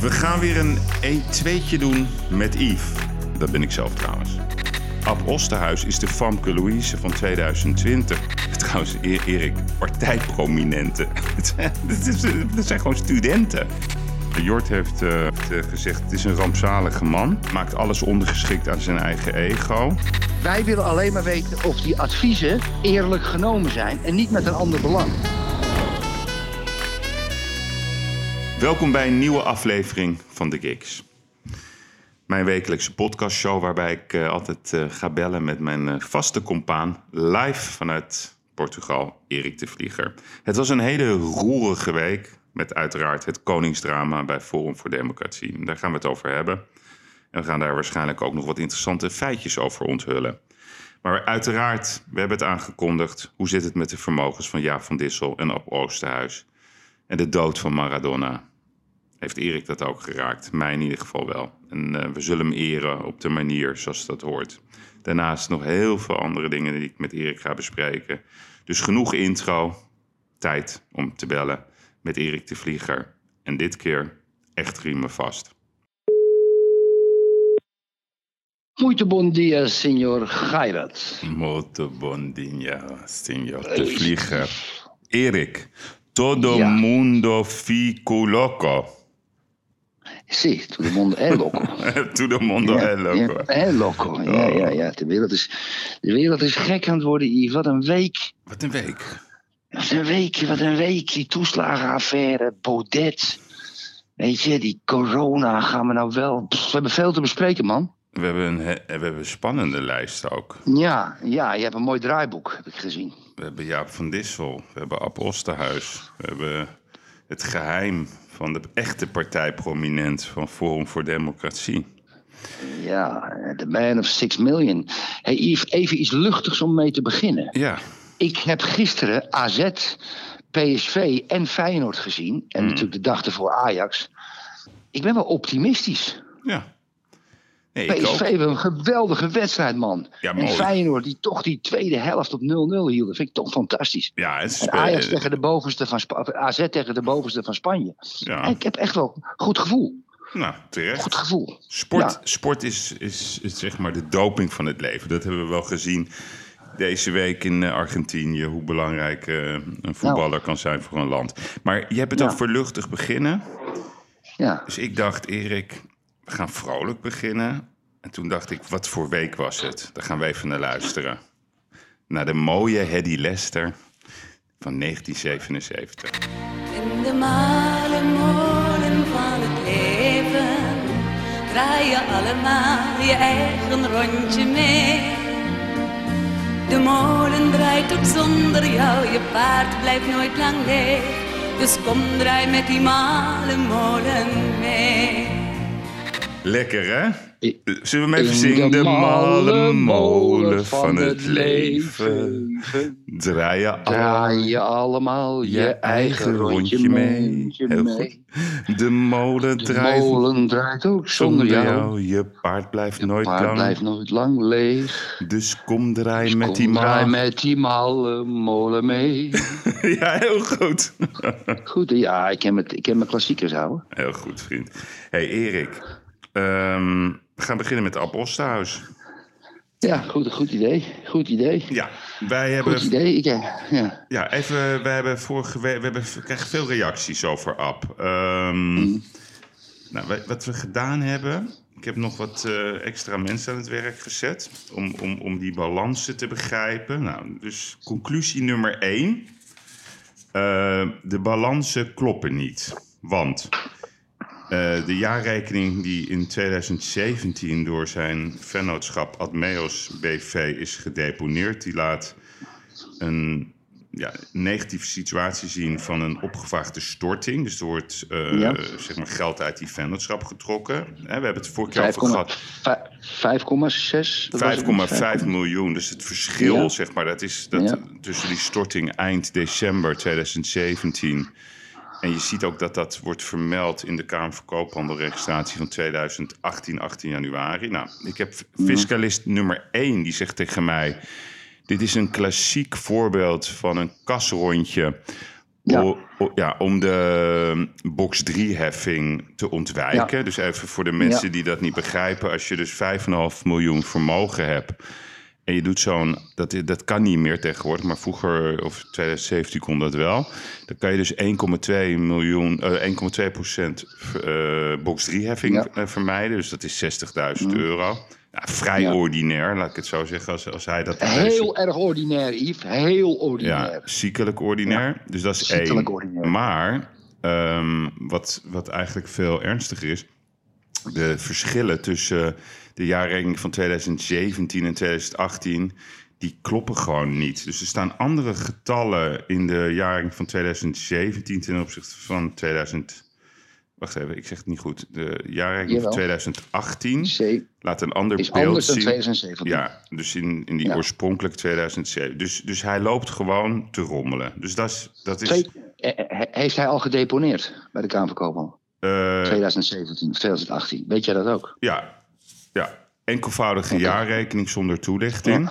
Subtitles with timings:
[0.00, 2.92] We gaan weer een 1-2'tje doen met Yves.
[3.38, 4.30] Dat ben ik zelf trouwens.
[5.04, 8.20] Ab Osterhuis is de Famke Louise van 2020.
[8.56, 11.08] Trouwens, E- Erik, partijprominenten.
[11.36, 11.54] Het
[12.66, 13.66] zijn, gewoon studenten.
[14.42, 15.26] Jort heeft eh,
[15.70, 17.38] gezegd, het is een rampzalige man.
[17.52, 19.94] Maakt alles ondergeschikt aan zijn eigen ego.
[20.42, 24.54] Wij willen alleen maar weten of die adviezen eerlijk genomen zijn en niet met een
[24.54, 25.10] ander belang.
[28.60, 31.04] Welkom bij een nieuwe aflevering van The Gigs.
[32.26, 37.02] Mijn wekelijkse podcastshow waarbij ik eh, altijd eh, ga bellen met mijn eh, vaste compaan
[37.10, 40.14] live vanuit Portugal, Erik de Vlieger.
[40.42, 45.64] Het was een hele roerige week met uiteraard het koningsdrama bij Forum voor Democratie.
[45.64, 46.64] Daar gaan we het over hebben.
[47.30, 50.38] En we gaan daar waarschijnlijk ook nog wat interessante feitjes over onthullen.
[51.02, 53.32] Maar uiteraard, we hebben het aangekondigd.
[53.36, 56.46] Hoe zit het met de vermogens van Jaap van Dissel en Ab Oosterhuis?
[57.06, 58.48] En de dood van Maradona.
[59.20, 60.52] Heeft Erik dat ook geraakt?
[60.52, 61.52] Mij in ieder geval wel.
[61.68, 64.60] En eh, we zullen hem eren op de manier zoals dat hoort.
[65.02, 68.20] Daarnaast nog heel veel andere dingen die ik met Erik ga bespreken.
[68.64, 69.76] Dus genoeg intro.
[70.38, 71.64] Tijd om te bellen
[72.00, 73.14] met Erik de Vlieger.
[73.42, 74.16] En dit keer
[74.54, 75.54] echt riemen vast.
[78.80, 81.22] Muito bom dia, senhor Gairat.
[81.36, 84.48] Molto bon dia, signor de Vlieger.
[85.08, 85.68] Erik,
[86.12, 86.68] todo Ja.
[86.68, 88.88] mundo fico loco.
[90.32, 91.60] Sì, todo mundo è loco.
[92.14, 93.32] Todo mundo Ja, è loco.
[93.32, 94.22] Ja, è loco.
[94.22, 94.90] Ja, ja, ja.
[94.90, 95.50] De wereld, is,
[96.00, 97.52] de wereld is gek aan het worden, Yves.
[97.54, 98.32] Wat een week.
[98.44, 99.20] Wat een week.
[99.70, 101.12] Wat een week, wat een week.
[101.12, 103.40] Die toeslagenaffaire, Baudet.
[104.14, 106.46] Weet je, die corona gaan we nou wel...
[106.48, 107.94] Pff, we hebben veel te bespreken, man.
[108.10, 110.56] We hebben een, we hebben een spannende lijst ook.
[110.64, 113.12] Ja, ja, je hebt een mooi draaiboek, heb ik gezien.
[113.34, 116.68] We hebben Jaap van Dissel, we hebben Ab Osterhuis, we hebben
[117.28, 118.08] het geheim
[118.40, 121.86] van de echte partijprominent van Forum voor Democratie.
[122.82, 124.88] Ja, The Man of Six Million.
[125.22, 127.48] Hey Yves, even iets luchtigs om mee te beginnen.
[127.58, 127.78] Ja,
[128.16, 129.70] Ik heb gisteren AZ,
[130.50, 132.44] PSV en Feyenoord gezien.
[132.48, 134.10] En natuurlijk de dag ervoor Ajax.
[134.90, 136.22] Ik ben wel optimistisch.
[136.44, 136.78] ja.
[137.72, 140.06] Nee, PSV heeft een geweldige wedstrijd, man.
[140.20, 140.48] Ja, en.
[140.48, 143.06] Feyenoord die toch die tweede helft op 0-0 hield.
[143.06, 144.12] Dat vind ik toch fantastisch.
[144.14, 146.00] Ja, het is En Ajax tegen de bovenste van
[146.34, 147.94] AZ tegen de bovenste van Spanje.
[147.98, 149.94] En ja, ik heb echt wel goed gevoel.
[150.32, 151.02] nou, terecht.
[151.02, 151.58] Goed gevoel.
[151.68, 152.20] Sport, Ja.
[152.22, 155.08] sport is, is, is zeg maar de doping van het leven.
[155.08, 156.08] Dat hebben we wel gezien
[156.76, 158.44] deze week in eh, Argentinië.
[158.44, 161.32] Hoe belangrijk eh, een voetballer kan zijn voor een land.
[161.62, 162.30] Maar je hebt het Nou.
[162.30, 162.36] Ja.
[162.36, 163.42] over luchtig beginnen.
[164.36, 164.62] Ja.
[164.66, 165.80] Dus ik dacht, Erik,
[166.30, 167.68] we gaan vrolijk beginnen.
[168.00, 169.90] En toen dacht ik, wat voor week was het?
[169.92, 171.18] Daar gaan we even naar luisteren.
[172.06, 173.74] Naar de mooie Hedy Lester
[174.60, 176.10] van 1977.
[176.74, 180.58] In de male molen van het leven
[181.52, 185.18] draai je allemaal je eigen rondje mee.
[186.68, 191.02] De molen draait ook zonder jou, je paard blijft nooit lang leeg.
[191.58, 195.19] Dus kom draai met die male molen mee.
[196.42, 197.08] Lekker, hè?
[197.82, 198.70] Zullen we hem even In zingen?
[198.70, 202.62] de malle molen van het leven.
[203.06, 207.54] Draai je Draai je allemaal je, eigen rondje mee.
[207.56, 207.94] Heel mee.
[207.94, 208.78] goed.
[208.78, 211.64] De molen De draait molen draait ook zonder jou.
[211.66, 212.00] jou.
[212.02, 213.54] Je paard blijft nooit Maar lang.
[213.54, 215.20] blijft nooit lang leeg.
[215.28, 219.30] Dus kom draai met Kom, die draai met die malle molen mee.
[219.82, 220.92] Ja, heel goed.
[221.64, 223.84] Goed, ja, ik ken, het, ik ken mijn klassiekers houden.
[223.88, 224.70] Heel goed, vriend.
[225.10, 225.99] hey, Erik.
[226.32, 228.82] Ehm, we gaan beginnen met Ab Osterhuis.
[229.78, 230.84] Ja, goed, goed idee.
[231.06, 231.64] Goed idee.
[231.68, 231.90] Ja,
[232.28, 232.86] wij Goed hebben...
[232.86, 233.14] idee.
[233.14, 234.04] Ik, eh, ja.
[234.08, 235.76] Ja, even, we hebben vorige week...
[235.76, 237.94] We, hebben, we krijgen veel reacties over Ab.
[237.98, 239.02] Ehm, Mm.
[239.90, 241.50] nou, wij- wat we gedaan hebben...
[241.76, 244.50] Ik heb nog wat eh, extra mensen aan het werk gezet...
[244.72, 247.02] Om, om, om die balansen te begrijpen.
[247.02, 249.26] Nou, dus conclusie nummer één.
[250.32, 252.74] Eh, de balansen kloppen niet.
[253.00, 253.48] Want
[254.50, 262.14] eh, de jaarrekening die in 2017 door zijn vennootschap Admeos BV is gedeponeerd, die laat
[262.98, 263.52] een
[263.90, 267.44] ja, negatieve situatie zien van een opgevaagde storting.
[267.44, 268.54] Dus er wordt eh, Ja.
[268.78, 270.74] zeg maar geld uit die vennootschap getrokken.
[270.96, 272.10] Hè, we hebben het vorige keer over 5,6.
[272.10, 272.38] gehad.
[272.62, 274.28] vijf- 5,6.
[274.30, 275.20] dat was het niet?
[275.20, 275.72] 5,5 miljoen.
[275.74, 276.68] Dus het verschil, Ja.
[276.68, 281.28] zeg maar, dat is dat tussen die storting eind december 2017.
[282.00, 286.80] En je ziet ook dat dat wordt vermeld in de Kamer van Koophandelregistratie van 2018,
[286.80, 287.68] 18 januari.
[287.68, 288.32] Nou, ik heb
[288.64, 290.98] fiscalist nummer 1, die zegt tegen mij...
[291.66, 294.96] Dit is een klassiek voorbeeld van een kasrondje
[295.62, 295.80] Ja.
[295.80, 300.18] O- o- ja, om de box 3-heffing te ontwijken.
[300.18, 300.24] Ja.
[300.24, 302.30] Dus even voor de mensen die dat niet begrijpen.
[302.30, 304.72] Als je dus 5,5 miljoen vermogen hebt...
[305.50, 306.16] en je doet zo'n...
[306.34, 310.26] Dat, dat kan niet meer tegenwoordig, maar vroeger, of 2017 kon dat wel.
[310.66, 312.88] Dan kan je dus 1,2 miljoen, eh
[313.26, 313.84] 1,2 procent
[314.24, 315.66] eh, box 3-heffing Ja.
[315.74, 315.86] Mhm.
[315.86, 316.36] vermijden.
[316.36, 316.84] Dus dat is
[317.42, 317.98] 60.000 euro.
[318.32, 318.94] Ja, vrij Ja.
[318.94, 321.02] ordinair, laat ik het zo zeggen, als, als hij dat...
[321.02, 322.62] Heel erg ordinair, Yves.
[322.62, 323.72] Heel ordinair.
[323.72, 325.02] Ja, ziekelijk ordinair.
[325.06, 325.94] Dus dat is Ziekelijk één.
[325.96, 326.28] ordinair.
[326.28, 330.06] Maar ehm, wat, wat eigenlijk veel ernstiger is...
[330.92, 332.34] de verschillen tussen
[332.80, 335.72] de jaarrekening van 2017 en 2018...
[336.18, 337.44] die kloppen gewoon niet.
[337.44, 341.40] Dus er staan andere getallen in de jaarrekening van 2017...
[341.40, 343.08] ten opzichte van 2000...
[343.74, 344.86] Wacht even, ik zeg het niet goed.
[344.90, 346.20] De jaarrekening van Jawel.
[346.20, 348.84] 2018 C laat een ander is beeld anders dan zien.
[348.84, 349.46] 2017.
[349.46, 350.76] Ja, dus in, in die Ja.
[350.76, 352.18] oorspronkelijk 2007.
[352.18, 354.32] Dus, dus hij loopt gewoon te rommelen.
[354.36, 354.90] Dus dat is...
[355.02, 355.46] Dat is Twee-
[355.76, 358.58] eh, eh, heeft hij al gedeponeerd bij de Kamer van Koophandel?
[358.80, 360.84] eh, 2017 of 2018.
[360.88, 361.56] Weet jij dat ook?
[361.60, 361.99] ja,
[363.10, 365.50] enkelvoudige jaarrekening zonder toelichting.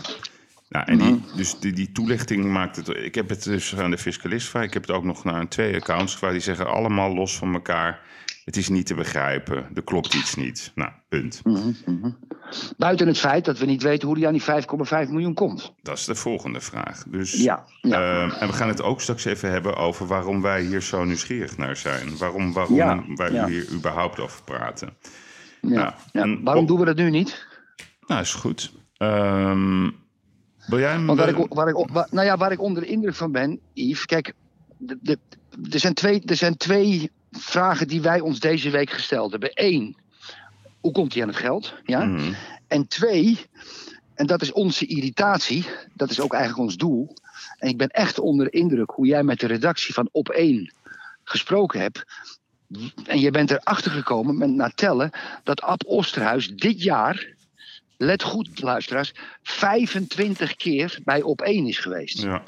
[0.69, 2.87] Nou, en die, dus die, die toelichting maakt het...
[2.89, 4.55] Ik heb het dus aan de fiscalist.
[4.55, 6.33] Ik heb het ook nog naar twee accounts gevraagd.
[6.33, 7.99] Die zeggen allemaal los van elkaar...
[8.45, 9.67] Het is niet te begrijpen.
[9.75, 10.71] Er klopt iets niet.
[10.75, 11.41] Nou, punt.
[12.77, 15.73] Buiten het feit dat we niet weten hoe hij aan die 5,5 miljoen komt.
[15.81, 17.03] Dat is de volgende vraag.
[17.07, 18.21] Dus, Ja, ja.
[18.23, 21.57] ehm, en we gaan het ook straks even hebben over waarom wij hier zo nieuwsgierig
[21.57, 22.17] naar zijn.
[22.17, 24.89] Waarom, waarom Ja, wij hier überhaupt over praten.
[25.61, 25.69] ja.
[25.69, 26.21] nou, ja.
[26.21, 27.47] en- Waarom op- doen we dat nu niet?
[28.09, 28.71] Nou, is goed.
[28.97, 29.89] Ehm,
[30.67, 31.05] wil jij hem...
[31.05, 33.31] Want waar eh, ik, waar, ik, waar- nou ja, waar ik onder de indruk van
[33.31, 34.33] ben, Yves, kijk,
[34.77, 35.17] de, de,
[35.71, 39.49] er, zijn twee, er zijn twee vragen die wij ons deze week gesteld hebben.
[39.53, 39.97] Eén,
[40.79, 41.73] hoe komt hij aan het geld?
[41.85, 42.05] Ja?
[42.05, 42.33] mhm.
[42.67, 43.39] En twee,
[44.13, 47.13] en dat is onze irritatie, dat is ook eigenlijk ons doel.
[47.57, 50.73] En ik ben echt onder de indruk hoe jij met de redactie van Op 1
[51.23, 52.05] gesproken hebt.
[53.05, 55.11] En je bent erachter gekomen met na tellen
[55.43, 57.37] dat Ab Osterhuis dit jaar,
[58.01, 59.13] let goed luisteraars,
[59.43, 62.21] 25 keer bij Op 1 is geweest.
[62.21, 62.43] Ja.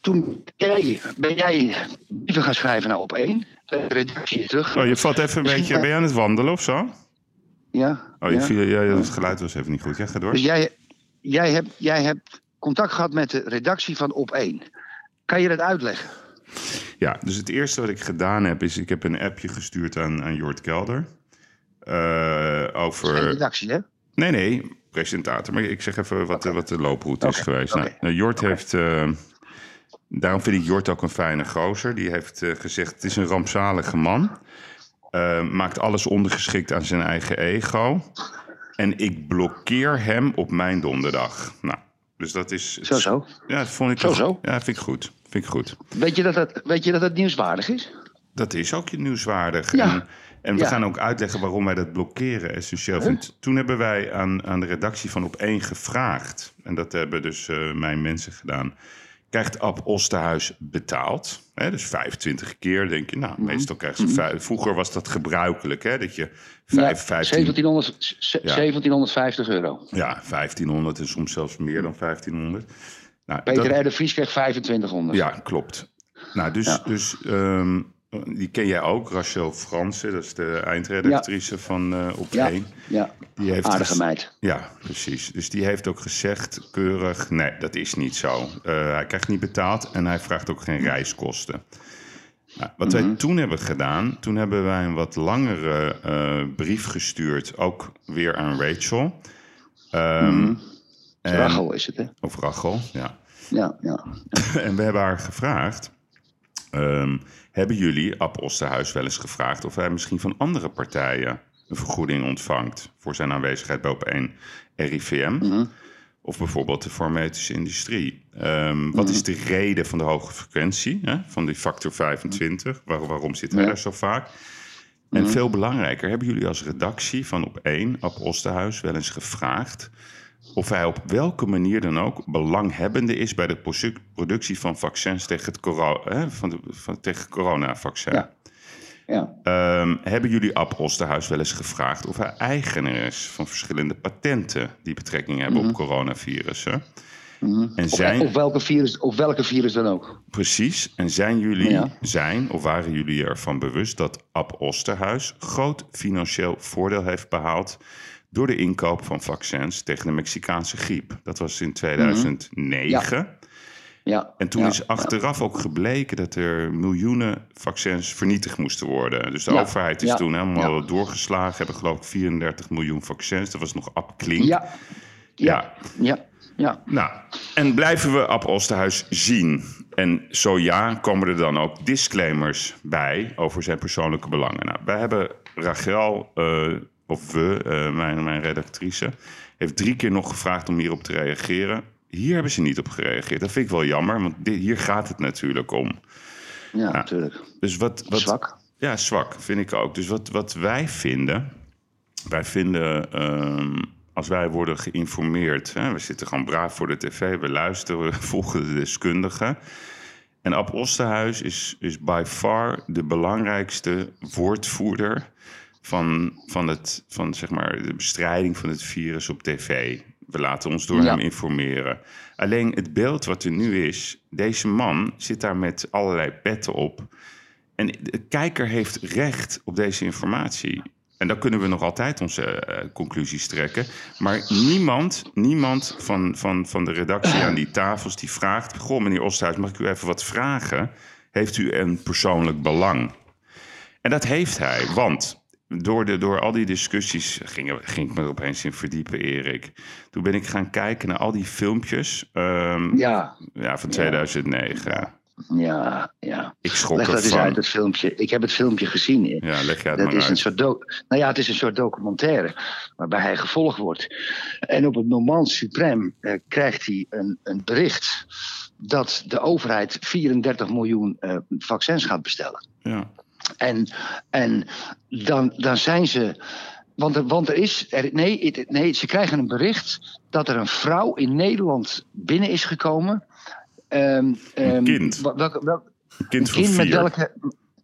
[0.00, 1.76] Toen jij, ben jij
[2.08, 4.76] brieven gaan schrijven naar Op 1, de redactie terug.
[4.76, 5.80] Oh, je valt even een beetje...
[5.80, 6.88] Ben je aan het wandelen of zo?
[7.70, 8.42] Ja, Oh, je ja.
[8.42, 9.96] viel, ja, het geluid was even niet goed.
[9.96, 10.32] Ja, ga door.
[10.32, 10.68] Dus jij,
[11.20, 14.62] jij, hebt, jij hebt contact gehad met de redactie van Op 1.
[15.24, 16.10] Kan je dat uitleggen?
[16.98, 20.24] Ja, dus het eerste wat ik gedaan heb, is ik heb een appje gestuurd aan,
[20.24, 21.06] aan Jort Kelder.
[21.80, 23.14] Geen over...
[23.14, 23.78] redactie, hè?
[24.16, 25.54] Nee, nee, presentator.
[25.54, 27.74] Maar ik zeg even wat, de, wat de looproute is geweest.
[27.74, 28.74] Nou, nou, Jort heeft...
[28.74, 29.10] eh,
[30.08, 31.94] daarom vind ik Jort ook een fijne gozer.
[31.94, 34.38] Die heeft eh, gezegd, het is een rampzalige man.
[35.10, 38.02] Eh, maakt alles ondergeschikt aan zijn eigen ego.
[38.76, 41.54] En ik blokkeer hem op mijn donderdag.
[41.62, 41.78] Nou,
[42.16, 42.78] dus dat is...
[42.78, 43.26] Zo, zo.
[43.46, 43.98] Ja, dat vond ik...
[43.98, 44.38] Zo, zo.
[44.42, 45.12] Ja, vind ik goed.
[45.28, 45.76] Vind ik goed.
[45.88, 47.92] Weet je dat dat, weet je dat, dat nieuwswaardig is?
[48.34, 49.72] Dat is ook nieuwswaardig.
[49.72, 49.92] Ja.
[49.92, 50.06] En,
[50.46, 50.68] en we Ja.
[50.68, 53.36] gaan ook uitleggen waarom wij dat blokkeren essentieel vindt.
[53.40, 56.54] Toen hebben wij aan, aan de redactie van Op 1 gevraagd.
[56.64, 58.74] En dat hebben dus eh, mijn mensen gedaan.
[59.30, 61.42] Krijgt Ab Osterhuis betaald?
[61.54, 63.44] Hè, dus 25 keer denk je, nou, Mhm.
[63.44, 64.42] meestal krijgt ze vijf.
[64.44, 66.28] Vroeger was dat gebruikelijk, hè, dat je
[66.66, 68.54] vijf, Ja, 15, 1700, ze- Ja.
[68.54, 69.86] 1750 euro.
[69.90, 72.70] ja, 1500 en soms zelfs meer dan 1500.
[73.26, 73.82] Nou, Peter dat- R.
[73.82, 75.18] de Vries kreeg 2500.
[75.18, 75.92] Ja, klopt.
[76.32, 77.80] Nou, dus, dus ehm,
[78.26, 82.66] die ken jij ook, Rachel Fransen, dat is de eindredactrice van eh Op ja, 1.
[82.88, 83.10] ja.
[83.34, 84.32] Die heeft aardige meid.
[84.40, 85.30] Ja, precies.
[85.32, 88.48] Dus die heeft ook gezegd, keurig, nee, dat is niet zo.
[88.62, 91.62] Eh, hij krijgt niet betaald en hij vraagt ook geen reiskosten.
[92.54, 93.14] Nou, wat wij Mhm.
[93.16, 98.60] toen hebben gedaan, toen hebben wij een wat langere eh, brief gestuurd, ook weer aan
[98.60, 99.20] Rachel.
[99.90, 100.58] En-
[101.22, 102.04] Rachel is het, hè?
[102.20, 103.18] Of Rachel, ja.
[103.50, 104.04] Ja, ja.
[104.66, 105.90] En we hebben haar gevraagd.
[106.70, 107.16] Ehm,
[107.52, 112.24] hebben jullie Ab Osterhuis wel eens gevraagd of hij misschien van andere partijen een vergoeding
[112.24, 114.30] ontvangt voor zijn aanwezigheid bij op 1
[114.76, 115.32] RIVM?
[115.32, 115.64] Mhm.
[116.22, 118.24] Of bijvoorbeeld de farmaceutische industrie.
[118.38, 122.82] Ehm, wat is de reden van de hoge frequentie hè, van die factor 25?
[122.84, 123.66] Waar- waarom zit hij Ja.
[123.66, 124.28] daar zo vaak?
[125.10, 129.90] En veel belangrijker, hebben jullie als redactie van op 1 Ab Osterhuis wel eens gevraagd
[130.56, 135.26] of hij op welke manier dan ook belanghebbende is bij de produ- productie van vaccins
[135.26, 138.12] tegen het coro- hè, van de, van, tegen coronavaccin?
[138.12, 138.30] Ja.
[139.06, 139.34] Ja.
[139.42, 144.70] Ehm, hebben jullie Ab Osterhuis wel eens gevraagd of hij eigenaar is van verschillende patenten
[144.82, 146.82] die betrekking hebben op coronavirussen?
[147.40, 150.22] En Of, zijn, of, welke virus, of welke virus dan ook.
[150.30, 151.88] precies, en zijn jullie, Ja.
[152.00, 157.78] zijn of waren jullie ervan bewust dat Ab Osterhuis groot financieel voordeel heeft behaald
[158.36, 161.18] door de inkoop van vaccins tegen de Mexicaanse griep?
[161.22, 163.28] Dat was in 2009.
[164.04, 169.32] Ja, En toen ja, is achteraf ook gebleken dat er miljoenen vaccins vernietigd moesten worden.
[169.32, 171.56] Dus de Ja, overheid is toen helemaal doorgeslagen.
[171.56, 173.50] Hebben geloof ik 34 miljoen vaccins.
[173.50, 174.44] Dat was nog Ab Klink.
[174.44, 174.64] Ja,
[175.34, 176.24] ja, ja,
[176.56, 176.82] ja.
[176.84, 177.10] Nou,
[177.54, 179.64] en blijven we Ab Osterhuis zien?
[179.94, 184.66] En zo ja, komen er dan ook disclaimers bij over zijn persoonlijke belangen.
[184.66, 186.72] Nou, wij hebben Rachel, eh,
[187.06, 189.10] of we, eh, mijn, mijn redactrice,
[189.56, 191.84] heeft drie keer nog gevraagd om hierop te reageren.
[192.08, 193.40] Hier hebben ze niet op gereageerd.
[193.40, 195.98] Dat vind ik wel jammer, want dit, hier gaat het natuurlijk om.
[196.72, 197.40] Ja, natuurlijk.
[197.60, 198.56] Dus wat, wat, Zwak.
[198.78, 199.94] Ja, zwak vind ik ook.
[199.94, 201.52] Dus wat, wat wij vinden,
[202.28, 203.82] wij vinden ehm,
[204.12, 208.12] als wij worden geïnformeerd, hè, we zitten gewoon braaf voor de tv, we luisteren, we
[208.32, 209.58] volgen de deskundigen.
[210.42, 215.30] En Ab Osterhuis is, is by far de belangrijkste woordvoerder
[215.86, 220.00] van, van, het, van zeg maar, de bestrijding van het virus op tv.
[220.26, 221.10] We laten ons door Ja.
[221.10, 221.98] hem informeren.
[222.36, 227.06] Alleen het beeld wat er nu is, deze man zit daar met allerlei petten op.
[227.74, 230.82] En de kijker heeft recht op deze informatie.
[231.18, 233.86] En dan kunnen we nog altijd onze eh, conclusies trekken.
[234.18, 238.78] Maar niemand, niemand van, van, van de redactie aan die tafels die vraagt...
[238.78, 240.90] Goh, meneer Osthuis, mag ik u even wat vragen?
[241.30, 243.12] Heeft u een persoonlijk belang?
[244.00, 248.22] En dat heeft hij, want door, de, door al die discussies ging, ging ik me
[248.22, 249.72] er opeens in verdiepen, Erik.
[250.10, 253.36] Toen ben ik gaan kijken naar al die filmpjes ehm, ja.
[253.52, 255.12] Ja, van 2009.
[255.48, 256.54] ja, ja.
[256.60, 258.14] Ik schrok Leg dat eens uit, het filmpje.
[258.14, 259.24] Ik heb het filmpje gezien.
[259.24, 260.38] Ja, leg jij het Dat is een uit.
[260.38, 262.54] soort do- nou ja, het is een soort documentaire
[262.96, 264.14] waarbij hij gevolgd wordt.
[264.60, 268.26] En op het moment suprem eh, krijgt hij een, een bericht
[268.76, 272.68] dat de overheid 34 miljoen eh, vaccins gaat bestellen.
[272.82, 273.10] Ja.
[273.56, 273.90] En,
[274.30, 274.66] en
[275.08, 276.44] dan, dan zijn ze.
[276.94, 277.86] Want er, want er is.
[277.90, 282.64] Er, nee, nee, ze krijgen een bericht dat er een vrouw in Nederland binnen is
[282.64, 283.24] gekomen.
[283.88, 284.32] Ehm,
[284.82, 285.20] kind.
[285.20, 285.82] Welke,
[286.28, 286.94] kind van kind met vier.
[286.94, 287.32] welke,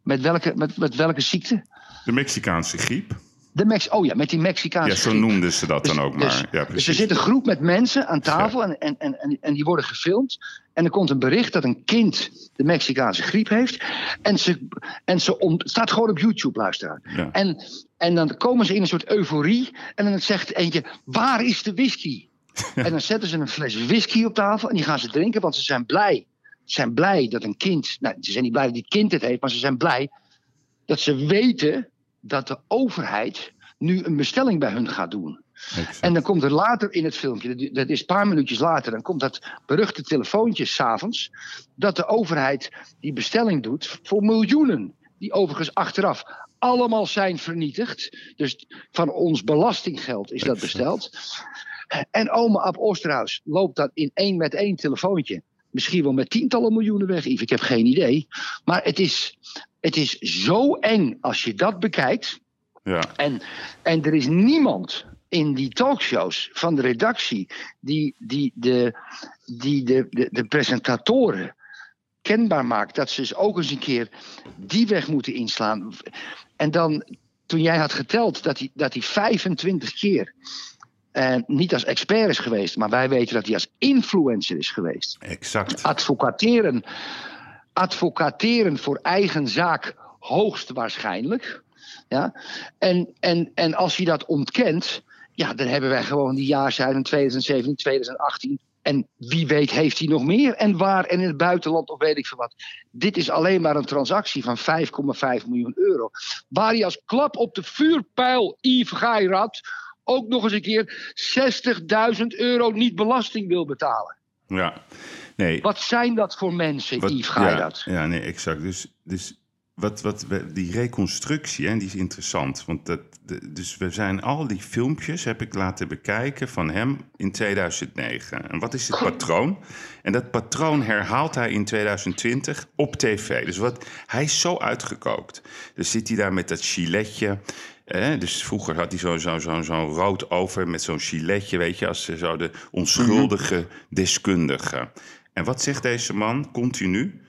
[0.03, 1.65] met, welke, met, met welke ziekte?
[2.05, 3.15] De Mexicaanse griep.
[3.55, 6.17] De Mex oh ja, met die Mexicaanse Ja, zo noemden ze dat Dus- dan ook
[6.17, 6.29] maar.
[6.29, 9.39] dus- ja, Dus er zit een groep met mensen aan tafel en, en, en, en,
[9.41, 10.39] en die worden gefilmd.
[10.73, 13.85] En er komt een bericht dat een kind de Mexicaanse griep heeft.
[14.23, 14.69] En ze,
[15.05, 17.01] en ze om, het staat gewoon op YouTube, luisteraar.
[17.17, 17.29] Ja.
[17.33, 17.63] En,
[17.97, 19.71] en dan komen ze in een soort euforie.
[19.95, 22.27] En dan zegt eentje, waar is de whisky?
[22.75, 25.55] En dan zetten ze een fles whisky op tafel en die gaan ze drinken, want
[25.57, 26.27] ze zijn blij.
[26.65, 29.23] Ze zijn blij dat een kind, nou, ze zijn niet blij dat die kind het
[29.23, 30.09] heeft, maar ze zijn blij
[30.85, 31.89] dat ze weten
[32.23, 35.41] dat de overheid nu een bestelling bij hun gaat doen.
[35.55, 36.01] Exact.
[36.01, 38.93] En dan komt er later in het filmpje, dat- dat is een paar minuutjes later,
[38.93, 41.31] dan komt dat beruchte telefoontje s'avonds,
[41.75, 46.25] dat de overheid die bestelling doet voor miljoenen, die overigens achteraf
[46.59, 48.33] allemaal zijn vernietigd.
[48.37, 51.11] Dus van ons belastinggeld is dat besteld.
[52.11, 55.43] En oma Ab Oosterhuis loopt dat in één met één telefoontje.
[55.71, 57.41] Misschien wel met tientallen miljoenen weg, Yves.
[57.43, 58.27] Ik heb geen idee.
[58.65, 59.39] Maar het is,
[59.83, 62.41] het is zo eng als je dat bekijkt.
[62.85, 63.03] ja.
[63.17, 63.43] En,
[63.83, 67.49] en er is niemand in die talkshows van de redactie
[67.81, 68.99] die, die, de,
[69.59, 71.55] die de, de, de presentatoren
[72.23, 74.09] kenbaar maakt dat ze dus ook eens een keer
[74.57, 75.93] die weg moeten inslaan.
[76.57, 77.05] En dan,
[77.47, 80.35] toen jij had geteld dat hij, dat hij 25 keer
[81.11, 85.17] eh, niet als expert is geweest, maar wij weten dat hij als influencer is geweest
[85.21, 85.83] Exact.
[85.83, 86.83] advocateren,
[87.73, 91.63] advocateren voor eigen zaak hoogstwaarschijnlijk.
[92.09, 92.43] Ja?
[92.79, 95.03] En, en, en als je dat ontkent,
[95.33, 98.59] ja, dan hebben wij gewoon die jaarcijfers 2017, 2018.
[98.83, 102.19] En wie weet heeft hij nog meer en waar en in het buitenland of weet
[102.19, 102.55] ik veel wat.
[102.91, 106.11] Dit is alleen maar een transactie van 5,5 miljoen euro.
[106.49, 109.61] Waar hij als klap op de vuurpijl Yves Gairat
[110.05, 111.15] ook nog eens een keer
[112.19, 114.17] 60.000 euro niet belasting wil betalen.
[114.47, 114.83] Ja.
[115.43, 115.63] Nee.
[115.63, 117.83] Wat zijn dat voor mensen, Wat- Yves, ga je ja, dat?
[117.85, 118.61] Ja, nee, exact.
[118.63, 119.37] Dus, dus
[119.75, 122.65] wat, wat, we- die reconstructie, hè, die is interessant.
[122.67, 123.01] Want dat,
[123.49, 128.51] dus we zijn al die filmpjes, heb ik laten bekijken van hem in 2009.
[128.51, 129.59] En wat is het patroon?
[130.03, 133.45] En dat patroon herhaalt hij in 2020 op tv.
[133.45, 135.43] Dus wat, hij is zo uitgekookt.
[135.75, 137.39] Dus zit hij daar met dat giletje.
[137.85, 141.79] Eh, dus vroeger had hij zo'n zo, zo, zo'n rood over met zo'n giletje, weet
[141.79, 144.91] je, als zo de onschuldige deskundige.
[145.33, 147.21] En wat zegt deze man continu?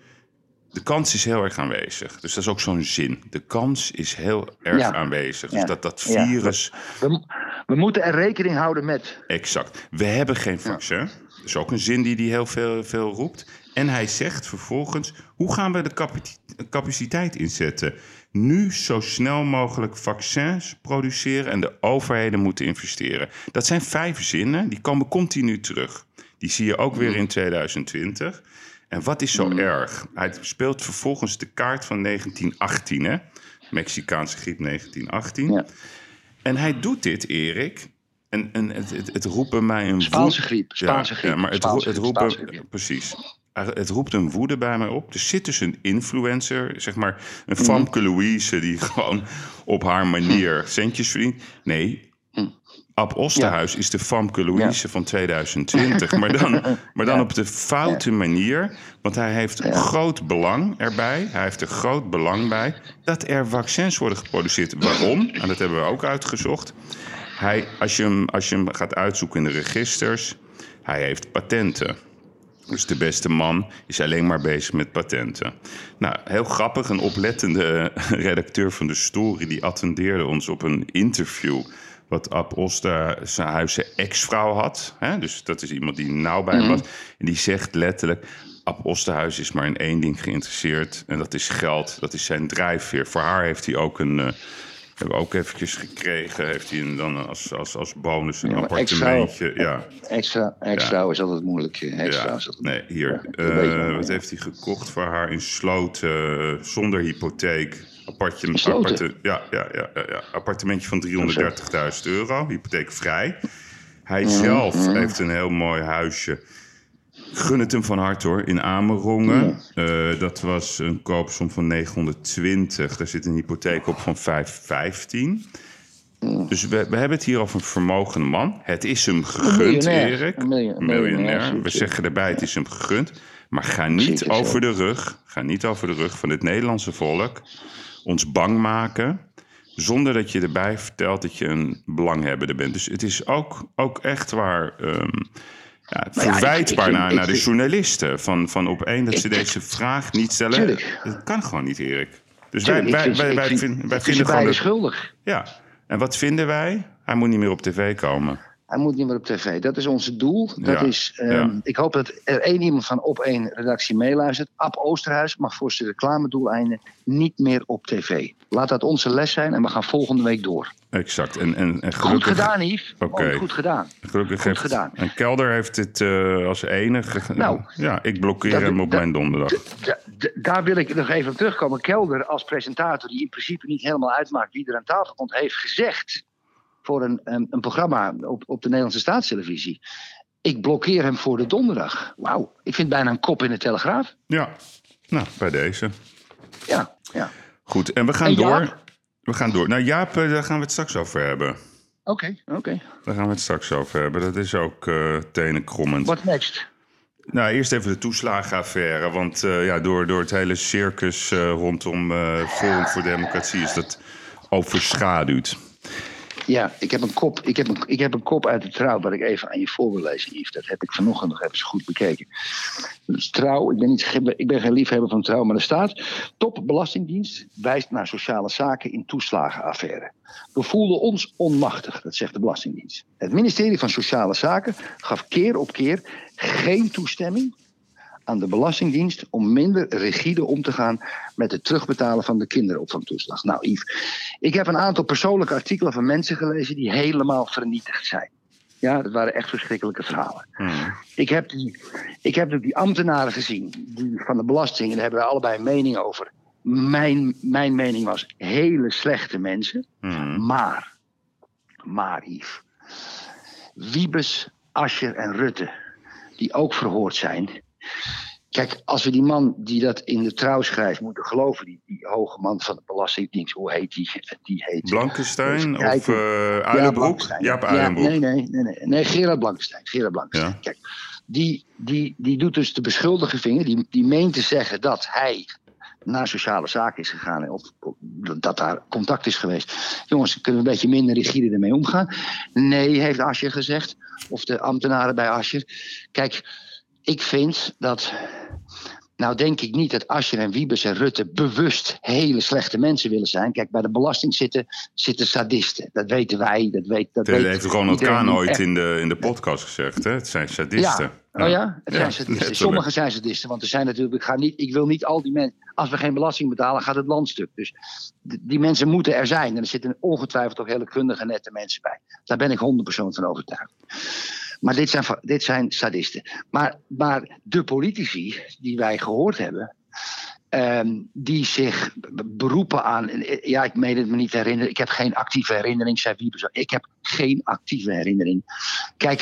[0.71, 2.19] De kans is heel erg aanwezig.
[2.19, 3.23] Dus dat is ook zo'n zin.
[3.29, 4.93] De kans is heel erg Ja.
[4.93, 5.49] aanwezig.
[5.49, 5.65] Dus Ja.
[5.65, 6.25] dat dat Ja.
[6.27, 6.73] virus.
[6.99, 7.25] We,
[7.65, 9.23] we moeten er rekening houden met.
[9.27, 9.87] Exact.
[9.91, 10.99] We hebben geen vaccin.
[10.99, 13.49] Dat is ook een zin die hij heel veel, veel roept.
[13.73, 16.35] En hij zegt vervolgens: hoe gaan we de capaci-
[16.69, 17.93] capaciteit inzetten?
[18.31, 23.29] Nu zo snel mogelijk vaccins produceren en de overheden moeten investeren.
[23.51, 26.05] Dat zijn vijf zinnen, die komen continu terug.
[26.43, 28.43] Die zie je ook weer in 2020.
[28.87, 30.05] En wat is zo erg?
[30.13, 33.17] Hij speelt vervolgens de kaart van 1918, hè?
[33.71, 35.51] Mexicaanse griep 1918.
[35.51, 35.65] Ja.
[36.41, 37.87] En hij doet dit, Erik.
[38.29, 41.51] En, en het, het, het roept bij mij een Spaanse griep, Spaanse griep, Ja, maar
[41.51, 43.15] het, het roept een- precies.
[43.53, 45.13] Het roept een woede bij mij op.
[45.13, 47.63] Er zit dus een influencer, zeg maar een Mhm.
[47.63, 48.59] Famke Louise...
[48.59, 49.23] die gewoon
[49.65, 51.41] op haar manier centjes verdient.
[51.63, 52.09] Nee,
[52.95, 56.11] Ab Osterhuis is de Famke Louise van 2020.
[56.11, 56.61] Maar dan,
[56.93, 58.75] maar dan op de foute manier.
[59.01, 61.27] Want hij heeft groot belang erbij.
[61.31, 64.73] Hij heeft er groot belang bij dat er vaccins worden geproduceerd.
[64.83, 65.29] Waarom?
[65.41, 66.73] En dat hebben we ook uitgezocht.
[67.37, 70.35] Hij, als, je hem, als je hem gaat uitzoeken in de registers,
[70.83, 71.95] hij heeft patenten.
[72.67, 75.53] Dus de beste man is alleen maar bezig met patenten.
[75.97, 76.89] Nou, heel grappig.
[76.89, 77.91] Een oplettende
[78.27, 79.47] redacteur van de Story...
[79.47, 81.61] die attendeerde ons op een interview...
[82.07, 84.95] wat Ab Osterhuis zijn ex-vrouw had.
[84.99, 85.17] Hè?
[85.19, 86.81] Dus dat is iemand die nauw bij hem was.
[87.17, 88.25] En die zegt letterlijk...
[88.63, 91.03] Ab Osterhuis is maar in één ding geïnteresseerd...
[91.07, 91.97] en dat is geld.
[91.99, 93.07] Dat is zijn drijfveer.
[93.07, 94.19] Voor haar heeft hij ook een...
[94.19, 94.25] eh,
[94.95, 96.45] hebben we ook eventjes gekregen.
[96.47, 99.53] Heeft hij een, dan als, als, als bonus een Ja, appartementje.
[99.55, 101.81] Ja, Extra, extra is altijd moeilijk.
[101.81, 103.25] eh, Extra ja, is altijd nee, hier.
[103.31, 107.83] Eh, wat heeft hij gekocht voor haar in Sloten, zonder hypotheek?
[108.73, 113.37] Apparte- ja, ja, ja, ja, appartementje van 330.000 euro, hypotheekvrij.
[114.03, 116.43] Hij zelf heeft een heel mooi huisje.
[117.33, 119.59] Gun het hem van harte hoor, in Amerongen.
[119.75, 122.97] Eh, dat was een koopsom van 920.
[122.97, 125.45] Daar zit een hypotheek op van 515.
[126.47, 128.59] Dus we, we hebben het hier over een vermogende man.
[128.63, 129.85] Het is hem gegund.
[129.85, 130.35] Erik.
[130.77, 133.11] Een miljonair, We zeggen erbij, het is hem gegund.
[133.49, 137.41] Maar ga niet over de rug, ga niet over de rug van het Nederlandse volk
[138.03, 139.19] ons bang maken.
[139.75, 142.73] Zonder dat je erbij vertelt dat je een belanghebbende bent.
[142.73, 145.09] Dus het is ook, ook echt waar ehm,
[145.81, 148.19] ja, verwijtbaar naar, naar de journalisten.
[148.19, 150.57] Van, van op één dat ze deze vraag niet stellen.
[150.57, 150.99] Tuurlijk.
[151.03, 152.21] Dat kan gewoon niet, Erik.
[152.49, 155.13] Dus Tuurlijk, wij, wij, wij, wij, vind- wij vinden gewoon schuldig.
[155.23, 155.45] Ja.
[155.87, 156.87] En wat vinden wij?
[157.03, 158.39] Hij moet niet meer op tv komen.
[158.73, 159.59] Hij moet niet meer op tv.
[159.61, 160.47] Dat is ons doel.
[160.55, 161.49] Dat Ja, is, ehm, ja.
[161.63, 164.49] Ik hoop dat er één iemand van op één redactie meeluistert.
[164.55, 168.29] Ab Oosterhuis mag voor zijn reclamedoeleinden niet meer op tv.
[168.49, 170.71] Laat dat onze les zijn en we gaan volgende week door.
[170.89, 171.37] Exact.
[171.37, 172.95] En, en, en Goed gedaan, Yves.
[172.99, 173.31] Oké.
[173.33, 173.87] Oh, goed gedaan.
[174.01, 174.91] gelukkig Goed heeft gedaan.
[174.93, 177.33] En Kelder heeft dit eh, als enige.
[177.33, 179.49] Nou, ja, ik blokkeer dat- hem op dat- mijn donderdag.
[179.81, 181.81] Da- da- daar wil ik nog even op terugkomen.
[181.81, 185.55] Kelder als presentator, die in principe niet helemaal uitmaakt wie er aan tafel komt, heeft
[185.55, 186.23] gezegd
[186.83, 189.81] voor een, een, een programma op, op de Nederlandse staatstelevisie.
[190.41, 192.13] Ik blokkeer hem voor de donderdag.
[192.17, 194.15] Wauw, ik vind bijna een kop in de telegraaf.
[194.27, 194.49] Ja,
[195.07, 195.89] nou, bij deze.
[196.67, 197.29] Ja, ja.
[197.63, 198.77] Goed, en we gaan En door.
[199.21, 199.67] We gaan door.
[199.67, 201.55] Nou, Jaap, eh, daar gaan we het straks over hebben.
[202.03, 202.81] Oké, oké.
[203.03, 204.21] Daar gaan we het straks over hebben.
[204.21, 206.05] Dat is ook eh tenenkrommend.
[206.05, 206.67] What next?
[207.25, 209.09] Nou, eerst even de toeslagenaffaire.
[209.09, 212.11] Want eh, ja, door, door het hele circus rondom
[212.47, 213.99] Forum voor Democratie is dat
[214.49, 215.57] overschaduwd.
[216.45, 218.99] Ja, ik heb, een kop, ik, heb een, ik heb een kop uit de trouw
[218.99, 220.51] wat ik even aan je voor wil lezen, Yves.
[220.51, 222.27] Dat heb ik vanochtend nog even goed bekeken.
[223.05, 226.01] Dus trouw, ik ben, niet, ik ben geen liefhebber van trouw, maar er staat...
[226.37, 230.11] Top Belastingdienst wijst naar sociale zaken in toeslagenaffaire.
[230.53, 233.05] We voelden ons onmachtig, dat zegt de Belastingdienst.
[233.17, 236.01] Het ministerie van Sociale Zaken gaf keer op keer
[236.35, 237.55] geen toestemming
[238.23, 240.99] aan de Belastingdienst om minder rigide om te gaan
[241.35, 243.43] met het terugbetalen van de kinderopvangtoeslag.
[243.43, 243.95] Nou, Yves,
[244.39, 248.29] ik heb een aantal persoonlijke artikelen van mensen gelezen die helemaal vernietigd zijn.
[248.79, 250.47] Ja, dat waren echt verschrikkelijke verhalen.
[250.51, 250.93] Hmm.
[251.15, 251.79] Ik heb die,
[252.21, 255.57] ik heb ook die ambtenaren gezien die van de belasting, en daar hebben we allebei
[255.57, 256.31] een mening over.
[256.61, 259.85] Mijn, mijn mening was hele slechte mensen.
[259.99, 260.45] Hmm.
[260.45, 260.93] Maar,
[261.83, 262.61] maar Yves,
[263.73, 265.71] Wiebes, Ascher en Rutte,
[266.37, 267.62] die ook verhoord zijn.
[268.49, 272.07] Kijk, als we die man die dat in de trouw schrijft moeten geloven, die, die
[272.07, 274.09] hoge man van de Belastingdienst, hoe heet die?
[274.43, 274.83] Die heet.
[274.89, 276.13] Blankenstein of kijken.
[276.13, 277.21] eh Ja, Uilenbroek?
[277.39, 279.81] Ja, nee, nee, nee, nee, nee, Gerard Blankenstein.
[279.87, 280.53] Gerard Blankenstein.
[280.53, 280.59] Ja.
[280.61, 280.77] Kijk,
[281.25, 285.45] die, die, die doet dus de beschuldigde vinger, die, die meent te zeggen dat hij
[286.03, 287.49] naar sociale zaken is gegaan.
[287.49, 287.95] Of, of
[288.37, 289.73] dat daar contact is geweest.
[290.05, 292.15] Jongens, kunnen we een beetje minder rigide ermee omgaan?
[292.53, 293.95] Nee, heeft Asje gezegd.
[294.29, 295.67] Of de ambtenaren bij Asje.
[296.11, 296.61] Kijk,
[297.03, 298.13] ik vind dat.
[299.15, 303.27] Nou, denk ik niet dat Ascher en Wiebes en Rutte bewust hele slechte mensen willen
[303.27, 303.51] zijn.
[303.51, 305.89] Kijk, bij de belasting zitten, zitten sadisten.
[305.93, 306.69] Dat weten wij.
[306.71, 310.03] Dat weet, dat weet heeft Ronald Kaan die ooit in de, in de podcast gezegd.
[310.03, 310.11] Hè?
[310.11, 311.11] Het zijn sadisten.
[311.33, 311.45] ja.
[311.45, 312.55] Oh ja, het zijn sadisten.
[312.55, 314.15] Sommigen zijn sadisten, want er zijn natuurlijk.
[314.15, 315.55] Ik, ga niet, ik wil niet al die mensen.
[315.73, 317.49] Als we geen belasting betalen, gaat het land stuk.
[317.55, 317.73] Dus
[318.21, 319.55] die mensen moeten er zijn.
[319.55, 321.99] En er zitten ongetwijfeld ook hele kundige, nette mensen bij.
[322.23, 322.61] Daar ben ik 100%
[322.93, 323.73] van overtuigd.
[324.63, 326.21] Maar dit zijn, dit zijn sadisten.
[326.49, 329.75] Maar, maar de politici die wij gehoord hebben.
[330.49, 331.95] Ehm, die zich
[332.25, 333.09] beroepen aan.
[333.41, 334.69] Ja, ik meen het me niet te herinneren.
[334.69, 336.49] Ik heb geen actieve herinnering, zei Wiebes.
[336.51, 338.43] Ik heb geen actieve herinnering.
[338.97, 339.21] Kijk,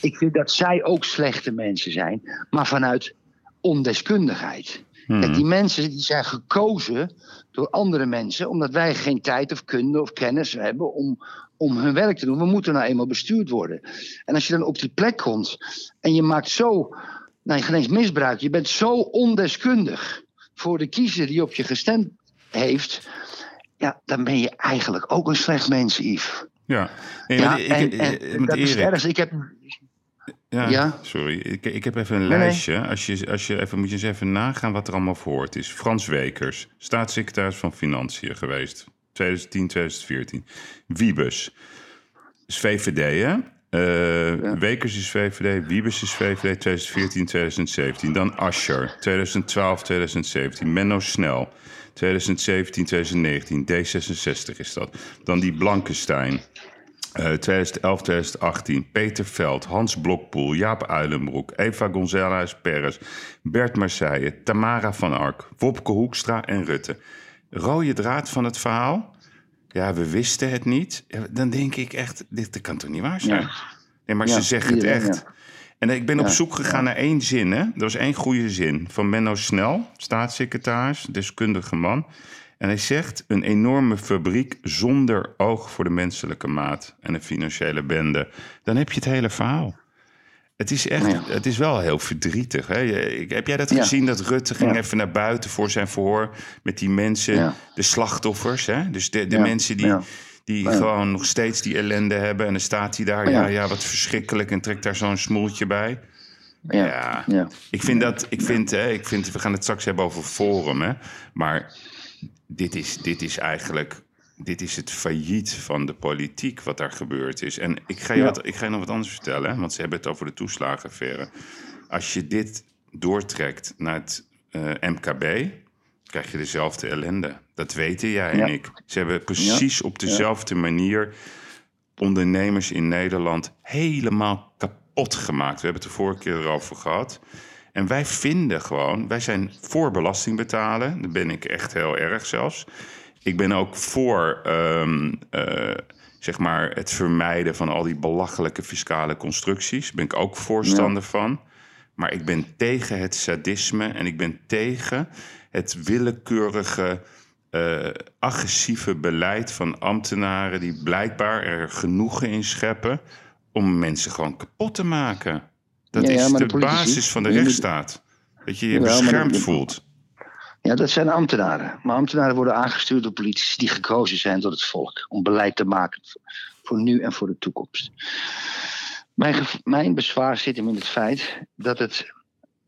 [0.00, 3.14] ik vind dat zij ook slechte mensen zijn, maar vanuit
[3.60, 4.84] ondeskundigheid.
[5.06, 5.32] Hmm.
[5.32, 7.10] die mensen die zijn gekozen
[7.50, 11.18] door andere mensen, omdat wij geen tijd of kunde of kennis hebben om,
[11.56, 12.38] om hun werk te doen.
[12.38, 13.80] We moeten nou eenmaal bestuurd worden.
[14.24, 15.56] En als je dan op die plek komt
[16.00, 16.94] en je maakt zo,
[17.42, 20.22] nou, geen eens misbruik, je bent zo ondeskundig
[20.54, 22.08] voor de kiezer die op je gestemd
[22.50, 23.08] heeft,
[23.76, 26.44] ja, dan ben je eigenlijk ook een slecht mens, Yves.
[26.66, 26.90] Ja,
[27.26, 29.04] ja en, en, dat is ergens.
[29.04, 29.32] Ik heb.
[30.48, 31.38] Ja, sorry.
[31.38, 32.86] Ik, ik heb even een lijstje.
[32.86, 35.68] Als je, als je even, moet je eens even nagaan wat er allemaal voor is.
[35.68, 38.86] Frans Wekers, staatssecretaris van Financiën geweest.
[39.16, 40.44] 2010, 2014.
[40.86, 41.54] Wiebes.
[42.46, 43.36] Is VVD, hè?
[43.70, 48.12] Uh, Wekers is VVD, Wiebes is VVD 2014, 2017.
[48.12, 50.72] Dan Ascher, 2012, 2017.
[50.72, 51.48] Menno Snel,
[51.92, 53.64] 2017, 2019.
[53.64, 54.96] D66 is dat.
[55.24, 56.40] Dan die Blankenstein,
[57.12, 58.86] 2011, 2018.
[58.92, 62.98] Peter Veld, Hans Blokpoel, Jaap Uilenbroek, Eva González Perez,
[63.42, 66.96] Bert Marseille, Tamara van Ark, Wopke Hoekstra en Rutte.
[67.56, 69.14] Rode draad van het verhaal?
[69.68, 71.04] Ja, we wisten het niet.
[71.30, 73.48] Dan denk ik echt, dit, kan toch niet waar zijn?
[74.06, 75.24] Nee, maar ze zeggen het echt.
[75.78, 77.52] En ik ben op zoek gegaan naar één zin.
[77.52, 77.58] Hè?
[77.58, 82.06] Er was één goede zin van Menno Snel, staatssecretaris, deskundige man.
[82.58, 87.82] En hij zegt: een enorme fabriek zonder oog voor de menselijke maat en een financiële
[87.82, 88.28] bende.
[88.62, 89.74] Dan heb je het hele verhaal.
[90.56, 92.66] Het is echt, het is wel heel verdrietig.
[92.66, 92.78] Hè?
[93.28, 96.90] Heb jij dat gezien dat Rutte ging even naar buiten voor zijn verhoor met die
[96.90, 98.90] mensen, de slachtoffers, hè?
[98.90, 99.94] dus de, de mensen die,
[100.44, 102.46] die gewoon nog steeds die ellende hebben.
[102.46, 106.00] En dan staat hij daar, ja, ja, wat verschrikkelijk, en trekt daar zo'n smoeltje bij.
[106.68, 107.24] Ja,
[107.70, 110.82] ik vind dat, ik vind, hè, ik vind, we gaan het straks hebben over Forum,
[110.82, 110.92] hè?
[111.32, 111.72] maar
[112.46, 114.02] dit is, dit is eigenlijk
[114.36, 117.58] dit is het failliet van de politiek wat daar gebeurd is.
[117.58, 119.98] En ik ga je, wat, ik ga je nog wat anders vertellen, want ze hebben
[119.98, 121.28] het over de toeslagenaffaire.
[121.88, 125.50] Als je dit doortrekt naar het uh, MKB,
[126.04, 127.36] krijg je dezelfde ellende.
[127.54, 128.70] Dat weten jij en ik.
[128.86, 131.14] Ze hebben precies op dezelfde manier
[131.96, 135.60] ondernemers in Nederland helemaal kapot gemaakt.
[135.60, 137.20] We hebben het de vorige keer erover gehad.
[137.72, 141.02] En wij vinden gewoon, wij zijn voor belasting betalen.
[141.02, 142.66] Daar ben ik echt heel erg zelfs.
[143.26, 145.74] Ik ben ook voor um, uh,
[146.18, 149.84] zeg maar het vermijden van al die belachelijke fiscale constructies.
[149.84, 151.40] Daar ben ik ook voorstander van.
[151.94, 155.08] Maar ik ben tegen het sadisme en ik ben tegen
[155.50, 157.02] het willekeurige,
[157.50, 163.00] uh, agressieve beleid van ambtenaren die blijkbaar er genoegen in scheppen
[163.52, 165.42] om mensen gewoon kapot te maken.
[165.90, 168.02] Dat is de, basis van de rechtsstaat.
[168.44, 169.85] Dat je je beschermd voelt.
[170.66, 171.78] Ja, dat zijn ambtenaren.
[171.82, 175.64] Maar ambtenaren worden aangestuurd door politici die gekozen zijn door het volk om beleid te
[175.64, 176.00] maken
[176.62, 177.90] voor nu en voor de toekomst.
[179.14, 182.14] Mijn, mijn bezwaar zit hem in het feit dat het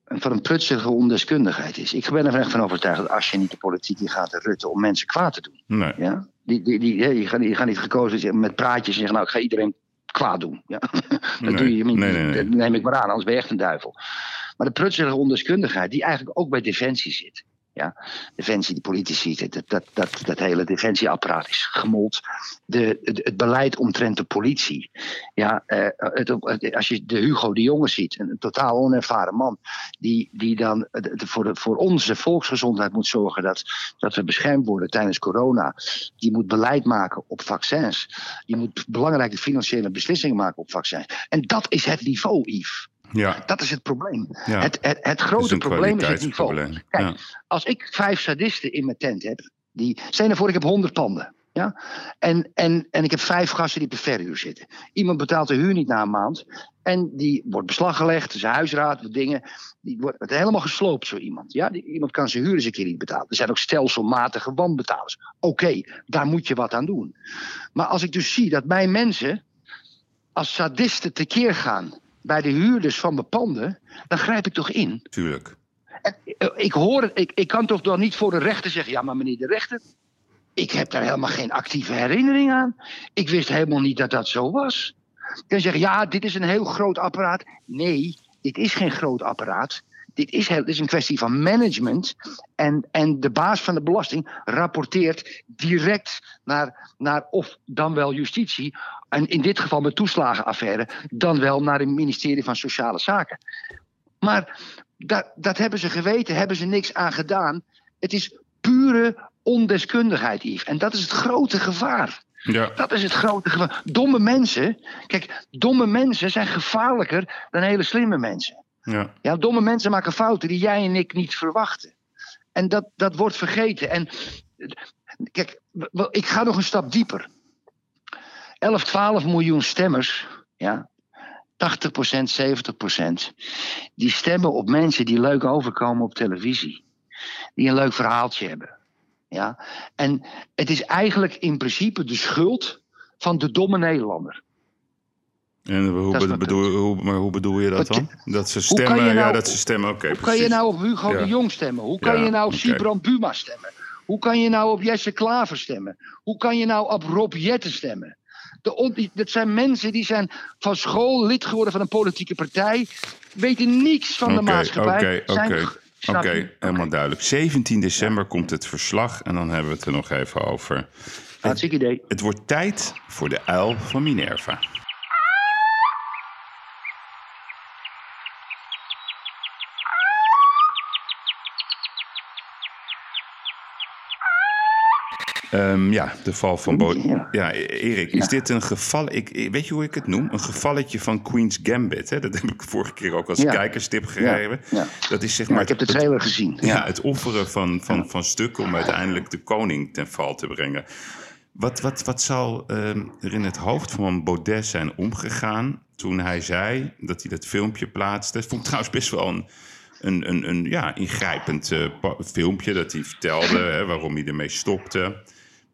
[0.05, 1.95] van een prutselige ondeskundigheid is.
[1.95, 4.69] Ik ben er echt van overtuigd dat als je niet de politiek in gaat, Rutte,
[4.69, 5.79] om mensen kwaad te doen.
[5.79, 5.93] Nee.
[5.97, 6.27] Ja?
[6.43, 9.27] Die, die, die, je, gaat, je gaat niet gekozen zijn met praatjes en zeggen, nou,
[9.27, 9.75] ik ga iedereen
[10.07, 10.63] kwaad doen.
[10.67, 10.79] Ja?
[11.41, 11.97] dat doe je niet.
[11.97, 13.95] Nee, nee, dat neem ik maar aan, anders ben je echt een duivel.
[14.57, 17.45] Maar de prutselige ondeskundigheid, die eigenlijk ook bij Defensie zit.
[17.79, 17.95] Ja,
[18.35, 22.21] defensie, de politici, dat, dat, dat, dat hele defensieapparaat is gemold.
[22.64, 24.91] De, het, beleid omtrent de politie.
[25.35, 29.59] Ja, uh, het, als je de Hugo de Jonge ziet, een, totaal onervaren man,
[29.99, 33.62] die, die dan de, voor, voor onze volksgezondheid moet zorgen dat,
[33.99, 35.75] dat we beschermd worden tijdens corona.
[36.17, 38.09] Die moet beleid maken op vaccins.
[38.47, 41.07] Die moet belangrijke financiële beslissingen maken op vaccins.
[41.29, 42.88] En dat is het niveau, Yves.
[43.12, 43.42] Ja.
[43.47, 44.27] Dat is het probleem.
[44.31, 46.81] Het, het, het, grote probleem is het niveau.
[46.90, 50.92] Kijk, als ik vijf sadisten in mijn tent heb, die, stel voor ik heb honderd
[50.92, 51.35] panden.
[51.53, 51.83] Ja?
[52.18, 54.66] En, en, en ik heb vijf gasten die op de verhuur zitten.
[54.92, 56.44] Iemand betaalt de huur niet na een maand.
[56.83, 59.42] En die wordt beslag gelegd, zijn huisraad, wat dingen.
[59.81, 61.53] Die wordt helemaal gesloopt, zo iemand.
[61.53, 61.68] Ja?
[61.68, 63.27] Die, iemand kan zijn huur eens een keer niet betalen.
[63.29, 65.18] Er zijn ook stelselmatige wanbetalers.
[65.40, 67.16] Oké, daar moet je wat aan doen.
[67.73, 69.42] Maar als ik dus zie dat mijn mensen
[70.33, 71.94] als sadisten tekeer gaan
[72.29, 75.03] bij de huurders van mijn panden, dan grijp ik toch in.
[75.11, 75.57] Tuurlijk.
[76.03, 79.03] En, eh, ik, hoor ik, ik kan toch dan niet voor de rechter zeggen: ja,
[79.03, 79.81] maar meneer de rechter,
[80.55, 82.77] ik heb daar helemaal geen actieve herinnering aan.
[83.14, 84.95] Ik wist helemaal niet dat dat zo was.
[85.47, 87.45] Kan zeggen: ja, dit is een heel groot apparaat.
[87.64, 89.83] Nee, dit is geen groot apparaat.
[90.14, 92.14] dit is, heel, dit is een kwestie van management.
[92.55, 98.75] En, en de baas van de belasting rapporteert direct naar, naar of dan wel justitie.
[99.09, 103.38] En in dit geval met toeslagenaffaire, dan wel naar het ministerie van Sociale Zaken.
[104.18, 104.61] Maar
[104.97, 107.62] dat, dat hebben ze geweten, hebben ze niks aan gedaan.
[107.99, 110.64] Het is pure ondeskundigheid, Yves.
[110.64, 112.23] En dat is het grote gevaar.
[112.42, 112.71] Ja.
[112.75, 113.81] Dat is het grote gevaar.
[113.85, 118.64] Domme mensen, kijk, domme mensen zijn gevaarlijker dan hele slimme mensen.
[118.83, 119.12] Ja.
[119.23, 121.94] Ja, domme mensen maken fouten die jij en ik niet verwachten.
[122.53, 123.90] En dat, dat wordt vergeten.
[123.90, 124.09] En
[125.33, 125.61] kijk,
[126.11, 127.29] ik ga nog een stap dieper.
[128.59, 130.88] 11, 12 miljoen stemmers, ja,
[131.57, 133.33] 80%, 70%,
[133.94, 136.85] die stemmen op mensen die leuk overkomen op televisie.
[137.55, 138.71] Die een leuk verhaaltje hebben.
[139.29, 139.64] Ja?
[139.94, 142.81] En het is eigenlijk in principe de schuld
[143.18, 144.42] van de domme Nederlander.
[145.62, 148.11] En hoe, bedoel, hoe, maar hoe bedoel je dat dan?
[148.25, 150.81] Dat ze stemmen, je nou- ja, dat ze stemmen, oké, Hoe kan je nou op
[150.81, 151.18] Hugo Ja.
[151.18, 151.85] de Jong stemmen?
[151.85, 152.61] Hoe kan Ja, je nou op oké.
[152.61, 153.71] Sibran Buma stemmen?
[154.07, 155.97] Hoe kan je nou op Jesse Klaver stemmen?
[156.23, 158.16] Hoe kan je nou op Rob Jetten stemmen?
[158.62, 162.87] De on- dat zijn mensen die zijn van school lid geworden van een politieke partij.
[163.33, 165.23] Weten niks van de maatschappij.
[165.27, 165.68] oké, oké.
[166.07, 167.23] Oké, helemaal duidelijk.
[167.23, 170.88] 17 december komt het verslag en dan hebben we het er nog even over.
[171.40, 172.01] Hartstikke idee.
[172.09, 174.59] Het wordt tijd voor de uil van Minerva.
[185.51, 186.93] Ehm, ja, de val van Bo.
[186.95, 187.29] Ja.
[187.31, 189.13] Ja, Erik, is dit een geval?
[189.15, 190.29] Ik, weet je hoe ik het noem?
[190.33, 192.11] Een gevalletje van Queen's Gambit.
[192.11, 192.21] Hè?
[192.21, 193.51] Dat heb ik vorige keer ook als Ja.
[193.53, 194.61] kijkerstip gegeven.
[194.71, 194.87] Ja.
[195.09, 195.61] Dat is zeg maar.
[195.63, 196.59] ik heb de het- trailer gezien.
[196.61, 200.85] ja, het offeren van, van, van stukken om uiteindelijk de koning ten val te brengen.
[201.53, 206.41] Wat, wat, wat zal ehm, er in het hoofd van Baudet zijn omgegaan toen hij
[206.41, 208.39] zei dat hij dat filmpje plaatste?
[208.39, 209.47] Dat vond ik trouwens best wel een,
[210.01, 211.87] een, een, een ja, ingrijpend eh,
[212.33, 215.17] filmpje dat hij vertelde hè, waarom hij ermee stopte.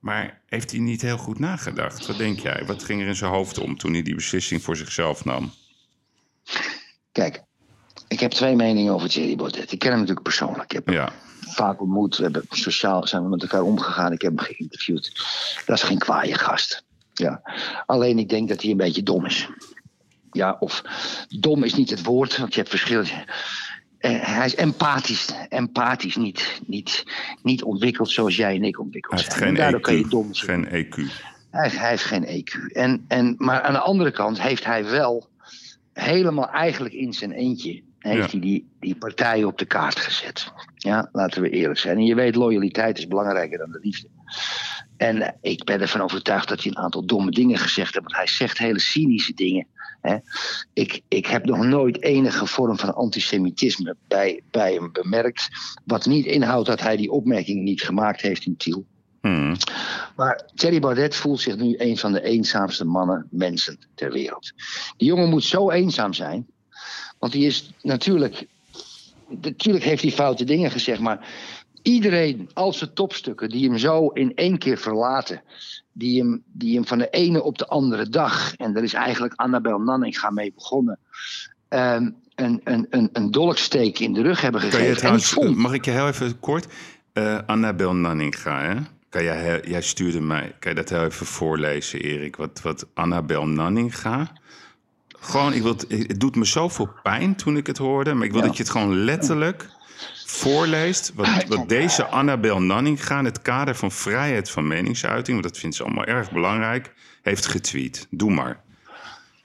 [0.04, 2.06] Maar heeft hij niet heel goed nagedacht?
[2.06, 2.62] Wat denk jij?
[2.66, 5.52] Wat ging er in zijn hoofd om toen hij die beslissing voor zichzelf nam?
[7.12, 7.42] Kijk,
[8.08, 9.72] ik heb twee meningen over Thierry Baudet.
[9.72, 10.62] Ik ken hem natuurlijk persoonlijk.
[10.62, 12.16] Ik heb hem Ja, vaak ontmoet.
[12.16, 14.12] We hebben sociaal zijn we met elkaar omgegaan.
[14.12, 15.12] Ik heb hem geïnterviewd.
[15.66, 16.84] Dat is geen kwaaie gast.
[17.12, 17.42] Ja.
[17.86, 19.48] Alleen ik denk dat hij een beetje dom is.
[20.32, 20.82] Ja, of
[21.28, 23.24] dom is niet het woord, want je hebt verschillende.
[24.04, 27.04] Eh, hij is empathisch, empathisch niet, niet,
[27.42, 29.48] niet ontwikkeld zoals jij en ik ontwikkeld hij heeft zijn.
[29.48, 30.08] geen En daardoor kan je EQ.
[30.08, 30.66] dom zijn.
[30.70, 31.10] Geen EQ.
[31.50, 32.72] Hij, hij heeft geen EQ.
[32.72, 35.28] En, en, maar aan de andere kant heeft hij wel
[35.92, 37.82] helemaal eigenlijk in zijn eentje.
[37.98, 38.30] Heeft Ja.
[38.30, 40.52] hij die, die partij op de kaart gezet.
[40.74, 41.96] Ja, laten we eerlijk zijn.
[41.96, 44.08] En je weet, loyaliteit is belangrijker dan de liefde.
[44.96, 48.04] En eh, ik ben ervan overtuigd dat hij een aantal domme dingen gezegd heeft.
[48.04, 49.66] Want hij zegt hele cynische dingen.
[50.08, 50.16] Hè.
[50.72, 55.48] Ik, ik heb nog nooit enige vorm van antisemitisme bij, bij hem bemerkt.
[55.84, 58.84] Wat niet inhoudt dat hij die opmerking niet gemaakt heeft in Tiel.
[59.20, 59.56] Hmm.
[60.16, 64.52] Maar Thierry Baudet voelt zich nu een van de eenzaamste mannen, mensen ter wereld.
[64.96, 66.46] Die jongen moet zo eenzaam zijn.
[67.18, 68.46] Want die is natuurlijk.
[69.28, 71.28] Natuurlijk heeft hij foute dingen gezegd, maar
[71.82, 75.42] iedereen, al zijn topstukken, die hem zo in één keer verlaten.
[75.96, 79.32] Die hem, die hem van de ene op de andere dag, en daar is eigenlijk
[79.36, 80.98] Annabel Nanninga mee begonnen.
[81.68, 84.96] ehm, een, een, een, een dolksteek in de rug hebben gegeven.
[84.96, 86.66] trouwens, ik vond- mag ik je heel even kort?
[87.12, 88.74] Eh Annabel Nanninga, hè?
[89.08, 92.36] Kan jij, jij stuurde mij, kan je dat heel even voorlezen, Erik?
[92.36, 94.32] Wat, wat Annabel Nanninga...
[95.24, 98.14] Gewoon, ik wil het, het doet me zoveel pijn toen ik het hoorde...
[98.14, 98.46] maar ik wil Ja.
[98.46, 99.68] dat je het gewoon letterlijk
[100.26, 101.12] voorleest...
[101.14, 105.40] wat, wat deze Annabel Nanninga in het kader van vrijheid van meningsuiting...
[105.40, 108.06] want dat vindt ze allemaal erg belangrijk, heeft getweet.
[108.10, 108.62] Doe maar.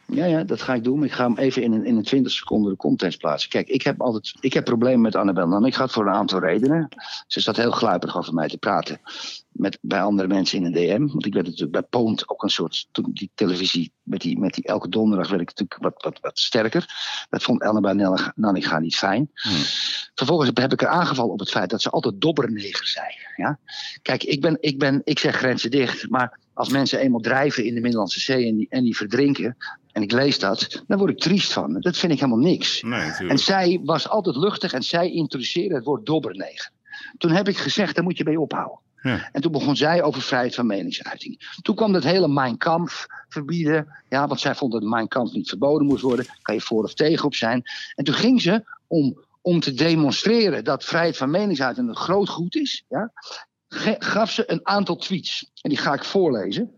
[0.05, 1.03] Ja, ja, dat ga ik doen.
[1.03, 3.49] Ik ga hem even in een, in een 20 seconden de context plaatsen.
[3.49, 6.89] Kijk, ik heb altijd ik heb problemen met Annabel Nanning gehad voor een aantal redenen.
[7.27, 8.99] Ze zat heel gluiperig over mij te praten
[9.59, 11.07] met, bij andere mensen in een DM.
[11.07, 12.87] Want ik werd natuurlijk bij Poont ook een soort.
[12.91, 16.39] Toen die televisie, met die, met die elke donderdag werd ik natuurlijk wat, wat, wat
[16.39, 16.85] sterker.
[17.29, 19.29] Dat vond Annabel Nanninga niet fijn.
[20.15, 23.07] Vervolgens heb ik er aangevallen op het feit dat ze altijd dobberneger zei.
[23.35, 23.59] Ja?
[24.01, 26.09] Kijk, ik, ben, ik, ben, ik zeg grenzen dicht.
[26.09, 29.57] Maar als mensen eenmaal drijven in de Middellandse Zee en die, en die verdrinken.
[29.91, 31.79] En ik lees dat, dan word ik triest van.
[31.79, 32.81] Dat vind ik helemaal niks.
[32.81, 36.71] Nee, En zij was altijd luchtig en zij introduceerde het woord dobberneger.
[37.17, 38.79] Toen heb ik gezegd, daar moet je mee ophouden.
[39.01, 41.57] En toen begon zij over vrijheid van meningsuiting.
[41.61, 43.87] Toen kwam dat hele Mein Kampf verbieden.
[44.09, 46.25] Ja, want zij vond dat Mein Kampf niet verboden moest worden.
[46.41, 47.63] Kan je voor of tegen op zijn.
[47.95, 52.55] En toen ging ze om, om te demonstreren dat vrijheid van meningsuiting een groot goed
[52.55, 52.85] is.
[52.89, 53.11] Ja,
[53.99, 55.51] gaf ze een aantal tweets.
[55.61, 56.71] En die ga ik voorlezen.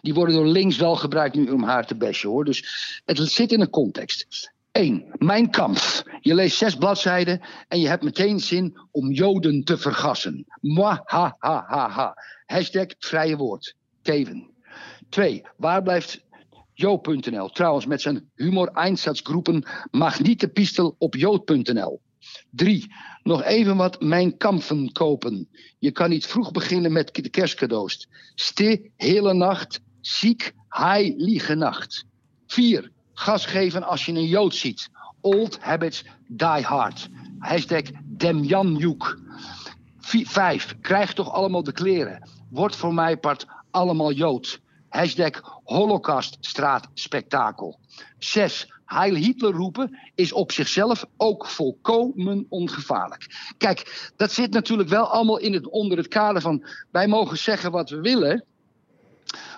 [0.00, 2.44] Die worden door links wel gebruikt nu om haar te bashen hoor.
[2.44, 2.64] Dus
[3.04, 4.52] het zit in een context.
[4.72, 5.04] 1.
[5.18, 5.78] Mijn kamp.
[6.20, 10.44] Je leest zes bladzijden en je hebt meteen zin om Joden te vergassen.
[10.60, 12.14] Mwah, ha, ha, ha, ha.
[12.46, 13.74] Hashtag vrije woord.
[14.02, 14.50] Teven.
[15.08, 15.42] 2.
[15.56, 16.24] Waar blijft
[16.72, 17.48] Jo.nl?
[17.48, 22.00] Trouwens, met zijn humor Einsatzgroepen mag niet de pistel op Jood.nl.
[22.50, 22.92] 3.
[23.22, 25.48] Nog even wat mijn kampen kopen.
[25.78, 28.08] Je kan niet vroeg beginnen met de kerstcadeaus.
[28.34, 32.04] Ste hele nacht, ziek, heilige nacht.
[32.46, 32.90] 4.
[33.20, 34.90] Gas geven als je een Jood ziet.
[35.20, 37.08] Old habits die hard.
[37.38, 39.18] Hashtag Demjanjuk.
[40.00, 40.76] 5.
[40.80, 42.28] Krijg toch allemaal de kleren.
[42.50, 44.60] Word voor mij part allemaal Jood.
[44.88, 47.78] Hashtag Holocauststraatspektakel.
[48.18, 48.72] 6.
[48.84, 53.52] Heil Hitler roepen is op zichzelf ook volkomen ongevaarlijk.
[53.58, 57.70] Kijk, dat zit natuurlijk wel allemaal in het, onder het kader van wij mogen zeggen
[57.70, 58.44] wat we willen.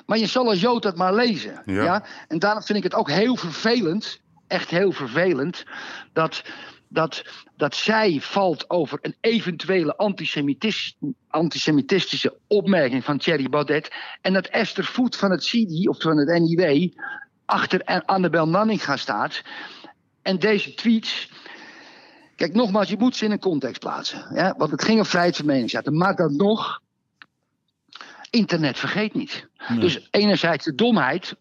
[0.07, 1.63] Maar je zal als Jood dat maar lezen.
[1.67, 1.83] Ja.
[1.83, 2.05] Ja.
[2.29, 5.65] En daarom vind ik het ook heel vervelend, echt heel vervelend,
[6.13, 6.43] dat,
[6.89, 7.25] dat,
[7.57, 10.97] dat zij valt over een eventuele antisemitis-
[11.29, 13.93] antisemitistische opmerking van Thierry Baudet.
[14.21, 16.89] En dat Esther Voet van het CIDI of van het NIW
[17.45, 19.43] achter Annabel Nanninga staat.
[20.23, 21.31] En deze tweets.
[22.37, 24.27] Kijk, nogmaals, je moet ze in een context plaatsen.
[24.35, 24.55] Ja?
[24.57, 25.97] Want het ging om vrijheid van meningsuiting.
[25.97, 26.81] Maar dan nog.
[28.33, 29.49] Internet vergeet niet.
[29.79, 31.37] Dus enerzijds de domheid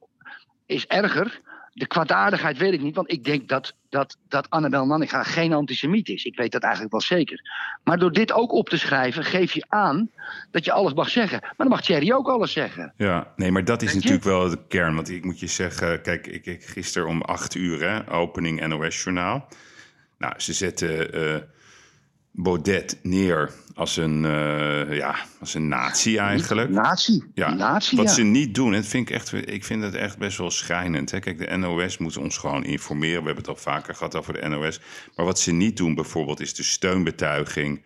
[0.65, 1.39] is erger.
[1.73, 6.09] De kwaadaardigheid weet ik niet, want ik denk dat, dat, dat Annabel Nanninga geen antisemiet
[6.09, 6.23] is.
[6.23, 7.41] Ik weet dat eigenlijk wel zeker.
[7.83, 10.09] Maar door dit ook op te schrijven, geef je aan
[10.51, 11.39] dat je alles mag zeggen.
[11.41, 12.93] Maar dan mag Thierry ook alles zeggen.
[12.97, 14.09] Ja, nee, maar dat is Weet je?
[14.09, 14.95] natuurlijk wel de kern.
[14.95, 19.47] Want ik moet je zeggen, kijk, ik, ik gisteren om acht uur, hè, opening NOS-journaal.
[20.17, 21.35] Nou, ze zetten eh,
[22.31, 26.69] Baudet neer als een, eh, ja, als een nazi eigenlijk.
[26.69, 27.23] Nazi.
[27.33, 28.11] Ja, Nazi, wat ja.
[28.13, 31.11] ze niet doen, dat vind ik, echt, ik vind het echt best wel schrijnend.
[31.11, 31.19] Hè?
[31.19, 33.19] Kijk, de NOS moet ons gewoon informeren.
[33.19, 34.79] We hebben het al vaker gehad over de NOS.
[35.15, 37.81] Maar wat ze niet doen bijvoorbeeld is de steunbetuiging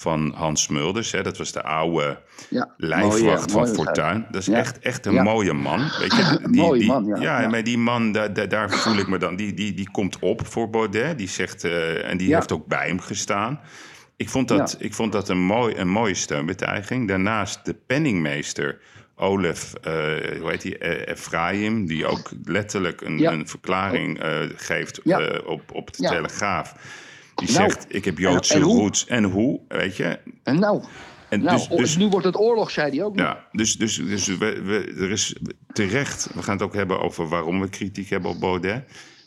[0.00, 1.12] van Hans Mulders.
[1.12, 1.22] Hè?
[1.22, 2.18] Dat was de oude
[2.50, 4.26] Ja, lijfwacht mooie- van mooie Fortuin.
[4.30, 4.56] Dat is Ja.
[4.56, 5.22] echt, echt een Ja.
[5.22, 5.78] mooie man.
[5.98, 6.38] Weet je?
[6.42, 7.48] Een mooie man, ja.
[7.48, 8.12] Maar die man,
[8.48, 9.36] daar, voel ik me dan...
[9.36, 11.18] Die, die, die komt op voor Baudet.
[11.18, 13.60] Die zegt, eh, en die heeft ook bij hem gestaan.
[14.16, 17.08] Ik vond dat, ik vond dat een, mooi, een mooie steunbetuiging.
[17.08, 18.80] Daarnaast de penningmeester
[19.16, 19.92] Olaf, eh,
[20.40, 21.86] hoe heet die, Eh, Efraim...
[21.86, 24.20] die ook letterlijk een, een verklaring
[24.56, 25.00] geeft
[25.46, 26.08] op, op de.
[26.08, 26.74] Telegraaf.
[27.38, 29.06] Die Nou, zegt, ik heb Joodse roots.
[29.06, 30.18] En hoe, weet je?
[30.42, 30.82] En nou,
[31.28, 33.26] En nou dus, dus, nu wordt het oorlog, zei hij ook nog.
[33.26, 35.34] ja, dus, dus, dus we, we, er is
[35.72, 38.84] terecht, we gaan het ook hebben over waarom we kritiek hebben op Baudet.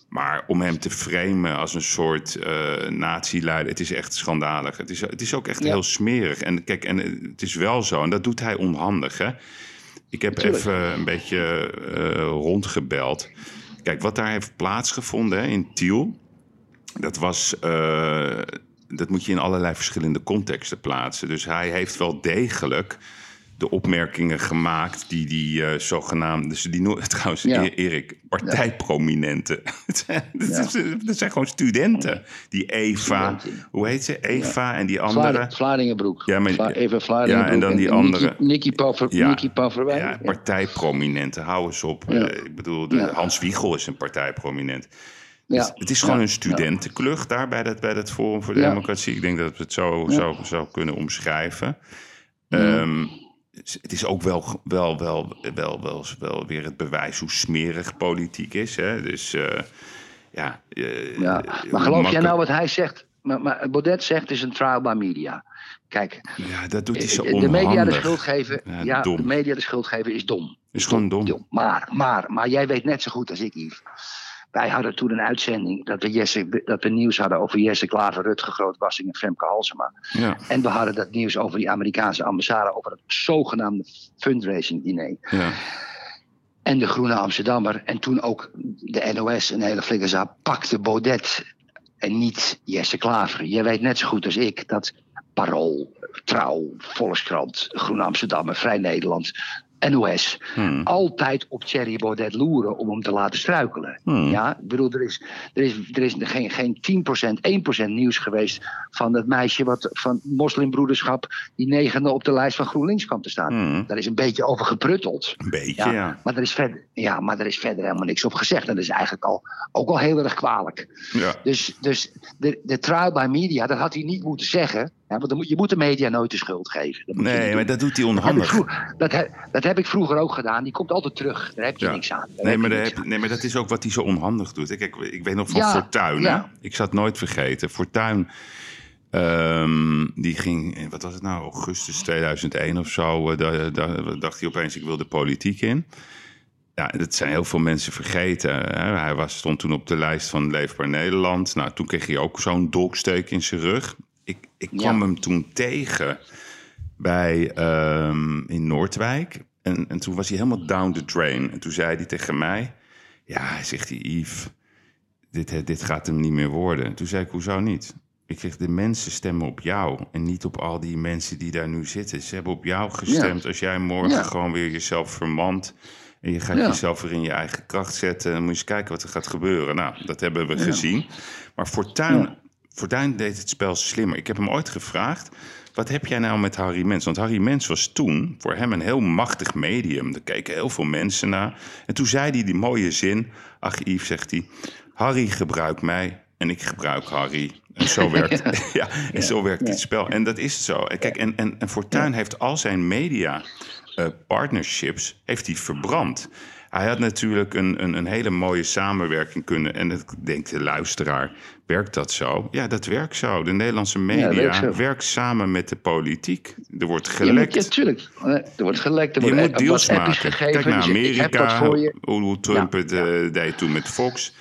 [0.10, 4.78] Maar om hem te framen als een soort eh nazi-leider, het is echt schandalig.
[4.78, 5.70] Het is, het is ook echt Ja.
[5.70, 6.42] heel smerig.
[6.42, 6.98] En kijk, en
[7.32, 9.18] het is wel zo, en dat doet hij onhandig.
[9.18, 9.30] Hè?
[10.10, 13.30] Ik heb even een beetje eh, rondgebeld.
[13.84, 16.20] Kijk, wat daar heeft plaatsgevonden hè, in Tiel,
[17.00, 17.60] dat was.
[17.60, 18.38] eh,
[18.88, 21.28] dat moet je in allerlei verschillende contexten plaatsen.
[21.28, 22.98] Dus hij heeft wel degelijk
[23.58, 27.64] de opmerkingen gemaakt die die eh, zogenaamde, dus die no- trouwens Ja.
[27.64, 29.62] E- Erik, partijprominenten.
[30.34, 32.24] Is- Dat zijn gewoon studenten.
[32.50, 33.68] Die Eva, Studenten.
[33.72, 34.20] hoe heet ze?
[34.20, 35.22] Eva en die andere.
[35.32, 36.24] Vlaarding- Vlaardingenbroek.
[36.26, 37.50] Ja, maar- Vla- even Vlaardingenbroek.
[37.50, 38.36] Ja, en dan die andere.
[38.40, 39.08] Nicky Paffer,
[39.96, 40.18] Ja.
[40.24, 42.10] Partijprominenten, hou eens op.
[42.10, 43.10] Eh, ik bedoel, de.
[43.14, 44.88] Hans Wiegel is een partijprominent.
[45.52, 45.64] Ja.
[45.66, 46.22] Het, het is gewoon Ja.
[46.22, 48.68] een studentenklucht daar bij dat, bij dat Forum voor Ja.
[48.70, 49.16] Democratie.
[49.16, 51.78] Ik denk dat we het zo, zo, zo kunnen omschrijven.
[52.50, 53.06] Ehm,
[53.82, 58.54] het is ook wel, wel, wel, wel, wel, wel weer het bewijs hoe smerig politiek
[58.54, 58.76] is.
[58.76, 59.02] Hè?
[59.02, 59.60] Dus eh,
[60.32, 60.62] ja.
[60.70, 61.44] eh, Ja.
[61.62, 63.06] hoe Maar geloof jij nou wat hij zegt?
[63.22, 65.44] Maar, maar Baudet zegt is een trial by media.
[65.88, 67.64] Kijk, Ja, dat doet hij zo de, de onhandig.
[67.66, 68.62] media de schuld geven.
[68.66, 69.16] Ja, Ja, dom.
[69.16, 70.58] de media de schuld geven is dom.
[70.72, 71.46] Is gewoon dom.
[71.50, 73.82] Maar, maar, maar jij weet net zo goed als ik, Yves.
[74.52, 78.24] Wij hadden toen een uitzending dat we, Jesse, dat we nieuws hadden over Jesse Klaver,
[78.24, 79.94] Rutger Grootwassing en Femke Halsema.
[80.12, 83.86] Ja, En we hadden dat nieuws over die Amerikaanse ambassade, over het zogenaamde
[84.18, 85.18] fundraising diner.
[85.30, 85.52] ja.
[86.64, 87.82] En de Groene Amsterdammer.
[87.86, 91.46] En toen ook de NOS, een hele flikkerzaak, pakte Baudet
[91.98, 93.46] en niet Jesse Klaver.
[93.46, 94.94] Je weet net zo goed als ik dat
[95.34, 99.32] Parool, Trouw, Volkskrant, Groene Amsterdammer, Vrij Nederland,
[99.90, 100.40] NOS...
[100.54, 100.82] Hmm.
[100.84, 104.00] altijd op Thierry Baudet loeren om hem te laten struikelen.
[104.04, 104.30] Hmm.
[104.30, 106.78] Ja, ik bedoel, er is, er is, er is geen, geen
[107.78, 112.56] 10%, 1% nieuws geweest van dat meisje wat van moslimbroederschap die negende op de lijst
[112.56, 113.54] van GroenLinks kwam te staan.
[113.54, 113.84] Hmm.
[113.88, 115.34] Daar is een beetje over geprutteld.
[115.38, 116.20] Een beetje, Ja, ja.
[116.24, 118.68] Maar, er is verder, ja, maar er is verder helemaal niks op gezegd.
[118.68, 121.10] En dat is eigenlijk al, ook al heel erg kwalijk.
[121.12, 121.36] ja.
[121.44, 124.92] Dus, dus de, de trial by media, dat had hij niet moeten zeggen.
[125.12, 127.04] Ja, want je moet de media nooit de schuld geven.
[127.06, 128.56] Nee, maar dat doet hij Dat heb, onhandig.
[128.98, 130.64] dat, he- dat heb ik vroeger ook gedaan.
[130.64, 131.54] Die komt altijd terug.
[131.56, 131.92] Daar heb je Ja.
[131.92, 132.20] niks aan.
[132.20, 134.52] Daar Nee heb maar, niks heb- nee, maar dat is ook wat hij zo onhandig
[134.54, 134.76] doet.
[134.78, 136.22] Kijk, ik weet nog van Ja, Fortuyn.
[136.22, 136.52] ja.
[136.62, 137.70] Ik zal het nooit vergeten.
[137.70, 138.28] Fortuyn,
[139.10, 143.36] ehm, die ging, in- wat was het nou, augustus 2001 of zo.
[143.36, 145.86] daar, daar dacht hij opeens, ik wil de politiek in.
[146.76, 148.54] Ja, dat zijn heel veel mensen vergeten.
[148.56, 148.98] Hè?
[149.00, 151.56] Hij was, stond toen op de lijst van Leefbaar Nederland.
[151.56, 153.96] Nou, toen kreeg hij ook zo'n dolksteek in zijn rug.
[154.32, 155.06] Ik, ik kwam Ja.
[155.06, 156.20] hem toen tegen
[156.98, 159.40] bij, ehm, in Noordwijk.
[159.62, 161.52] En, en toen was hij helemaal down the drain.
[161.52, 162.74] En toen zei hij tegen mij...
[163.26, 164.48] Ja, hij zegt hij, Yves,
[165.32, 166.94] dit, dit gaat hem niet meer worden.
[166.94, 167.96] Toen zei ik, hoezo niet?
[168.26, 171.68] Ik zeg, de mensen stemmen op jou en niet op al die mensen die daar
[171.68, 172.22] nu zitten.
[172.22, 173.46] Ze hebben op jou gestemd.
[173.46, 174.24] Als jij morgen Ja.
[174.24, 175.74] gewoon weer jezelf vermant
[176.22, 176.68] en je gaat Ja.
[176.68, 179.28] jezelf weer in je eigen kracht zetten, dan moet je eens kijken wat er gaat
[179.28, 179.76] gebeuren.
[179.76, 181.06] Nou, dat hebben we gezien.
[181.56, 182.41] Maar Fortuyn, Ja.
[182.74, 184.18] Fortuyn deed het spel slimmer.
[184.18, 185.30] Ik heb hem ooit gevraagd,
[185.74, 187.06] wat heb jij nou met Harry Mens?
[187.06, 190.14] Want Harry Mens was toen voor hem een heel machtig medium.
[190.14, 191.60] Er keken heel veel mensen naar.
[191.86, 194.46] En toen zei hij die mooie zin, ach Yves, zegt hij,
[194.94, 197.52] Harry gebruikt mij en ik gebruik Harry.
[197.74, 198.88] En zo werkt, ja.
[199.14, 200.08] en zo werkt dit spel.
[200.08, 200.84] En dat is zo.
[200.84, 203.44] En Kijk, en, en, en Fortuyn heeft al zijn media
[203.96, 206.30] eh, partnerships heeft hij verbrand.
[206.70, 209.74] Hij had natuurlijk een, een, een hele mooie samenwerking kunnen.
[209.74, 211.32] En ik denk de luisteraar,
[211.72, 212.48] werkt dat zo?
[212.52, 213.44] Ja, dat werkt zo.
[213.44, 216.56] De Nederlandse media werkt samen met de politiek.
[216.80, 217.54] Er wordt gelekt.
[217.54, 218.10] Ja, tuurlijk.
[218.24, 219.16] Eh, Er wordt gelekt.
[219.16, 220.14] Er je wordt moet deals maken.
[220.14, 221.68] gegeven, Kijk naar dus Amerika,
[222.02, 224.34] hoe, Trump het eh, deed toen met Fox.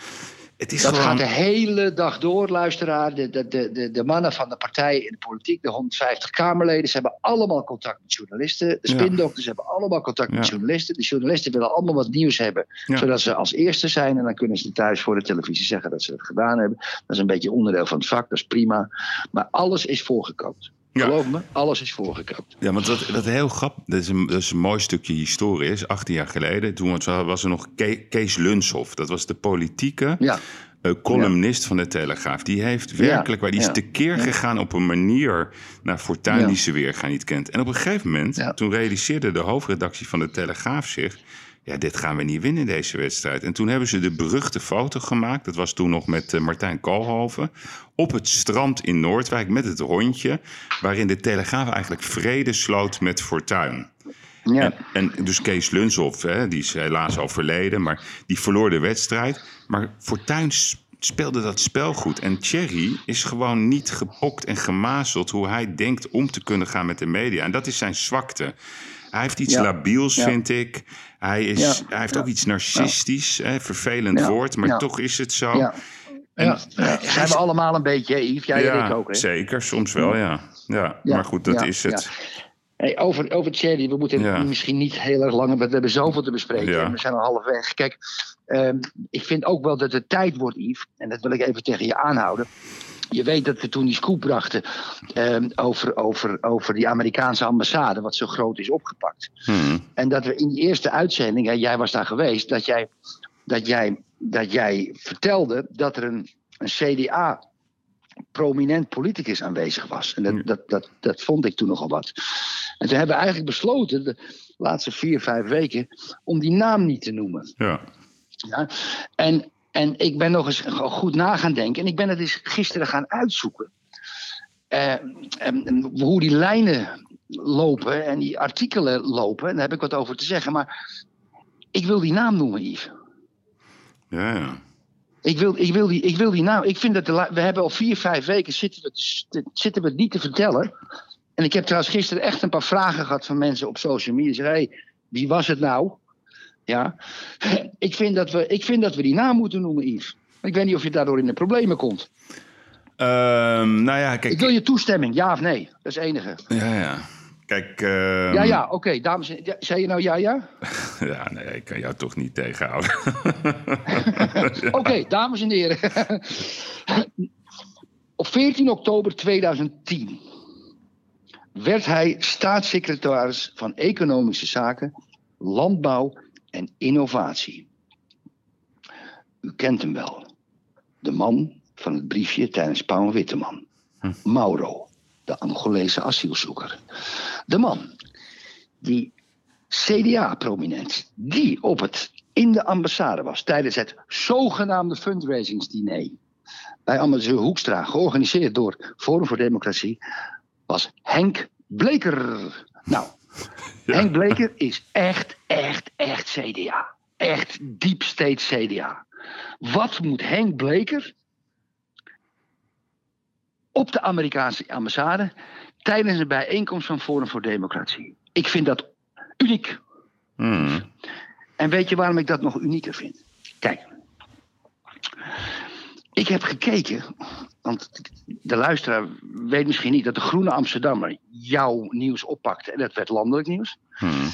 [0.60, 1.06] Het is Dat gewoon...
[1.08, 3.14] gaat de hele dag door, luisteraar.
[3.14, 6.92] De, de, de, de, mannen van de partij in de politiek, de 150 Kamerleden, ze
[6.92, 8.68] hebben allemaal contact met journalisten.
[8.68, 8.98] De Ja.
[8.98, 10.94] spindokters hebben allemaal contact met journalisten.
[10.94, 12.96] De journalisten willen allemaal wat nieuws hebben, Ja.
[12.96, 14.18] zodat ze als eerste zijn.
[14.18, 16.78] En dan kunnen ze thuis voor de televisie zeggen dat ze het gedaan hebben.
[16.78, 18.88] Dat is een beetje onderdeel van het vak, dat is prima.
[19.30, 20.70] Maar alles is voorgekookt.
[20.92, 21.04] Ja.
[21.04, 22.56] Geloof me, alles is voorgekookt.
[22.58, 23.82] Ja, want dat, dat heel grappig.
[23.86, 25.70] Dat is, een, dat is een mooi stukje historie.
[25.70, 26.74] is 18 jaar geleden.
[26.74, 28.94] Toen was, er nog Ke- Kees Lunshoff.
[28.94, 30.38] Dat was de politieke Ja,
[30.82, 32.42] eh, columnist van de Telegraaf.
[32.42, 35.48] Die heeft werkelijk, waar die is ja, tekeer gegaan op een manier
[35.82, 36.46] naar Fortuyn Ja.
[36.46, 37.50] die ze weer gaan niet kent.
[37.50, 41.18] En op een gegeven moment, toen realiseerde de hoofdredactie van de Telegraaf zich...
[41.62, 43.42] ja, dit gaan we niet winnen, deze wedstrijd.
[43.42, 45.44] En toen hebben ze de beruchte foto gemaakt.
[45.44, 47.50] Dat was toen nog met eh, Martijn Koolhoven.
[47.94, 50.40] Op het strand in Noordwijk met het hondje...
[50.80, 53.86] waarin de Telegraaf eigenlijk vrede sloot met Fortuyn.
[54.44, 54.72] ja.
[54.92, 59.44] En, en dus Kees Lunshoff, hè, die is helaas overleden, maar die verloor de wedstrijd.
[59.66, 62.18] Maar Fortuyn s- speelde dat spel goed.
[62.18, 66.86] En Thierry is gewoon niet gepokt en gemazeld hoe hij denkt om te kunnen gaan
[66.86, 67.44] met de media.
[67.44, 68.54] En dat is zijn zwakte.
[69.10, 69.62] Hij heeft iets Ja.
[69.62, 70.24] labiels, Ja.
[70.24, 70.82] vind ik.
[71.18, 71.86] Hij, is, Ja.
[71.88, 74.28] hij heeft ook iets narcistisch, hè, vervelend Ja.
[74.28, 74.76] woord, maar Ja.
[74.76, 75.56] toch is het zo.
[75.56, 75.74] ja.
[76.34, 77.26] En- ja.
[77.26, 78.44] we allemaal een beetje, hè, Yves?
[78.44, 79.14] Jij en ik ook, hè?
[79.14, 80.40] zeker, soms wel, ja.
[80.66, 81.00] ja.
[81.02, 82.10] Ja, Maar goed, dat ja, is het.
[82.76, 84.42] Hey, over, over Thierry, we moeten Ja.
[84.42, 86.72] misschien niet heel erg lang, we hebben zoveel te bespreken.
[86.72, 86.84] Ja.
[86.84, 87.74] en We zijn al halfweg.
[87.74, 87.98] Kijk,
[88.46, 88.76] ehm,
[89.10, 91.86] ik vind ook wel dat het tijd wordt, Yves, en dat wil ik even tegen
[91.86, 92.46] je aanhouden.
[93.10, 94.62] Je weet dat we toen die scoop brachten
[95.14, 99.30] ehm, over, over, over die Amerikaanse ambassade, wat zo groot is opgepakt.
[99.34, 99.84] Hmm.
[99.94, 102.88] En dat we in die eerste uitzending, hè, jij was daar geweest, dat jij,
[103.44, 107.48] dat jij, dat jij vertelde dat er een, een CDA
[108.32, 110.14] prominent politicus aanwezig was.
[110.14, 110.42] En dat, Ja.
[110.42, 112.12] dat, dat, dat vond ik toen nogal wat.
[112.78, 114.16] En toen hebben we eigenlijk besloten, de
[114.56, 115.88] laatste vier, vijf weken,
[116.24, 117.52] om die naam niet te noemen.
[117.56, 117.80] Ja.
[118.30, 118.68] Ja?
[119.14, 121.82] En, en ik ben nog eens goed na gaan denken.
[121.82, 123.70] En ik ben het eens gisteren gaan uitzoeken.
[124.68, 124.94] Eh,
[125.92, 129.48] hoe die lijnen lopen en die artikelen lopen.
[129.48, 130.52] En daar heb ik wat over te zeggen.
[130.52, 130.98] Maar
[131.70, 132.90] ik wil die naam noemen, Yves.
[134.08, 134.58] Ja, ja.
[135.22, 136.62] Ik wil, ik wil, die, ik wil die naam.
[136.62, 138.90] Ik vind dat de, we hebben al vier, vijf weken zitten we,
[139.28, 140.74] te zitten we het niet te vertellen.
[141.34, 144.32] En ik heb trouwens gisteren echt een paar vragen gehad van mensen op social media.
[144.32, 144.70] Zeggen, hey,
[145.08, 145.92] wie was het nou?
[146.70, 146.94] Ja.
[147.78, 150.16] Ik vind, dat we, ik vind dat we die naam moeten noemen, Yves.
[150.42, 152.10] Ik weet niet of je daardoor in de problemen komt.
[152.96, 154.32] Ehm, nou ja, kijk.
[154.32, 155.64] Ik wil je toestemming, ja of nee?
[155.64, 156.36] Dat is het enige.
[156.48, 156.98] Ja, ja.
[157.46, 157.80] Kijk.
[157.80, 159.56] ehm, Ja, ja, oké, dames en heren.
[159.58, 160.48] Zei je nou ja, ja?
[161.00, 162.90] Ja, nee, ik kan jou toch niet tegenhouden.
[164.80, 165.78] Oké, dames en heren.
[168.16, 170.20] Op 14 oktober 2010
[171.52, 174.92] werd hij staatssecretaris van Economische Zaken,
[175.38, 176.12] Landbouw
[176.50, 177.68] en Innovatie.
[179.40, 180.26] U kent hem wel.
[180.98, 183.66] De man van het briefje tijdens Pauw Witteman.
[184.24, 184.88] Mauro,
[185.24, 186.80] de Angolese asielzoeker.
[187.46, 187.94] De man
[188.78, 189.12] die
[189.68, 196.10] CDA-prominent, die op het, in de ambassade was tijdens het zogenaamde fundraisingsdiner
[196.84, 199.98] bij ambassadeur Hoekstra, georganiseerd door Forum voor Democratie,
[200.66, 202.64] was Henk Bleker.
[202.84, 203.06] Nou,
[203.86, 203.94] Ja.
[203.96, 206.94] Henk Bleker is echt, echt, echt CDA.
[207.16, 209.06] Echt deep state CDA.
[209.58, 211.12] Wat moet Henk Bleker
[213.72, 215.32] op de Amerikaanse ambassade
[215.78, 218.16] tijdens een bijeenkomst van Forum voor Democratie?
[218.32, 218.86] Ik vind dat
[219.36, 219.78] uniek.
[220.36, 220.92] Hmm.
[221.56, 223.24] En weet je waarom ik dat nog unieker vind?
[223.58, 223.86] Kijk,
[226.12, 227.04] ik heb gekeken,
[227.62, 227.90] want
[228.42, 233.08] de luisteraar weet misschien niet dat de Groene Amsterdammer jouw nieuws oppakte en dat werd
[233.08, 233.76] landelijk nieuws.
[233.90, 234.28] Hmm.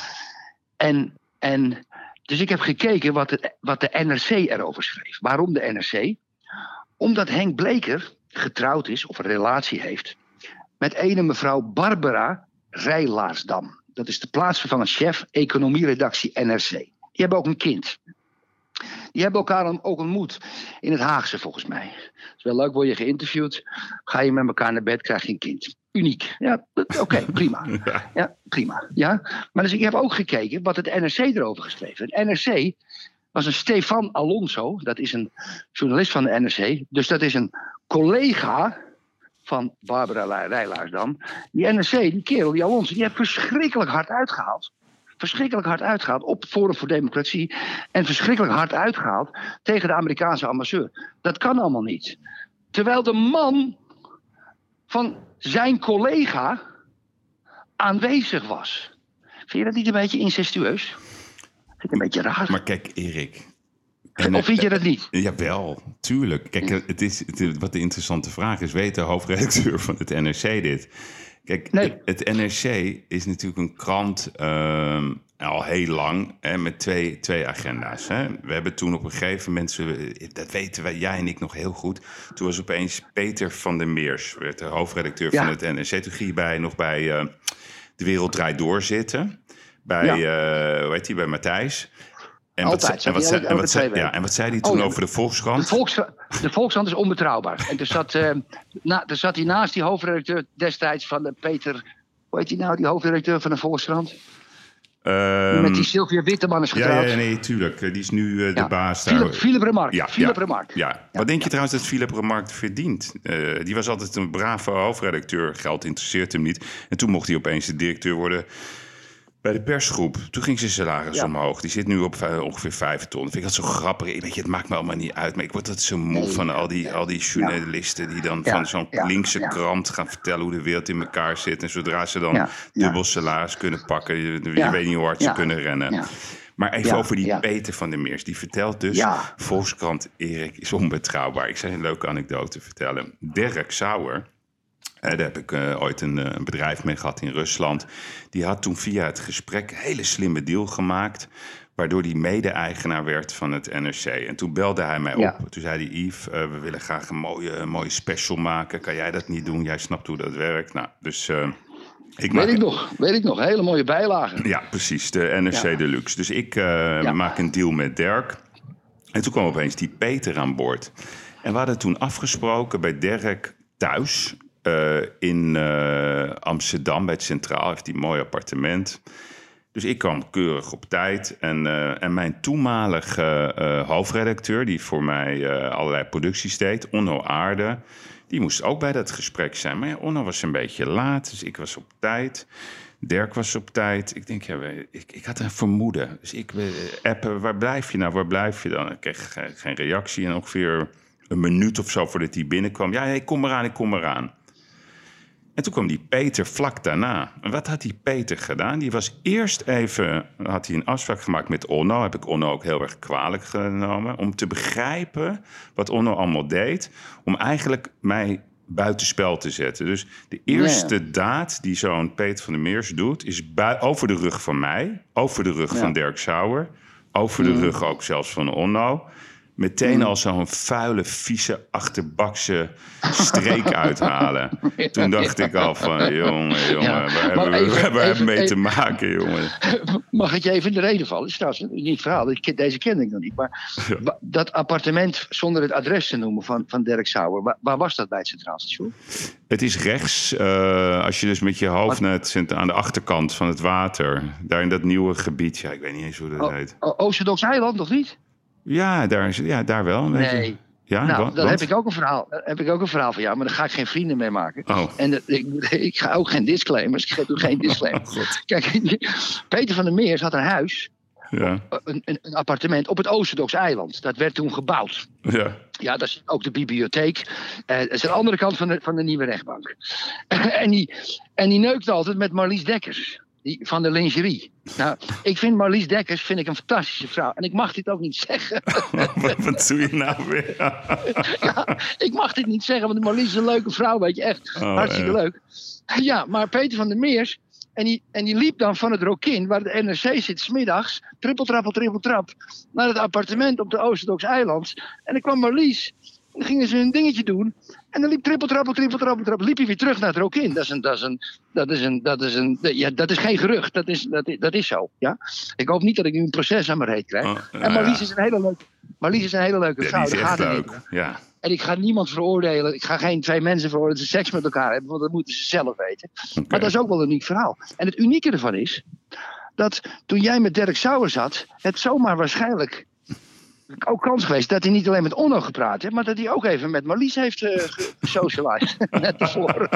[0.76, 1.86] En, en
[2.22, 5.18] dus ik heb gekeken wat de, wat de NRC erover schreef.
[5.20, 6.14] Waarom de NRC?
[6.96, 10.16] Omdat Henk Bleker getrouwd is of een relatie heeft
[10.78, 13.80] met ene mevrouw Barbara Rijlaarsdam.
[13.86, 16.68] Dat is de plaatsvervangend chef economieredactie NRC.
[16.68, 17.98] Die hebben ook een kind.
[19.16, 20.38] Die hebben elkaar dan ook ontmoet
[20.80, 21.92] in het Haagse volgens mij.
[21.94, 23.62] Het is wel leuk, word je geïnterviewd.
[24.04, 25.76] Ga je met elkaar naar bed, krijg je een kind.
[25.92, 26.36] Uniek.
[26.38, 26.66] Ja,
[27.00, 27.66] oké, prima.
[27.84, 28.10] Ja.
[28.14, 28.88] Ja, prima.
[28.94, 29.20] Ja?
[29.52, 32.06] Maar dus ik heb ook gekeken wat het NRC erover geschreven.
[32.10, 32.72] Het NRC
[33.30, 35.32] was een Stefan Alonso, dat is een
[35.72, 36.84] journalist van de NRC.
[36.88, 37.50] Dus dat is een
[37.86, 38.78] collega
[39.42, 41.16] van Barbara Rijlaarsdam.
[41.52, 44.72] Die NRC, die kerel, die Alonso, die heeft verschrikkelijk hard uitgehaald.
[45.16, 47.54] Verschrikkelijk hard uitgehaald op Forum voor Democratie.
[47.90, 51.14] En verschrikkelijk hard uitgehaald tegen de Amerikaanse ambassadeur.
[51.20, 52.18] Dat kan allemaal niet.
[52.70, 53.76] Terwijl de man
[54.86, 56.62] van zijn collega
[57.76, 58.90] aanwezig was.
[59.36, 60.96] Vind je dat niet een beetje incestueus?
[61.66, 62.50] Vind ik een beetje raar.
[62.50, 63.46] Maar kijk, Erik.
[64.32, 65.08] of vind je dat niet?
[65.10, 66.50] Jawel, tuurlijk.
[66.50, 70.42] Kijk, het is, het, wat de interessante vraag is, weet de hoofdredacteur van het NRC
[70.62, 70.88] dit?
[71.46, 71.94] Kijk, Nee.
[72.04, 78.08] het, NRC is natuurlijk een krant ehm, al heel lang hè, met twee, twee agenda's.
[78.08, 78.26] Hè.
[78.42, 79.78] We hebben toen op een gegeven moment,
[80.32, 82.00] dat weten wij, jij en ik nog heel goed,
[82.34, 85.42] toen was opeens Peter van der Meers, werd de hoofdredacteur Ja.
[85.42, 86.02] van het NRC.
[86.02, 87.24] Toen ging bij, nog bij eh,
[87.96, 89.40] De Wereld Draait Door zitten.
[89.82, 91.90] Bij, eh, hoe heet die, bij Matthijs.
[92.56, 94.58] En Altijd, wat, en wat, hij zei- en wat, zei, ja, en wat zei hij
[94.62, 94.84] Oh, toen ja.
[94.84, 95.60] over de Volkskrant?
[95.62, 95.94] De, Volks,
[96.42, 97.66] de Volkskrant is onbetrouwbaar.
[97.70, 98.30] En toen zat, eh,
[98.82, 101.94] na, zat hij naast die hoofdredacteur destijds van de Peter...
[102.28, 104.14] Hoe heet die nou, die hoofdredacteur van de Volkskrant?
[105.02, 107.08] Ehm, met die Sylvia Witteman is getrouwd.
[107.10, 107.80] ja, nee, tuurlijk.
[107.80, 108.68] Die is nu eh, de Ja.
[108.68, 109.14] baas daar.
[109.16, 109.96] Philip, Philip Remarque.
[109.96, 110.78] Ja, Philip ja, Remarque.
[110.78, 111.08] Ja.
[111.12, 113.12] Wat denk je trouwens dat Philip Remarque verdient?
[113.22, 115.54] Eh, die was altijd een brave hoofdredacteur.
[115.54, 116.64] Geld interesseert hem niet.
[116.88, 118.44] En toen mocht hij opeens de directeur worden
[119.46, 120.16] bij de persgroep.
[120.30, 121.24] Toen ging zijn salaris Ja.
[121.24, 121.60] omhoog.
[121.60, 123.22] Die zit nu op vij- ongeveer vijf ton.
[123.22, 124.08] Vind ik dat zo grappig.
[124.08, 125.34] Ik Weet je, het maakt me allemaal niet uit.
[125.36, 126.28] Maar ik word dat zo moe Nee.
[126.32, 128.08] van al die, al die journalisten...
[128.08, 130.40] die dan Ja, van zo'n linkse krant gaan vertellen...
[130.42, 131.62] hoe de wereld in elkaar zit.
[131.62, 134.16] En zodra ze dan dubbel salaris kunnen pakken...
[134.16, 136.04] je, weet niet hoe hard ze kunnen rennen.
[136.54, 137.38] Maar even Ja, over die ja.
[137.38, 138.24] Peter van der Meers.
[138.24, 138.96] Die vertelt dus...
[138.96, 139.34] Ja.
[139.36, 141.48] Volkskrant Erik is onbetrouwbaar.
[141.48, 143.14] Ik je een leuke anekdote vertellen.
[143.20, 144.26] Dirk Sauer...
[145.10, 147.86] daar heb ik eh, ooit een, eh, een bedrijf mee gehad in Rusland.
[148.30, 151.28] Die had toen via het gesprek een hele slimme deal gemaakt.
[151.74, 154.04] Waardoor hij mede-eigenaar werd van het NRC.
[154.04, 155.36] En toen belde hij mij Ja.
[155.40, 155.48] op.
[155.50, 158.80] Toen zei hij: Yves, eh, we willen graag een mooie, een mooie special maken.
[158.80, 159.62] Kan jij dat niet doen?
[159.62, 160.72] Jij snapt hoe dat werkt.
[160.72, 161.48] Nou, dus eh,
[162.16, 163.38] ik maak Weet ik nog, weet ik nog.
[163.38, 164.48] Hele mooie bijlagen.
[164.48, 165.10] ja, precies.
[165.10, 165.74] De NRC Ja.
[165.76, 166.16] Deluxe.
[166.16, 167.12] Dus ik Ja.
[167.12, 168.36] maak een deal met Dirk.
[169.12, 170.92] En toen kwam opeens die Peter aan boord.
[171.42, 174.36] En we hadden toen afgesproken bij Dirk thuis
[174.66, 177.68] eh, in eh, Amsterdam bij het Centraal.
[177.68, 179.02] Heeft hij een mooi appartement.
[179.72, 181.36] Dus ik kwam keurig op tijd.
[181.40, 183.52] En, eh, en mijn toenmalige
[183.86, 187.78] hoofdredacteur, die voor mij allerlei producties deed, Onno Aarde,
[188.28, 189.78] die moest ook bij dat gesprek zijn.
[189.78, 192.46] Maar ja, Onno was een beetje laat, dus ik was op tijd.
[193.00, 194.16] Dirk was op tijd.
[194.16, 194.58] Ik denk, ja,
[194.90, 196.18] ik, ik had een vermoeden.
[196.20, 196.52] Dus ik
[197.02, 198.12] appen, waar blijf je nou?
[198.12, 198.90] Waar blijf je dan?
[198.92, 200.26] Ik kreeg ge- geen reactie.
[200.26, 200.88] En ongeveer
[201.28, 202.92] een minuut of zo voordat hij binnenkwam.
[202.92, 204.34] Ja, ik kom eraan, ik kom eraan.
[205.56, 207.32] En toen kwam die Peter vlak daarna.
[207.40, 208.78] En wat had die Peter gedaan?
[208.78, 212.02] Die was eerst even, had hij een afspraak gemaakt met Onno.
[212.02, 214.18] Heb ik Onno ook heel erg kwalijk genomen.
[214.18, 215.44] Om te begrijpen
[215.74, 216.90] wat Onno allemaal deed.
[217.24, 219.86] Om eigenlijk mij buitenspel te zetten.
[219.86, 223.24] Dus de eerste daad die zo'n Peter van der Meers doet...
[223.24, 223.42] is
[223.80, 225.78] over de rug van mij, over de rug Ja.
[225.78, 226.68] van Dirk Sauer...
[227.12, 229.08] over de rug ook zelfs van Onno...
[229.56, 234.50] Meteen al zo'n vuile, vieze, achterbakse streek uithalen.
[234.92, 238.08] Toen dacht ik al van, jongen, jongen, Ja, waar hebben we, even- waar hebben we
[238.08, 239.50] even- mee te maken, jongen?
[240.10, 241.22] Mag ik je even in de reden vallen?
[241.22, 242.34] Het is trouwens niet verhaal.
[242.54, 243.34] Deze kende ik nog niet.
[243.36, 243.72] Maar
[244.20, 247.42] dat appartement, zonder het adres te noemen van, van Dirk Sauer.
[247.42, 248.92] Waar, waar was dat bij het Centraal Station?
[249.48, 253.34] Het is rechts, eh, als je dus met je hoofd naar het, aan de achterkant
[253.34, 256.40] van het water, daar in dat nieuwe gebied, ja, ik weet niet eens hoe dat
[256.40, 256.76] Oh, heet.
[256.80, 258.18] oh, Oosterdoks eiland, nog niet?
[258.68, 260.08] Ja, daar, ja, daar wel.
[260.08, 260.56] Nee.
[260.84, 261.48] Ja, nou, want?
[261.48, 263.64] heb ik, ook een verhaal, heb ik ook een verhaal van jou, maar daar ga
[263.64, 264.62] ik geen vrienden mee maken.
[264.66, 264.90] Oh.
[264.96, 267.16] En dat- ik, ik ga ook geen disclaimers.
[267.18, 268.10] Ik doe geen Oh, disclaimers.
[268.10, 268.42] god.
[268.44, 268.80] Kijk,
[269.48, 270.88] Peter van der Meers had een huis,
[271.30, 274.02] Ja, een, een, een appartement op het Oosterdoks eiland.
[274.02, 275.06] Dat werd toen gebouwd.
[275.22, 275.56] ja.
[275.80, 277.22] Ja, dat is ook de bibliotheek.
[277.66, 279.74] Eh, dat is aan de andere kant van de, van de nieuwe rechtbank.
[280.28, 280.94] en, die,
[281.34, 283.20] en die neukte altijd met Marlies Dekkers.
[283.46, 284.50] Die, van de lingerie.
[284.76, 287.32] Nou, ik vind Marlies Dekkers vind ik een fantastische vrouw.
[287.34, 288.62] En ik mag dit ook niet zeggen.
[289.44, 290.54] wat, doe je nou weer?
[291.40, 294.56] ja, ik mag dit niet zeggen, want Marlies is een leuke vrouw, weet je, echt.
[294.56, 295.40] Oh, Hartstikke leuk.
[296.00, 297.38] Ja, maar Peter van der Meers,
[297.72, 301.44] en die, en die liep dan van het Rokin, waar de NRC zit, smiddags, trippel,
[301.44, 302.34] trappel, trippel, trap,
[302.72, 304.72] naar het appartement op de Oosterdoks eiland.
[305.04, 307.54] En dan kwam Marlies, en dan gingen ze hun dingetje doen.
[307.96, 310.54] En dan liep trippel, trappel, trippel, trappel, trappel, liep hij weer terug naar het Rokin.
[310.54, 311.20] Dat is een, dat is een,
[311.52, 314.38] dat is een, dat is een, ja, dat is geen gerucht, dat is, dat is,
[314.38, 315.18] dat is zo, ja.
[315.56, 317.26] Ik hoop niet dat ik nu een proces aan mijn reet krijg.
[317.26, 318.04] Oh, en nou Marlies ja.
[318.04, 318.64] is een hele leuke,
[318.98, 320.80] Marlies is een hele leuke Ja, vrouw, die is daar echt gaat niet leuk.
[320.90, 321.18] Ja.
[321.40, 322.74] En ik ga niemand veroordelen.
[322.74, 325.34] Ik ga geen twee mensen veroordelen dat ze seks met elkaar hebben, want dat moeten
[325.34, 326.10] ze zelf weten.
[326.48, 327.58] Maar dat is ook wel een uniek verhaal.
[327.76, 328.82] En het unieke ervan is
[329.54, 332.86] dat toen jij met Dirk Sauer zat, het zomaar waarschijnlijk
[333.86, 336.44] ook kans geweest dat hij niet alleen met Onno gepraat heeft, maar dat hij ook
[336.44, 337.62] even met Marlies heeft eh
[338.00, 338.76] gesocialized.
[339.00, 339.68] Net ervoor.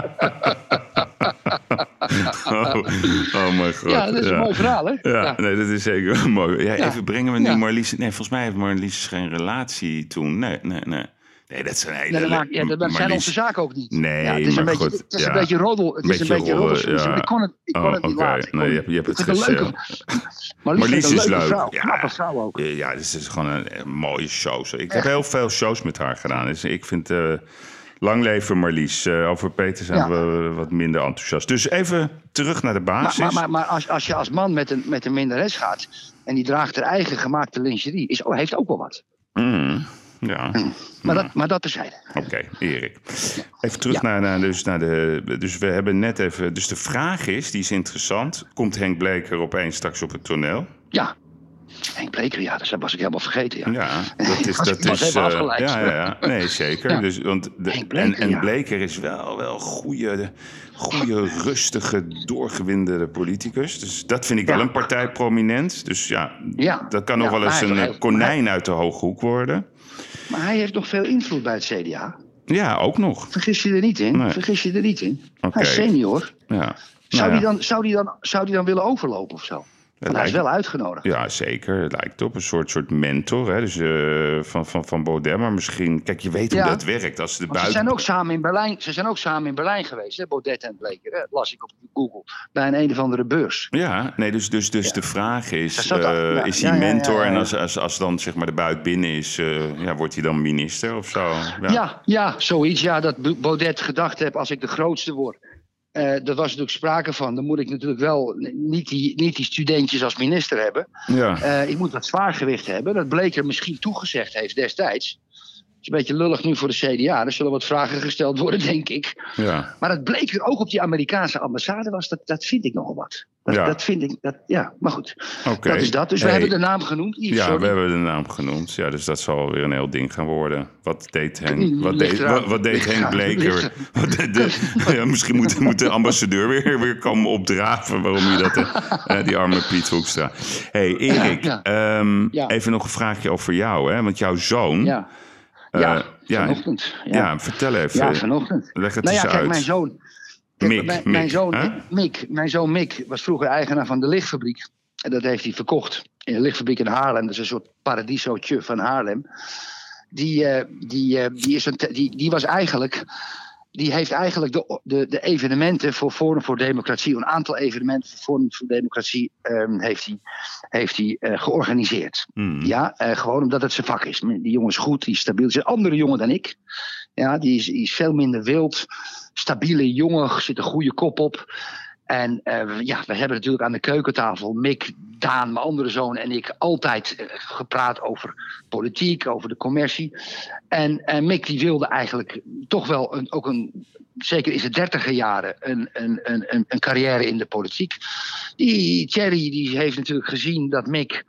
[2.44, 2.74] Oh,
[3.34, 3.90] oh mijn god.
[3.90, 5.10] ja, dat is een mooi verhaal, hè?
[5.10, 6.64] Ja, nee, dat is zeker mooi.
[6.64, 6.86] Ja, Ja.
[6.86, 7.56] even brengen we nu Ja.
[7.56, 7.92] Marlies...
[7.96, 10.38] Nee, volgens mij heeft Marlies geen relatie toen.
[10.38, 11.04] Nee, nee, nee.
[11.50, 12.10] Nee, dat een hele...
[12.10, 13.90] Nee, dat, maakt, ja, dat zijn onze zaken ook niet.
[13.90, 15.26] Nee, ja, het is maar een beetje, Het is ja.
[15.28, 15.94] een beetje roddel.
[15.94, 16.54] Het is een beetje
[16.92, 17.16] ja.
[17.16, 18.46] Ik kon het, ik kon Oh, het niet laten.
[18.48, 19.60] Ik Nee, je hebt- je hebt ik het gezegd.
[20.64, 21.42] Marlies, Marlies is een leuke leuk.
[21.46, 21.68] vrouw.
[21.70, 22.08] Ja.
[22.08, 22.58] Vrouw ook.
[22.58, 24.66] Ja, dus het is gewoon een, een mooie show.
[24.76, 26.46] Ik heb heel veel shows met haar gedaan.
[26.46, 27.10] Dus ik vind...
[27.10, 27.32] eh
[27.98, 29.06] lang leven Marlies.
[29.06, 30.08] Eh, over Peter zijn Ja.
[30.08, 31.48] we wat minder enthousiast.
[31.48, 33.18] Dus even terug naar de Maar, basis.
[33.18, 35.88] maar, maar, maar als, als je als man met een, met een minderes gaat
[36.24, 39.04] en die draagt haar eigen gemaakte lingerie, is, heeft ook wel wat.
[39.32, 39.86] Mm,
[40.20, 40.50] ja,
[41.02, 41.94] Maar, dat, maar dat terzijde.
[42.14, 42.98] Oké, Erik.
[43.60, 44.00] Even terug Ja.
[44.02, 45.22] naar, naar, dus naar de.
[45.38, 46.54] Dus we hebben net even.
[46.54, 48.46] Dus de vraag is, die is interessant.
[48.54, 50.66] Komt Henk Bleker opeens straks op het toneel?
[50.88, 51.14] Ja.
[51.94, 53.72] Henk Bleker, ja, dat was ik helemaal vergeten.
[53.72, 53.82] Ja.
[53.82, 54.56] Ja, dat is.
[54.56, 55.60] Dat is even eh, afgeleid.
[55.60, 56.26] ja, ja, ja.
[56.26, 56.90] Nee, zeker.
[56.94, 57.00] Ja.
[57.00, 58.40] Dus, want de, Henk Bleker, en, en.
[58.40, 60.32] Bleker is wel, wel goede,
[60.74, 63.80] goede, rustige, doorgewinterde politicus.
[63.80, 65.84] Dus dat vind ik wel een partij prominent.
[65.84, 66.86] Dus ja, Ja.
[66.88, 69.66] dat kan nog wel eens een eh, konijn uit de hoge hoek worden.
[70.30, 72.16] Maar hij heeft nog veel invloed bij het CDA.
[72.44, 73.26] Ja, ook nog.
[73.30, 74.16] Vergis je er niet in.
[74.16, 74.30] Nee.
[74.30, 75.24] Vergis je er niet in.
[75.40, 76.32] Hij is senior.
[76.46, 76.76] Ja.
[77.08, 79.64] Zou, Nou die dan, zou, die dan, zou die dan willen overlopen of zo?
[80.00, 81.04] Want hij is wel uitgenodigd.
[81.04, 81.82] Ja, zeker.
[81.82, 83.60] Het lijkt op een soort, soort mentor hè?
[83.60, 85.38] Dus, eh, van, van, van Baudet.
[85.38, 86.68] Maar misschien, kijk, je weet hoe Ja.
[86.68, 87.20] dat werkt.
[87.20, 87.72] Als de Want ze buiten...
[87.72, 90.26] zijn ook samen in Berlijn, ze zijn ook samen in Berlijn geweest, hè?
[90.26, 91.12] Baudet en Bleker.
[91.12, 91.20] Hè?
[91.30, 92.22] Las ik op Google.
[92.52, 93.66] Bij een een of andere beurs.
[93.70, 96.44] Ja, nee, dus, dus, dus de vraag is, ja.
[96.44, 97.22] is hij mentor?
[97.22, 100.22] En als, als, als dan zeg maar de buit binnen is, eh, ja, wordt hij
[100.22, 101.32] dan minister of zo?
[101.60, 101.70] Ja.
[101.70, 102.80] Ja, ja, zoiets.
[102.80, 105.36] Ja, dat Baudet gedacht heeft als ik de grootste word.
[105.92, 107.34] Eh daar was natuurlijk sprake van.
[107.34, 110.86] Dan moet ik natuurlijk wel niet die, niet die studentjes als minister hebben.
[111.06, 111.42] Ja.
[111.42, 112.94] Eh, ik moet wat zwaargewicht hebben.
[112.94, 115.18] Dat Bleker misschien toegezegd heeft destijds.
[115.80, 117.24] Het is een beetje lullig nu voor de CDA.
[117.24, 119.32] Er zullen wat vragen gesteld worden, denk ik.
[119.36, 119.74] ja.
[119.80, 123.24] Maar dat Bleker ook op die Amerikaanse ambassade was, dat, dat vind ik nogal wat.
[123.44, 123.64] Dat, Ja.
[123.66, 125.14] dat vind ik, dat, ja, maar goed.
[125.48, 125.68] Oké.
[125.68, 126.08] Dat is dat.
[126.10, 127.16] Dus we hebben de naam genoemd.
[127.16, 127.58] Yves, Ja, sorry.
[127.60, 128.74] we hebben de naam genoemd.
[128.74, 130.68] Ja, dus dat zal weer een heel ding gaan worden.
[130.82, 133.72] Wat deed Henk, Mm, wat deed, wat, wat deed Henk Bleker?
[133.92, 138.36] Wat de, de- ja, misschien moet, moet de ambassadeur weer, weer komen opdraven waarom je
[138.36, 138.56] dat...
[139.06, 140.30] eh, die arme Piet Hoekstra.
[140.70, 143.92] hey, Erik, Ja, ehm, even nog een vraagje over jou.
[143.92, 144.02] Hè?
[144.02, 145.04] Want jouw zoon...
[145.70, 146.94] Ja, eh, ja, ja, vanochtend.
[147.04, 147.16] ja.
[147.16, 148.06] Ja, vertel even.
[148.06, 148.70] ja, vanochtend.
[148.72, 149.50] Leg het Nou ja, eens kijk, uit.
[149.50, 150.00] mijn zoon.
[150.56, 151.82] Kijk, Mick, mijn, Mick, mijn zoon?
[151.88, 154.68] Mick, mijn zoon Mick was vroeger eigenaar van de lichtfabriek.
[155.04, 157.22] En dat heeft hij verkocht in de lichtfabriek in Haarlem.
[157.22, 159.26] Dat is een soort paradisootje van Haarlem.
[160.08, 163.04] Die, eh, die, eh, die, is een, die, die was eigenlijk.
[163.70, 168.18] Die heeft eigenlijk de, de, de evenementen voor Forum voor Democratie, een aantal evenementen voor
[168.18, 170.18] Forum voor Democratie, ehm, heeft hij,
[170.60, 172.26] heeft hij eh, georganiseerd.
[172.32, 172.62] Hmm.
[172.62, 174.20] Ja, eh, gewoon omdat het zijn vak is.
[174.20, 175.46] Die jongen is goed, die is stabiel.
[175.46, 176.56] Het is een andere jongen dan ik.
[177.14, 178.84] Ja, die is, die is veel minder wild.
[179.32, 181.54] Stabiele jongen, zit een goede kop op.
[182.10, 186.30] En eh, ja, we hebben natuurlijk aan de keukentafel, Mick, Daan, mijn andere zoon en
[186.30, 188.34] ik, altijd eh, gepraat over
[188.68, 190.18] politiek, over de commercie.
[190.68, 193.86] En, en Mick die wilde eigenlijk toch wel een, ook een,
[194.16, 197.96] zeker in zijn dertiger jaren, een, een, een, een, carrière in de politiek.
[198.56, 201.24] Die Thierry die heeft natuurlijk gezien dat Mick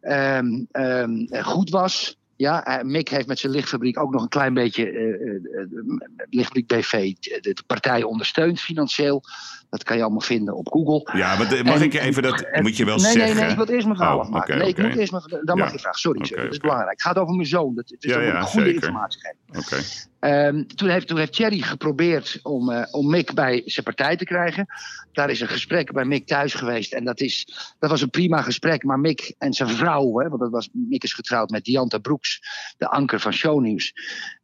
[0.00, 2.16] ehm, ehm, goed was.
[2.36, 7.14] Ja, eh, Mick heeft met zijn lichtfabriek ook nog een klein beetje de lichtfabriek BV,
[7.18, 9.22] de partij ondersteund financieel.
[9.70, 11.18] Dat kan je allemaal vinden op Google.
[11.18, 13.34] Ja, maar mag En- ik even dat, en- moet je wel nee, zeggen.
[13.34, 14.58] Nee, nee, ik wil eerst mijn verhaal Oh, afmaken.
[14.58, 15.98] nee, ik moet eerst mijn, dan mag je vraag.
[15.98, 16.90] Sorry, dat is belangrijk.
[16.90, 17.74] Het gaat over mijn zoon.
[17.74, 18.82] Dat, dus Ja, moet ja, ik goede zeker.
[18.82, 19.62] informatie geven.
[19.64, 19.82] Oké.
[20.20, 24.24] Ehm, toen, heeft, toen heeft Thierry geprobeerd om, eh, om Mick bij zijn partij te
[24.24, 24.66] krijgen.
[25.12, 26.92] Daar is een gesprek bij Mick thuis geweest.
[26.92, 27.48] En dat, is,
[27.78, 28.84] dat was een prima gesprek.
[28.84, 32.40] Maar Mick en zijn vrouw, hè, want dat was, Mick is getrouwd met Dianta Broeks,
[32.78, 33.92] de anker van Shownieuws.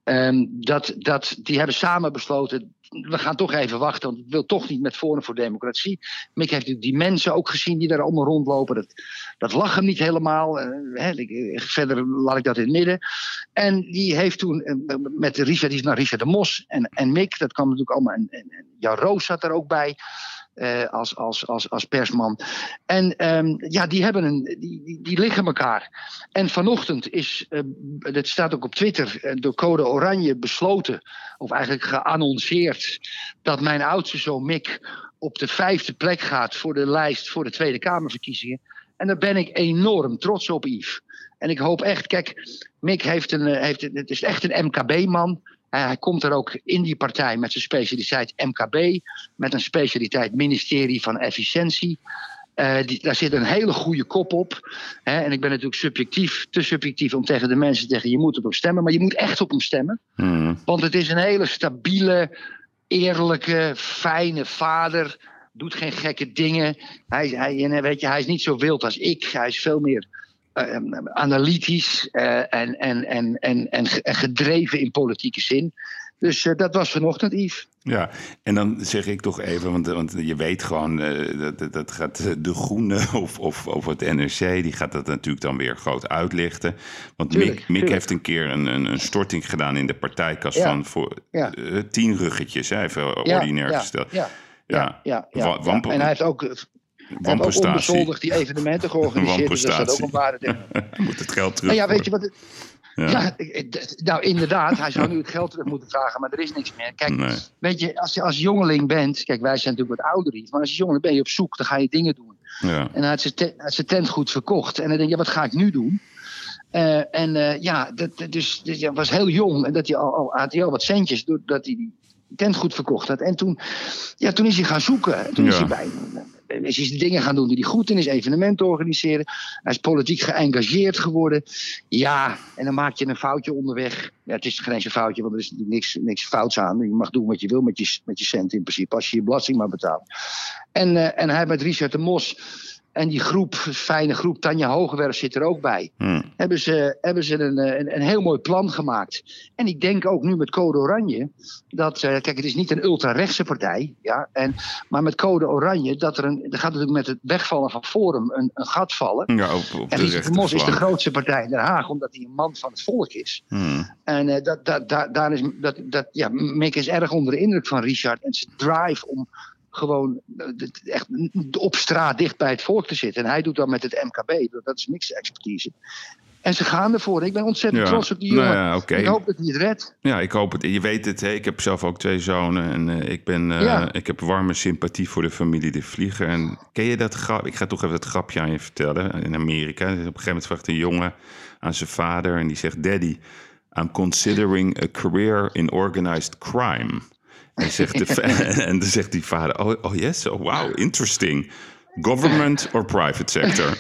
[0.07, 2.75] Ehm, dat, dat, die hebben samen besloten.
[2.89, 5.99] We gaan toch even wachten, want ik wil toch niet met Forum voor Democratie.
[6.35, 8.87] Mick heeft die mensen ook gezien die daar allemaal rondlopen.
[9.39, 10.61] Dat, lag hem niet helemaal.
[10.61, 12.99] Eh, ik- verder laat ik dat in het midden.
[13.53, 17.13] En die heeft toen eh, met Richard, die is naar Richard de Mos en, en
[17.13, 18.15] Mick, dat kwam natuurlijk allemaal.
[18.15, 19.97] En, en, en Jan Roos zat er ook bij.
[20.57, 22.39] Eh, als, als, als, als persman.
[22.87, 25.91] En ehm, ja, die, hebben een, die, die, die liggen elkaar.
[26.33, 27.61] En vanochtend is, eh,
[27.99, 31.03] dat staat ook op Twitter, eh, door Code Oranje besloten,
[31.39, 32.99] of eigenlijk geannonceerd,
[33.43, 34.89] dat mijn oudste zoon Mick
[35.19, 38.61] op de vijfde plek gaat voor de lijst voor de Tweede Kamerverkiezingen.
[38.97, 41.01] En daar ben ik enorm trots op, Yves.
[41.39, 42.49] En ik hoop echt, kijk,
[42.81, 45.43] Mick heeft een, heeft, het is echt een MKB-man.
[45.77, 49.01] Eh, hij komt er ook in die partij met zijn specialiteit MKB,
[49.35, 51.99] met een specialiteit ministerie van Efficiëntie.
[52.55, 54.77] Eh, die, daar zit een hele goede kop op.
[55.03, 58.19] Hè, en ik ben natuurlijk subjectief, te subjectief om tegen de mensen te zeggen: je
[58.19, 60.01] moet op hem stemmen, maar je moet echt op hem stemmen.
[60.15, 60.59] Hmm.
[60.65, 62.39] Want het is een hele stabiele,
[62.87, 65.17] eerlijke, fijne vader.
[65.53, 66.77] Doet geen gekke dingen.
[67.09, 69.25] Hij, hij, en weet je, hij is niet zo wild als ik.
[69.25, 70.25] Hij is veel meer eh,
[71.15, 75.75] analytisch eh, en, en, en, en, en ge- en gedreven in politieke zin.
[76.19, 77.69] Dus eh, dat was vanochtend, Yves.
[77.83, 78.11] Ja,
[78.43, 82.19] en dan zeg ik toch even, want, want je weet gewoon, eh, dat, dat, gaat
[82.19, 86.09] eh, de Groene of, of, of het NRC, die gaat dat natuurlijk dan weer groot
[86.09, 86.75] uitlichten.
[87.17, 87.93] Want Tuurlijk, Mick, Mick tuurlijk.
[87.93, 91.53] heeft een keer een, een, een storting gedaan in de partijkas Ja, van voor ja.
[91.55, 94.11] eh, tien ruggetjes, hè, even ordinair ja, gesteld.
[94.13, 94.29] Ja,
[94.67, 95.01] Ja.
[95.03, 96.67] ja, ja, ja, En hij heeft ook,
[97.23, 99.49] heeft ook onbezoldigd die evenementen georganiseerd.
[99.49, 100.83] Dus daar staat ook een waarde in.
[101.07, 101.75] Moet het geld terug.
[101.75, 102.23] Nou ja, weet je wat...
[102.23, 102.33] Het,
[102.95, 103.11] Ja.
[103.11, 103.37] ja.
[104.05, 106.93] nou inderdaad, hij zou nu het geld terug moeten vragen, maar er is niks meer.
[106.95, 107.37] Kijk, Nee.
[107.59, 110.61] weet je, als je als jongeling bent, kijk, wij zijn natuurlijk wat ouder, hier, maar
[110.61, 112.37] als je jongeling ben je op zoek, dan ga je dingen doen.
[112.61, 112.89] Ja.
[112.93, 114.79] En hij had zijn, te- hij had zijn tent goed verkocht.
[114.79, 116.01] En dan denk je, ja, wat ga ik nu doen?
[116.71, 119.97] Eh, en eh, ja, dat, dat- dus, dus hij was heel jong en dat hij
[119.97, 121.95] al, al, had hij al wat centjes doordat hij die
[122.37, 123.21] tent goed verkocht had.
[123.21, 123.59] En toen,
[124.17, 125.35] ja, toen is hij gaan zoeken.
[125.35, 125.67] Toen is Ja.
[125.67, 129.25] hij bij is hij dingen gaan doen die hij goed in is, evenementen organiseren.
[129.63, 131.43] Hij is politiek geëngageerd geworden.
[131.89, 134.11] Ja, en dan maak je een foutje onderweg.
[134.23, 136.79] Ja, het is geen eens een foutje, want er is niks, niks fouts aan.
[136.79, 139.17] Je mag doen wat je wil met je, met je cent in principe, als je
[139.17, 140.03] je belasting maar betaalt.
[140.73, 142.39] En, eh, en hij met Richard de Mos
[142.97, 146.23] en die groep, fijne groep, Tanja Hogewerf zit er ook bij Hm.
[146.37, 149.23] hebben ze, hebben ze een, eh, een, een heel mooi plan gemaakt.
[149.55, 151.31] En ik denk ook nu met Code Oranje,
[151.69, 154.55] dat, eh, kijk, het is niet een ultra-rechtse partij, ja, en,
[154.89, 158.31] maar met Code Oranje, dat er, een, er gaat natuurlijk met het wegvallen van Forum
[158.31, 159.37] een, een gat vallen.
[159.37, 162.25] Ja, op, op En de Mos is de grootste partij in Den Haag, omdat hij
[162.25, 163.45] een man van het volk is.
[163.49, 163.83] Hm.
[164.05, 167.41] En eh, dat, dat, dat, daar is, dat, dat, ja, Mick is erg onder de
[167.41, 169.29] indruk van Richard en zijn drive om
[169.77, 170.47] gewoon eh,
[170.85, 171.07] echt
[171.59, 173.25] op straat dicht bij het volk te zitten.
[173.25, 175.73] En hij doet dat met het MKB, dat is Mick's expertise.
[176.41, 177.23] En ze gaan ervoor.
[177.25, 177.89] Ik ben ontzettend Ja.
[177.89, 178.45] trots op die jongen.
[178.45, 178.95] Nou ja, oké.
[178.97, 179.95] Ik hoop dat hij het redt.
[180.01, 180.63] Ja, ik hoop het.
[180.63, 181.31] Je weet het, hè?
[181.31, 183.93] ik heb zelf ook twee zonen en eh, ik, ben, eh, Ja.
[183.93, 186.29] ik heb warme sympathie voor de familie De Vlieger.
[186.29, 187.47] En ken je dat grap?
[187.47, 189.23] Ik ga toch even het grapje aan je vertellen.
[189.23, 191.15] In Amerika, op een gegeven moment vraagt een jongen
[191.59, 193.19] aan zijn vader en die zegt: Daddy,
[193.73, 197.01] I'm considering a career in organized crime.
[197.57, 198.21] En, zegt de,
[198.63, 201.51] en dan zegt die vader: Oh, oh yes, oh, wow, interesting.
[202.01, 203.67] Government or private sector?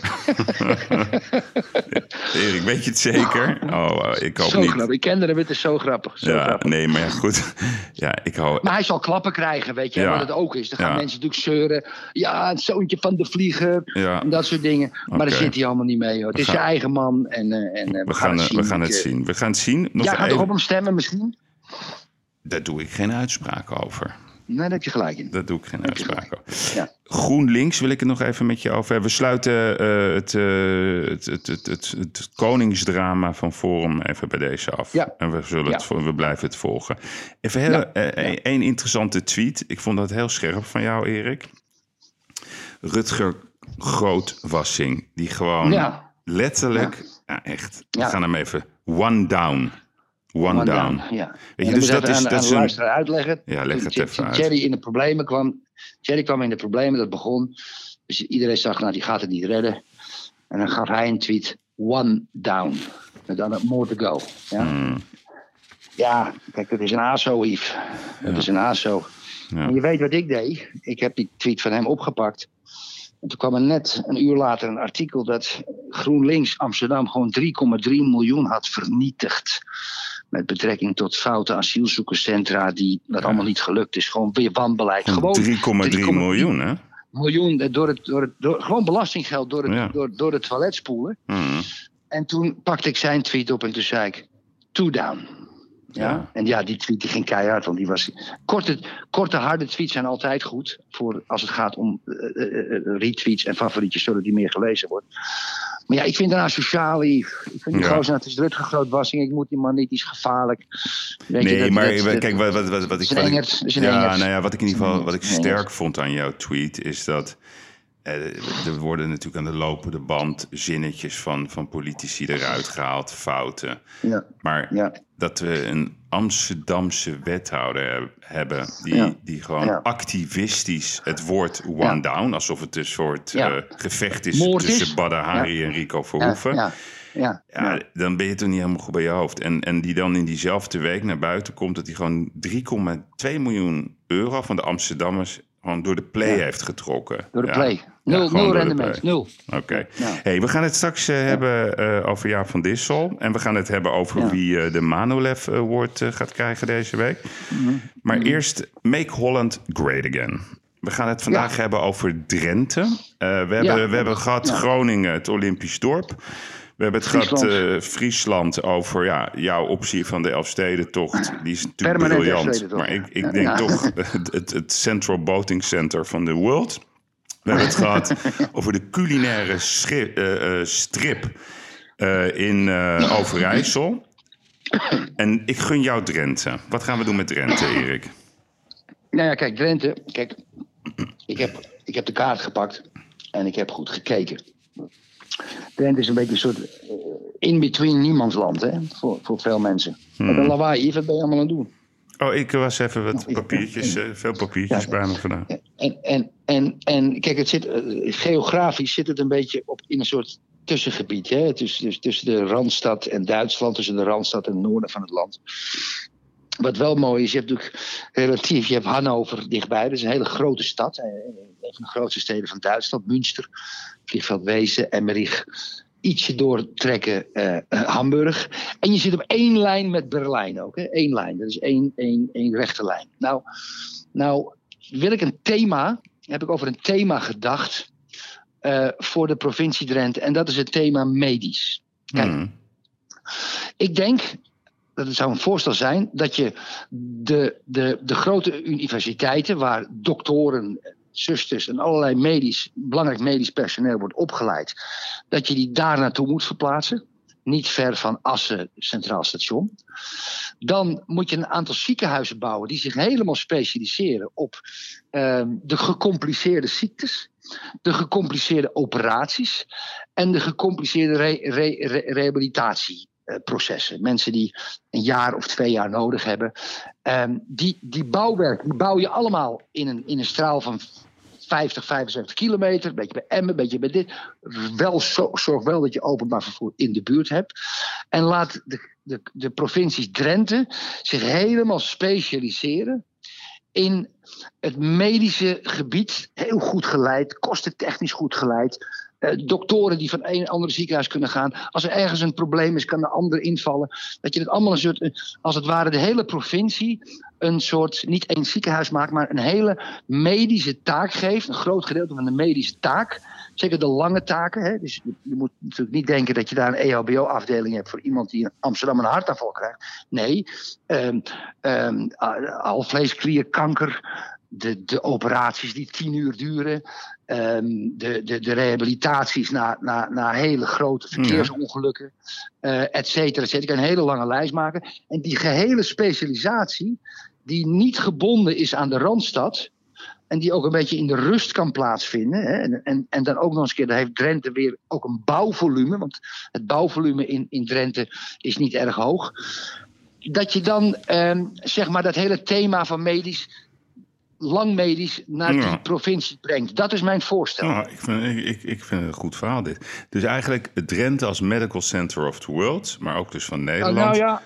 [2.34, 3.58] Erik, weet je het zeker?
[3.72, 4.70] Oh, ik hoop Zo niet.
[4.70, 4.94] grappig.
[4.94, 6.18] Ik kende hem, het is zo grappig.
[6.18, 6.70] Zo Ja, grappig.
[6.70, 7.54] nee, maar ja, goed.
[7.92, 8.58] Ja, ik hou...
[8.62, 10.10] Maar hij zal klappen krijgen, weet je, Ja.
[10.10, 10.68] wat het ook is.
[10.68, 10.96] Dan gaan Ja.
[10.96, 11.84] mensen natuurlijk zeuren.
[12.12, 13.80] Ja, het zoontje van de vlieger.
[13.84, 14.22] Ja.
[14.22, 14.90] En dat soort dingen.
[15.06, 16.30] Maar daar zit hij allemaal niet mee, hoor.
[16.30, 17.26] Het is gaan- zijn eigen man.
[17.26, 19.24] En, eh, en, eh, We gaan, we gaan het eh, zien.
[19.24, 19.88] We gaan het zien.
[19.92, 21.36] Nog Jij gaat toch even- op hem stemmen misschien?
[22.48, 24.16] Daar doe ik geen uitspraak over.
[24.46, 25.30] Nee, daar heb je gelijk in.
[25.30, 26.74] Daar doe ik geen je uitspraak over.
[26.76, 26.92] Ja.
[27.04, 29.08] GroenLinks wil ik het nog even met je over hebben.
[29.08, 34.38] We sluiten eh, het, eh, het, het, het, het, het koningsdrama van Forum even bij
[34.38, 34.92] deze af.
[34.92, 35.14] Ja.
[35.18, 36.96] En we, zullen het, we blijven het volgen.
[37.40, 39.64] Even heel, eh, één interessante tweet.
[39.66, 41.50] Ik vond dat heel scherp van jou, Erik.
[42.80, 43.34] Rutger
[43.78, 45.08] Grootwassing.
[45.14, 45.94] Die gewoon
[46.24, 47.44] letterlijk, ja.
[47.44, 49.70] echt, we gaan hem even one down.
[50.36, 50.96] One, One down.
[50.96, 51.36] down, Ja.
[51.56, 52.56] Weet je, dus dat is, dat is een...
[52.56, 53.42] luisteraar uitleggen.
[53.44, 54.36] Ja, leg het even uit.
[54.36, 55.60] Jerry in de problemen kwam.
[56.00, 57.54] Jerry kwam in de problemen, dat begon.
[58.06, 59.82] Dus iedereen zag, nou, die gaat het niet redden.
[60.48, 62.76] En dan gaf hij een tweet: one down.
[63.26, 64.20] En dan more to go.
[64.48, 65.02] Ja, Hmm.
[65.96, 67.74] ja kijk, dat is een ASO, Yves.
[68.22, 69.04] Dat is een ASO.
[69.48, 69.66] Ja.
[69.66, 70.70] En je weet wat ik deed.
[70.80, 72.48] Ik heb die tweet van hem opgepakt.
[73.20, 77.90] En toen kwam er net een uur later een artikel dat GroenLinks Amsterdam gewoon 3,3
[77.90, 79.58] miljoen had vernietigd.
[80.28, 84.08] Met betrekking tot foute asielzoekerscentra, die dat allemaal niet gelukt is.
[84.08, 85.10] Gewoon weer wanbeleid.
[85.10, 86.74] Gewoon 3,3 miljoen, hè?
[87.16, 89.88] miljoen eh, door het, door het, door, gewoon belastinggeld door het, Ja.
[89.88, 91.16] door, door het toilet spoelen.
[91.26, 91.60] Mhm.
[92.08, 94.26] En toen pakte ik zijn tweet op en toen zei ik,
[94.72, 95.28] two down.
[95.92, 96.10] Ja?
[96.10, 96.30] Ja.
[96.32, 98.10] En ja, die tweet die ging keihard, want die was...
[98.44, 98.78] Korte,
[99.10, 102.14] korte harde tweets zijn altijd goed, voor als het gaat om eh,
[102.98, 105.06] retweets en favorietjes, zodat die meer gelezen wordt.
[105.86, 107.18] Maar ja, ik vind daarna socialie,
[107.52, 107.94] ik vind die Ja.
[107.94, 110.64] gozer, het is Rutger Grootwassing, ik moet die man niet, die is gevaarlijk.
[111.26, 113.00] Weet je, Nee, dat- maar dat- kijk, wat, wat, wat, wat ik...
[113.00, 115.14] is een Wat ik engert, een ja, nou ja, wat ik in ieder geval wat
[115.14, 117.36] ik een sterk vond aan jouw tweet is dat.
[118.02, 123.80] eh, er worden natuurlijk aan de lopende band zinnetjes van, van politici eruit gehaald, fouten.
[124.00, 124.92] ja, Maar ja.
[125.16, 129.14] dat we een Amsterdamse wethouder heb- hebben die, Ja.
[129.22, 129.80] die gewoon Ja.
[129.82, 132.00] activistisch het woord one Ja.
[132.00, 134.78] down, alsof het een soort eh, gevecht is Moord is.
[134.78, 136.54] tussen Badr Hari en Rico Verhoeven.
[136.54, 136.72] ja,
[137.12, 137.80] ja, Ja, ja.
[137.92, 139.40] dan ben je toch niet helemaal goed bij je hoofd.
[139.40, 143.96] En, en die dan in diezelfde week naar buiten komt dat hij gewoon 3,2 miljoen
[144.06, 146.44] euro van de Amsterdammers gewoon door de play Ja.
[146.44, 147.26] heeft getrokken.
[147.32, 147.54] Door de Ja.
[147.54, 147.80] play.
[148.04, 149.28] Nul, nul rendement, nul.
[149.54, 149.86] Oké.
[150.22, 153.14] Hey, we gaan het straks eh, hebben eh, over Jaap van Dissel.
[153.18, 157.18] En we gaan het hebben over wie eh, de Manolev Award gaat krijgen deze week.
[157.48, 157.74] Mhm.
[158.02, 160.40] Maar eerst Make Holland Great Again.
[160.80, 162.80] We gaan het vandaag hebben over Drenthe.
[163.18, 164.50] We hebben, we hebben gehad.
[164.50, 166.14] Groningen, het Olympisch dorp.
[166.76, 167.74] We hebben het gehad Friesland.
[167.82, 171.32] eh, Friesland over ja, jouw optie van de Elfstedentocht.
[171.42, 172.72] Die is natuurlijk Permanent briljant.
[172.72, 173.54] Maar ik, ik denk Ja.
[173.56, 176.78] toch het, het, het Central Boating Center van de world.
[177.42, 178.14] We hebben het gehad
[178.52, 179.56] over de culinaire
[179.88, 181.30] eh, eh, strip
[182.34, 182.70] in
[183.10, 184.06] Overijssel.
[185.16, 186.58] En ik gun jou Drenthe.
[186.68, 188.08] Wat gaan we doen met Drenthe, Erik?
[189.10, 189.96] Nou ja, kijk, Drenthe.
[190.12, 190.34] Kijk,
[191.26, 192.82] ik heb, ik heb de kaart gepakt
[193.30, 194.42] en ik heb goed gekeken.
[195.74, 196.90] Drenthe is een beetje een soort eh,
[197.38, 199.96] in-between niemandsland, hè, voor, voor veel mensen.
[200.16, 200.26] Hmm.
[200.26, 201.72] Met een lawaai, wat ben je allemaal aan het doen?
[202.18, 204.90] Oh, ik was even wat papiertjes, eh, veel papiertjes Ja.
[204.90, 205.46] bij me vandaan.
[205.76, 207.82] En, en, en, en kijk, het zit, eh,
[208.12, 211.28] geografisch zit het een beetje op, in een soort tussengebied.
[211.28, 211.52] Hè?
[211.52, 215.10] Dus, dus tussen de Randstad en Duitsland, tussen de Randstad en het noorden van het
[215.10, 215.40] land.
[216.60, 219.82] Wat wel mooi is, je hebt natuurlijk relatief, je hebt Hannover dichtbij.
[219.82, 220.98] Dat is een hele grote stad.
[220.98, 223.06] Een van de grootste steden van Duitsland.
[223.06, 223.48] Münster,
[224.06, 225.44] Vliegveld Wezen, Emmerich.
[226.00, 228.50] Ietsje doortrekken eh, eh, Hamburg.
[228.80, 230.76] En je zit op één lijn met Berlijn ook.
[230.76, 230.86] Hè?
[230.90, 233.08] Eén lijn, dat is één, één, één rechte lijn.
[233.18, 233.42] Nou,
[234.12, 234.54] nou,
[234.90, 237.92] wil ik een thema, heb ik over een thema gedacht
[238.60, 240.20] eh, voor de provincie Drenthe.
[240.20, 241.82] En dat is het thema medisch.
[242.04, 242.52] Kijk, Hmm.
[243.76, 244.20] ik denk,
[244.94, 246.52] dat het zou een voorstel zijn, dat je
[246.98, 254.14] de, de, de grote universiteiten, waar doktoren, zusters en allerlei medisch, belangrijk medisch personeel wordt
[254.14, 254.74] opgeleid,
[255.28, 257.04] dat je die daar naartoe moet verplaatsen.
[257.42, 259.76] Niet ver van Assen Centraal Station.
[260.58, 264.60] Dan moet je een aantal ziekenhuizen bouwen die zich helemaal specialiseren op
[265.10, 267.30] ehm, de gecompliceerde ziektes,
[267.82, 269.66] de gecompliceerde operaties
[270.14, 274.02] en de gecompliceerde re- re- re- rehabilitatieprocessen.
[274.02, 274.54] Mensen die
[274.90, 276.52] een jaar of twee jaar nodig hebben.
[277.02, 280.80] Ehm, die, die bouwwerk, die bouw je allemaal in een, in een straal van
[281.46, 282.90] 50, 75 kilometer.
[282.90, 284.12] Een beetje bij Emmen, een beetje bij dit.
[284.76, 287.60] Wel, zo- zorg wel dat je openbaar vervoer in de buurt hebt.
[288.08, 290.66] En laat de, de, de provincies Drenthe
[291.02, 293.04] zich helemaal specialiseren
[293.72, 294.08] in
[294.60, 296.30] het medische gebied.
[296.34, 298.86] Heel goed geleid, kostentechnisch goed geleid.
[299.18, 301.52] Eh, doktoren die van een en ander ziekenhuis kunnen gaan.
[301.70, 303.88] Als er ergens een probleem is, kan de ander invallen.
[304.20, 307.02] Dat je het allemaal een soort, eh, als het ware, de hele provincie
[307.38, 311.48] een soort, niet één ziekenhuis maakt, maar een hele medische taak geeft.
[311.48, 313.20] Een groot gedeelte van de medische taak.
[313.54, 314.62] Zeker de lange taken.
[314.62, 314.78] Hè?
[314.78, 318.42] Dus je, moet natuurlijk niet denken dat je daar een EHBO-afdeling hebt voor iemand die
[318.42, 320.06] in Amsterdam een hartaanval krijgt.
[320.08, 320.46] Nee,
[320.86, 321.20] ehm
[321.60, 324.04] ehm, a- alvleesklierkanker,
[324.58, 326.82] de, de operaties die tien uur duren,
[327.24, 332.12] ehm, de, de, de rehabilitaties na, na, na hele grote verkeersongelukken,
[332.60, 333.60] eh et cetera, et cetera.
[333.60, 334.88] Ik kan een hele lange lijst maken.
[335.08, 336.98] En die gehele specialisatie,
[337.42, 339.70] die niet gebonden is aan de Randstad,
[340.26, 342.42] en die ook een beetje in de rust kan plaatsvinden.
[342.42, 342.52] Hè?
[342.52, 345.22] En, en, en dan ook nog eens een keer, daar heeft Drenthe weer ook een
[345.24, 345.98] bouwvolume.
[345.98, 346.18] Want
[346.52, 349.32] het bouwvolume in, in Drenthe is niet erg hoog.
[350.18, 353.65] Dat je dan ehm, zeg maar dat hele thema van medisch,
[354.38, 355.68] lang medisch, naar Ja.
[355.68, 356.76] die provincie brengt.
[356.76, 357.68] Dat is mijn voorstel.
[357.68, 360.06] Nou, ik, vind, ik, ik, ik vind het een goed verhaal dit.
[360.10, 363.96] Dus eigenlijk Drenthe als medical center of the world, maar ook dus van Nou, Nederland.
[364.06, 364.42] nou ja,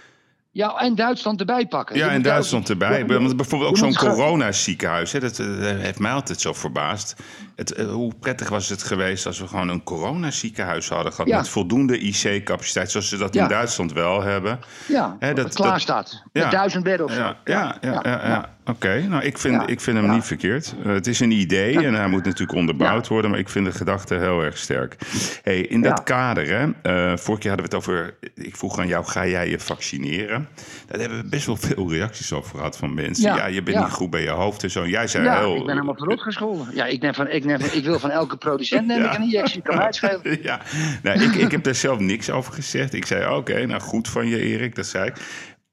[0.53, 1.97] Ja, en Duitsland erbij pakken.
[1.97, 2.99] Ja, en Duitsland ook- erbij.
[2.99, 3.95] Ja, Want bijvoorbeeld ook zo'n
[4.41, 5.12] coronaziekenhuis.
[5.12, 7.14] Hè, dat eh, heeft mij altijd zo verbaasd.
[7.57, 11.30] Het, eh, hoe prettig was het geweest als we gewoon een coronaziekenhuis hadden gehad...
[11.30, 11.36] Ja.
[11.36, 13.49] met voldoende IC-capaciteit, zoals ze dat in Ja.
[13.49, 14.59] Duitsland wel hebben.
[14.88, 16.22] Ja, Hè, dat, dat- klaar dat- staat.
[16.32, 16.43] Ja.
[16.43, 17.20] Met duizend bedden of zo.
[17.20, 19.05] Ja, ja, ja, oké.
[19.09, 19.67] Nou, ik vind, Ja.
[19.67, 20.13] ik vind hem Ja.
[20.15, 20.75] niet verkeerd.
[20.85, 23.13] Eh, het is een idee en hij moet natuurlijk onderbouwd Ja.
[23.13, 23.31] worden...
[23.31, 24.97] maar ik vind de gedachte heel erg sterk.
[25.43, 28.15] Hey, in dat kader, hè, eh, vorige keer hadden we het over...
[28.35, 30.49] ik vroeg aan jou, ga jij je vaccineren?
[30.87, 33.35] Daar hebben we best wel veel reacties over gehad van mensen.
[33.35, 34.87] Ja, je bent niet goed bij je hoofd en zo.
[34.87, 35.55] Jij zei Ja, heel...
[35.57, 36.67] ik ben helemaal verrot gescholden.
[36.75, 39.63] Ja, ik, neem van, ik, neem, ik wil van elke producent neem ik een injectie.
[39.63, 40.21] Kan schelen.
[40.43, 40.61] Ja,
[41.03, 42.95] nou, ik, ik heb daar zelf niks over gezegd.
[42.95, 45.15] Ik zei, oké, nou goed van je Erik, dat zei ik.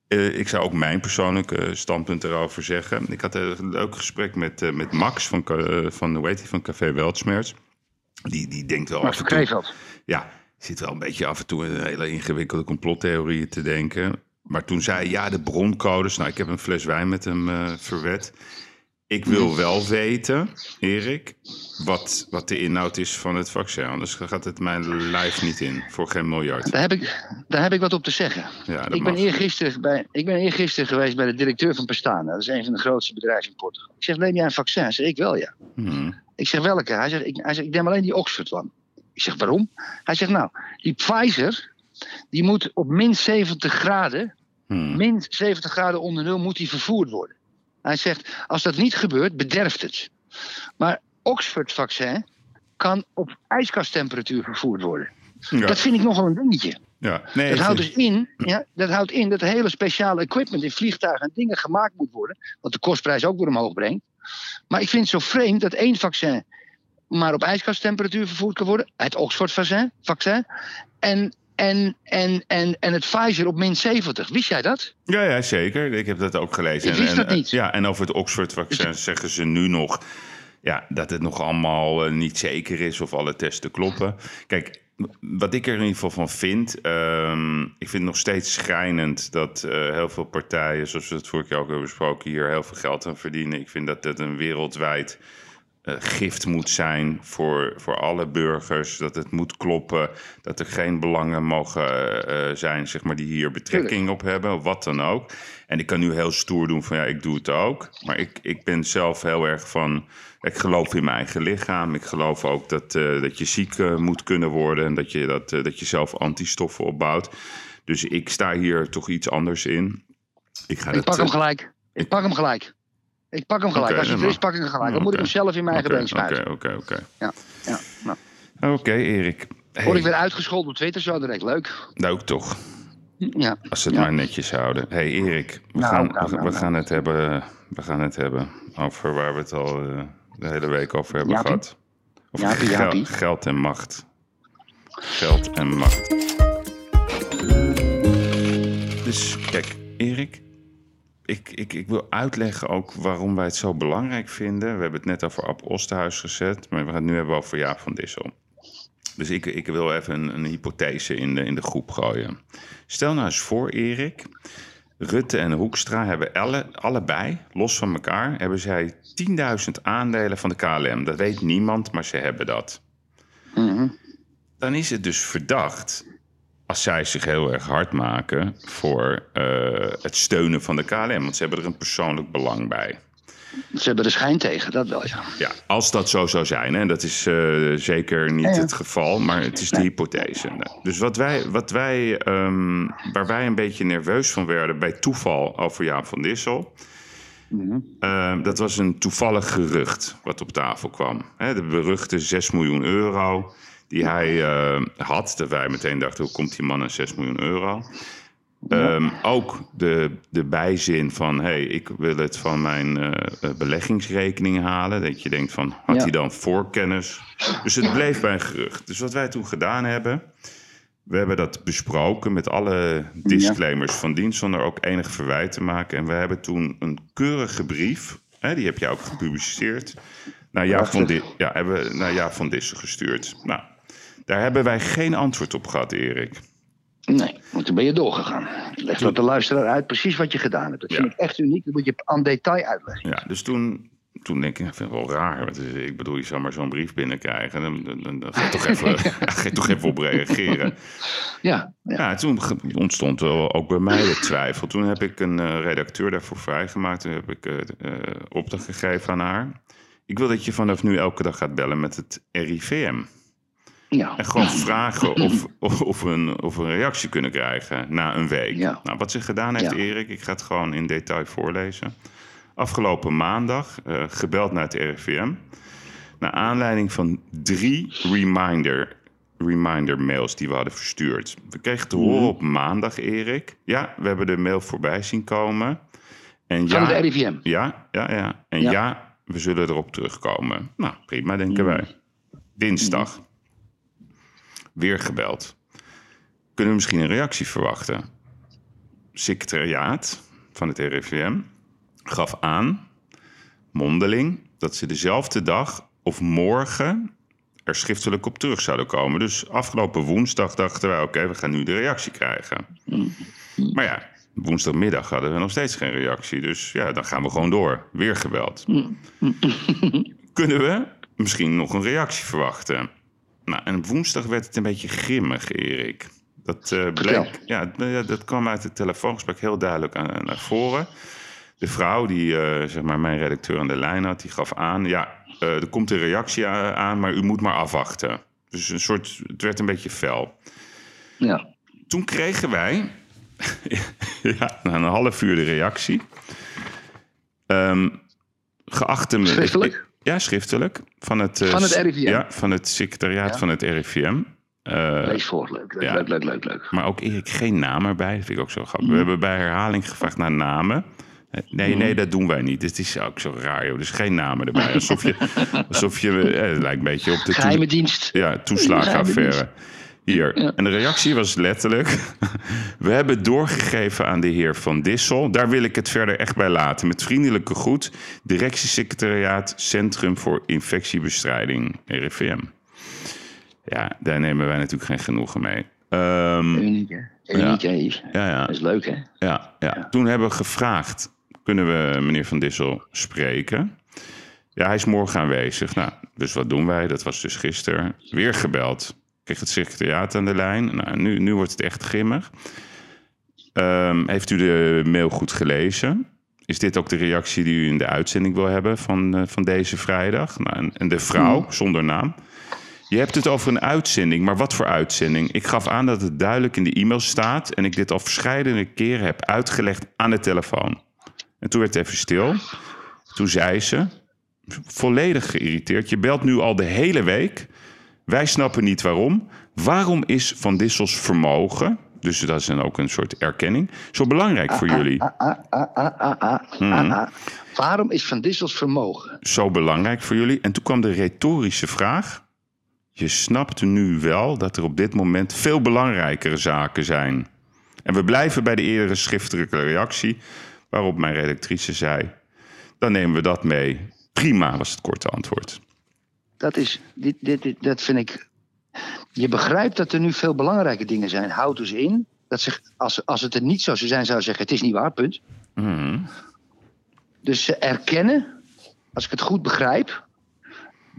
[0.07, 3.05] Eh, ik zou ook mijn persoonlijke standpunt erover zeggen.
[3.11, 6.47] Ik had een leuk gesprek met, eh, met Max van, eh, van, hoe heet die,
[6.47, 7.53] van Café Weltschmerz.
[8.21, 9.63] Die, die denkt wel Maar af en toe...
[10.05, 14.21] Ja, zit wel een beetje af en toe in hele ingewikkelde complottheorieën te denken.
[14.41, 16.17] Maar toen zei hij, ja, de broncodes.
[16.17, 18.33] Nou, ik heb een fles wijn met hem eh verwet.
[19.07, 20.49] Ik wil wel weten,
[20.79, 21.35] Erik,
[21.83, 23.85] wat, wat de inhoud is van het vaccin.
[23.85, 26.71] Anders gaat het mijn lijf niet in, voor geen miljard.
[26.71, 28.45] Daar heb, ik, daar heb ik wat op te zeggen.
[28.65, 32.31] Ja, dat Ik ben, eergisteren bij, ik ben eergisteren geweest bij de directeur van Pestana.
[32.31, 33.93] Dat is een van de grootste bedrijven in Portugal.
[33.97, 34.83] Ik zeg, neem jij een vaccin?
[34.83, 35.53] Hij zegt, ik wel ja.
[35.75, 36.21] Hmm.
[36.35, 36.93] Ik zeg, welke?
[36.93, 38.71] Hij zegt, ik, hij zegt, ik neem alleen die Oxford van.
[39.13, 39.69] Ik zeg, waarom?
[40.03, 41.73] Hij zegt, nou, die Pfizer,
[42.29, 44.35] die moet op min 70 graden,
[44.67, 44.97] Hmm.
[44.97, 47.36] min 70 graden onder nul, moet die vervoerd worden.
[47.87, 50.09] Hij zegt, als dat niet gebeurt, bederft het.
[50.77, 52.25] Maar Oxford-vaccin
[52.77, 55.09] kan op ijskasttemperatuur vervoerd worden.
[55.49, 56.77] Ja, Dat vind ik nogal een dingetje.
[56.97, 57.21] ja.
[57.33, 61.25] Nee, Dat houdt dus in, ja, dat houdt in dat hele speciale equipment in vliegtuigen
[61.25, 62.37] en dingen gemaakt moet worden.
[62.61, 64.03] Wat de kostprijs ook weer omhoog brengt.
[64.67, 66.43] Maar ik vind het zo vreemd dat één vaccin
[67.07, 68.91] maar op ijskasttemperatuur vervoerd kan worden.
[68.95, 69.91] Het Oxford-vaccin.
[70.01, 70.45] Vaccin,
[70.99, 74.29] en, en, en, en, en het Pfizer op min 70.
[74.29, 74.93] Wist jij dat?
[75.05, 75.93] Ja, ja, zeker.
[75.93, 76.89] Ik heb dat ook gelezen.
[76.89, 77.49] Ik wist en, dat en, niet.
[77.49, 79.99] Ja, en over het Oxford-vaccin zeggen ze nu nog
[80.61, 84.15] ja, dat het nog allemaal eh, niet zeker is of alle testen kloppen.
[84.47, 84.81] Kijk,
[85.19, 89.31] wat ik er in ieder geval van vind, ehm, ik vind het nog steeds schrijnend
[89.31, 92.63] dat eh, heel veel partijen, zoals we het vorige keer ook hebben besproken, hier heel
[92.63, 93.59] veel geld aan verdienen.
[93.59, 95.25] Ik vind dat het een wereldwijd eh,
[95.99, 98.97] gift moet zijn voor, voor alle burgers.
[98.97, 100.09] Dat het moet kloppen.
[100.41, 104.53] Dat er geen belangen mogen eh, eh, zijn zeg maar, die hier betrekking op hebben.
[104.53, 105.31] Of wat dan ook.
[105.67, 107.89] En ik kan nu heel stoer doen van ja, ik doe het ook.
[108.05, 110.05] Maar ik, ik ben zelf heel erg van.
[110.41, 111.95] Ik geloof in mijn eigen lichaam.
[111.95, 114.85] Ik geloof ook dat, eh, dat je ziek eh, moet kunnen worden.
[114.85, 117.29] En dat je, dat, eh, dat je zelf antistoffen opbouwt.
[117.85, 120.05] Dus ik sta hier toch iets anders in.
[120.67, 121.73] Ik ga Ik dat, pak hem eh, gelijk.
[121.93, 122.73] Ik pak hem gelijk.
[123.29, 123.97] Ik pak hem gelijk.
[123.97, 124.93] Als je is, pak ik hem gelijk.
[124.93, 126.51] Dan moet ik hem zelf in mijn eigen Oké, been smijten.
[126.51, 127.03] Oké, oké, oké.
[127.19, 127.31] Ja,
[127.65, 127.79] ja.
[128.59, 129.47] Nou, Oké, Erik.
[129.73, 131.41] Hey, word ik weer uitgescholden op Twitter, zo direct.
[131.41, 131.87] Leuk.
[131.93, 132.57] Nou, toch.
[133.17, 133.55] Ja.
[133.69, 134.03] Als ze het Ja.
[134.03, 134.85] maar netjes houden.
[134.89, 138.15] hey, Erik, we, Nou, gaan, nou, we, nou, we gaan het hebben, we gaan het
[138.15, 140.01] hebben over waar we het al eh,
[140.39, 141.75] de hele week over hebben gehad.
[142.31, 143.05] Gel- Jaapie.
[143.05, 144.05] geld en macht.
[144.89, 146.09] Geld en macht.
[149.03, 150.41] Dus kijk, Erik,
[151.27, 154.75] ik, ik, ik wil uitleggen ook waarom wij het zo belangrijk vinden.
[154.75, 157.57] We hebben het net over Ab Osterhuis gezet, maar we gaan het nu hebben over
[157.57, 158.31] Jaap van Dissel.
[159.15, 162.39] Dus ik, ik wil even een, een hypothese in de, in de groep gooien.
[162.85, 164.25] Stel nou eens voor, Erik.
[164.97, 169.35] Rutte en Hoekstra hebben alle, allebei, los van elkaar, hebben zij 10.000
[169.81, 171.03] aandelen van de KLM.
[171.03, 172.81] Dat weet niemand, maar ze hebben dat.
[173.55, 173.87] Mhm.
[174.57, 176.05] Dan is het dus verdacht
[176.67, 179.43] als zij zich heel erg hard maken voor eh,
[180.01, 181.07] het steunen van de KLM.
[181.23, 182.99] Want ze hebben er een persoonlijk belang bij.
[183.75, 185.23] Ze hebben de schijn tegen, dat wel, ja.
[185.37, 188.59] Ja, als dat zo zou zijn, hè, dat is eh, zeker niet Ja, ja.
[188.59, 190.49] het geval, maar het is de hypothese.
[190.83, 195.57] Dus wat wij, wat wij, ehm, waar wij een beetje nerveus van werden bij toeval
[195.59, 196.73] over Jaap van Dissel,
[197.49, 197.77] Mhm.
[197.99, 201.21] ehm, dat was een toevallig gerucht wat op tafel kwam.
[201.37, 203.53] Hè, de beruchte 6 miljoen euro
[203.87, 207.41] die hij eh, had, dat wij meteen dachten, hoe komt die man aan 6 miljoen
[207.41, 207.83] euro?
[208.69, 215.01] Ehm, ook de, de bijzin van, hey, ik wil het van mijn eh, beleggingsrekening halen.
[215.01, 216.01] Dat je denkt van, had Ja.
[216.01, 217.19] hij dan voorkennis?
[217.63, 218.87] Dus het bleef bij een gerucht.
[218.87, 220.23] Dus wat wij toen gedaan hebben,
[221.03, 225.97] we hebben dat besproken met alle disclaimers van dienst, zonder ook enig verwijt te maken.
[225.97, 229.93] En we hebben toen een keurige brief, hè, die heb jij ook gepubliceerd,
[230.51, 233.35] naar Jaap van, Di- ja, hebben we naar Jaap van Dissen gestuurd.
[233.43, 233.61] Nou,
[234.27, 236.39] daar hebben wij geen antwoord op gehad, Erik.
[237.01, 238.47] Nee, want toen ben je doorgegaan.
[238.75, 240.81] Leg dat de luisteraar uit precies wat je gedaan hebt.
[240.81, 240.97] Dat Ja.
[240.97, 241.65] vind ik echt uniek.
[241.65, 243.09] Dat moet je aan detail uitleggen.
[243.09, 243.89] Ja, dus toen
[244.21, 245.45] toen denk ik, ik vind het wel raar.
[245.45, 247.61] Want ik bedoel, je zou maar zo'n brief binnenkrijgen.
[247.61, 248.97] Dan, dan, dan, dan ga je toch even,
[249.33, 250.73] ga je toch even op reageren.
[251.41, 251.95] Ja, ja.
[251.97, 252.39] Ja, toen
[252.73, 254.67] ontstond ook bij mij de twijfel.
[254.67, 257.01] Toen heb ik een eh, redacteur daarvoor vrijgemaakt.
[257.01, 257.57] Toen heb ik eh,
[258.29, 259.61] opdracht gegeven aan haar.
[260.05, 263.01] Ik wil dat je vanaf nu elke dag gaat bellen met het RIVM.
[263.89, 264.17] Ja.
[264.17, 265.45] En gewoon vragen of,
[265.79, 268.55] of, een, of een reactie kunnen krijgen na een week.
[268.55, 268.79] Ja.
[268.83, 269.77] Nou, wat ze gedaan heeft, Ja.
[269.77, 271.93] Erik, ik ga het gewoon in detail voorlezen.
[272.55, 275.31] Afgelopen maandag eh, gebeld naar het RIVM.
[276.19, 278.95] Naar aanleiding van drie reminder,
[279.37, 281.35] reminder mails die we hadden verstuurd.
[281.49, 283.57] We kregen te horen op maandag, Erik.
[283.63, 285.79] Ja, we hebben de mail voorbij zien komen.
[286.47, 287.33] En Van ja, het RIVM.
[287.43, 288.45] ja, ja, ja.
[288.49, 288.71] En ja.
[288.71, 289.15] Ja.
[289.25, 290.71] we zullen erop terugkomen.
[290.77, 291.83] Nou, prima, denken wij.
[292.55, 293.21] Dinsdag.
[294.77, 295.55] Weer gebeld.
[296.53, 298.03] Kunnen we misschien een reactie verwachten?
[299.13, 300.21] Secretariaat
[300.51, 301.39] van het RIVM
[302.03, 302.87] gaf aan,
[303.71, 307.11] mondeling, dat ze dezelfde dag of morgen
[307.63, 309.19] er schriftelijk op terug zouden komen.
[309.19, 312.65] Dus afgelopen woensdag dachten wij, oké, we gaan nu de reactie krijgen.
[313.73, 316.41] Maar ja, woensdagmiddag hadden we nog steeds geen reactie.
[316.41, 317.89] Dus ja, dan gaan we gewoon door.
[317.91, 318.65] Weer gebeld.
[320.33, 322.89] Kunnen we misschien nog een reactie verwachten?
[323.47, 326.07] Nou, en woensdag werd het een beetje grimmig, Erik.
[326.35, 330.87] Dat, eh, bleek, ja, ja, dat kwam uit het telefoongesprek heel duidelijk aan, naar voren.
[331.57, 334.85] De vrouw die eh, zeg maar mijn redacteur aan de lijn had, die gaf aan...
[334.85, 338.21] ja, eh, er komt een reactie aan, maar u moet maar afwachten.
[338.49, 340.37] Dus een soort, het werd een beetje fel
[341.17, 341.53] Ja.
[341.87, 342.91] toen kregen wij
[344.39, 346.01] ja, na een half uur de reactie.
[347.45, 347.87] Ehm
[348.65, 349.86] geachte me-?
[350.07, 350.79] Ja, schriftelijk.
[350.99, 351.99] Van het, eh, Van het RIVM?
[352.07, 353.37] Ja, van het secretariaat Ja.
[353.37, 354.15] van het RIVM.
[354.61, 355.49] Eh, Lees voor.
[355.51, 355.93] Leuk, leuk, ja.
[355.93, 356.67] leuk, leuk, leuk, leuk.
[356.71, 358.15] maar ook Erik, geen naam erbij.
[358.15, 358.89] Dat vind ik ook zo grappig.
[358.89, 360.85] We hebben bij herhaling gevraagd naar namen.
[361.31, 362.61] Eh, Nee, nee, dat doen wij niet.
[362.61, 363.77] Het is ook zo raar, joh.
[363.77, 364.73] Dus geen namen erbij.
[364.73, 365.15] Alsof je,
[365.69, 367.33] alsof je eh, het lijkt een beetje op de...
[367.33, 368.09] Geheime dienst.
[368.13, 369.49] ja, toeslagenaffaire.
[370.11, 370.39] Hier.
[370.39, 370.51] Ja.
[370.55, 371.87] En de reactie was letterlijk...
[372.79, 375.31] We hebben doorgegeven aan de heer Van Dissel.
[375.31, 376.87] Daar wil ik het verder echt bij laten.
[376.87, 377.91] Met vriendelijke groet.
[378.23, 382.39] Directiesecretariaat Centrum voor Infectiebestrijding, RIVM.
[383.63, 385.65] Ja, daar nemen wij natuurlijk geen genoegen mee.
[385.89, 386.89] Ehm, Uniek,
[387.61, 388.03] Yves?
[388.11, 388.39] ja, ja.
[388.39, 388.95] Dat is leuk, hè?
[389.27, 389.87] Ja, ja.
[389.89, 391.09] Toen hebben we gevraagd:
[391.43, 393.77] kunnen we meneer Van Dissel spreken?
[394.49, 395.75] Ja, hij is morgen aanwezig.
[395.75, 396.87] Nou, dus wat doen wij?
[396.87, 397.95] Dat was dus gisteren.
[398.09, 398.95] Weer gebeld.
[399.27, 400.75] Kreeg het secretariaat aan de lijn.
[400.75, 402.31] Nou, nu, nu wordt het echt grimmig.
[403.53, 406.07] Ehm, heeft u de mail goed gelezen?
[406.45, 409.43] Is dit ook de reactie die u in de uitzending wil hebben van, eh, van
[409.43, 410.39] deze vrijdag?
[410.39, 412.15] Nou, en, en de vrouw, zonder naam.
[412.89, 415.31] Je hebt het over een uitzending, maar wat voor uitzending?
[415.31, 418.65] Ik gaf aan dat het duidelijk in de e-mail staat en ik dit al verschillende
[418.65, 420.81] keren heb uitgelegd aan de telefoon.
[421.39, 422.33] En toen werd het even stil.
[423.15, 423.87] Toen zei ze,
[424.65, 427.47] volledig geïrriteerd, je belt nu al de hele week.
[428.07, 429.27] Wij snappen niet waarom.
[429.53, 434.51] Waarom is Van Dissels vermogen, dus dat is dan ook een soort erkenning, zo belangrijk
[434.51, 435.01] voor jullie?
[437.55, 439.17] Waarom is Van Dissels vermogen?
[439.21, 440.41] zo belangrijk voor jullie?
[440.41, 442.25] En toen kwam de retorische vraag.
[442.91, 447.27] Je snapt nu wel dat er op dit moment veel belangrijkere zaken zijn.
[447.83, 450.17] En we blijven bij de eerdere schriftelijke reactie,
[450.69, 452.09] waarop mijn redactrice zei:
[452.79, 453.89] Dan nemen we dat mee.
[454.13, 455.59] Prima, was het korte antwoord.
[456.37, 458.27] Dat, is, dit, dit, dit, dat vind ik.
[459.11, 461.29] Je begrijpt dat er nu veel belangrijke dingen zijn.
[461.29, 462.05] Houd dus in.
[462.27, 464.73] Dat zich, als, als het er niet zo zou zijn, zou zeggen: het is niet
[464.73, 465.19] waar, punt.
[465.53, 465.99] Mhm.
[467.21, 468.43] Dus ze erkennen,
[468.93, 470.05] als ik het goed begrijp,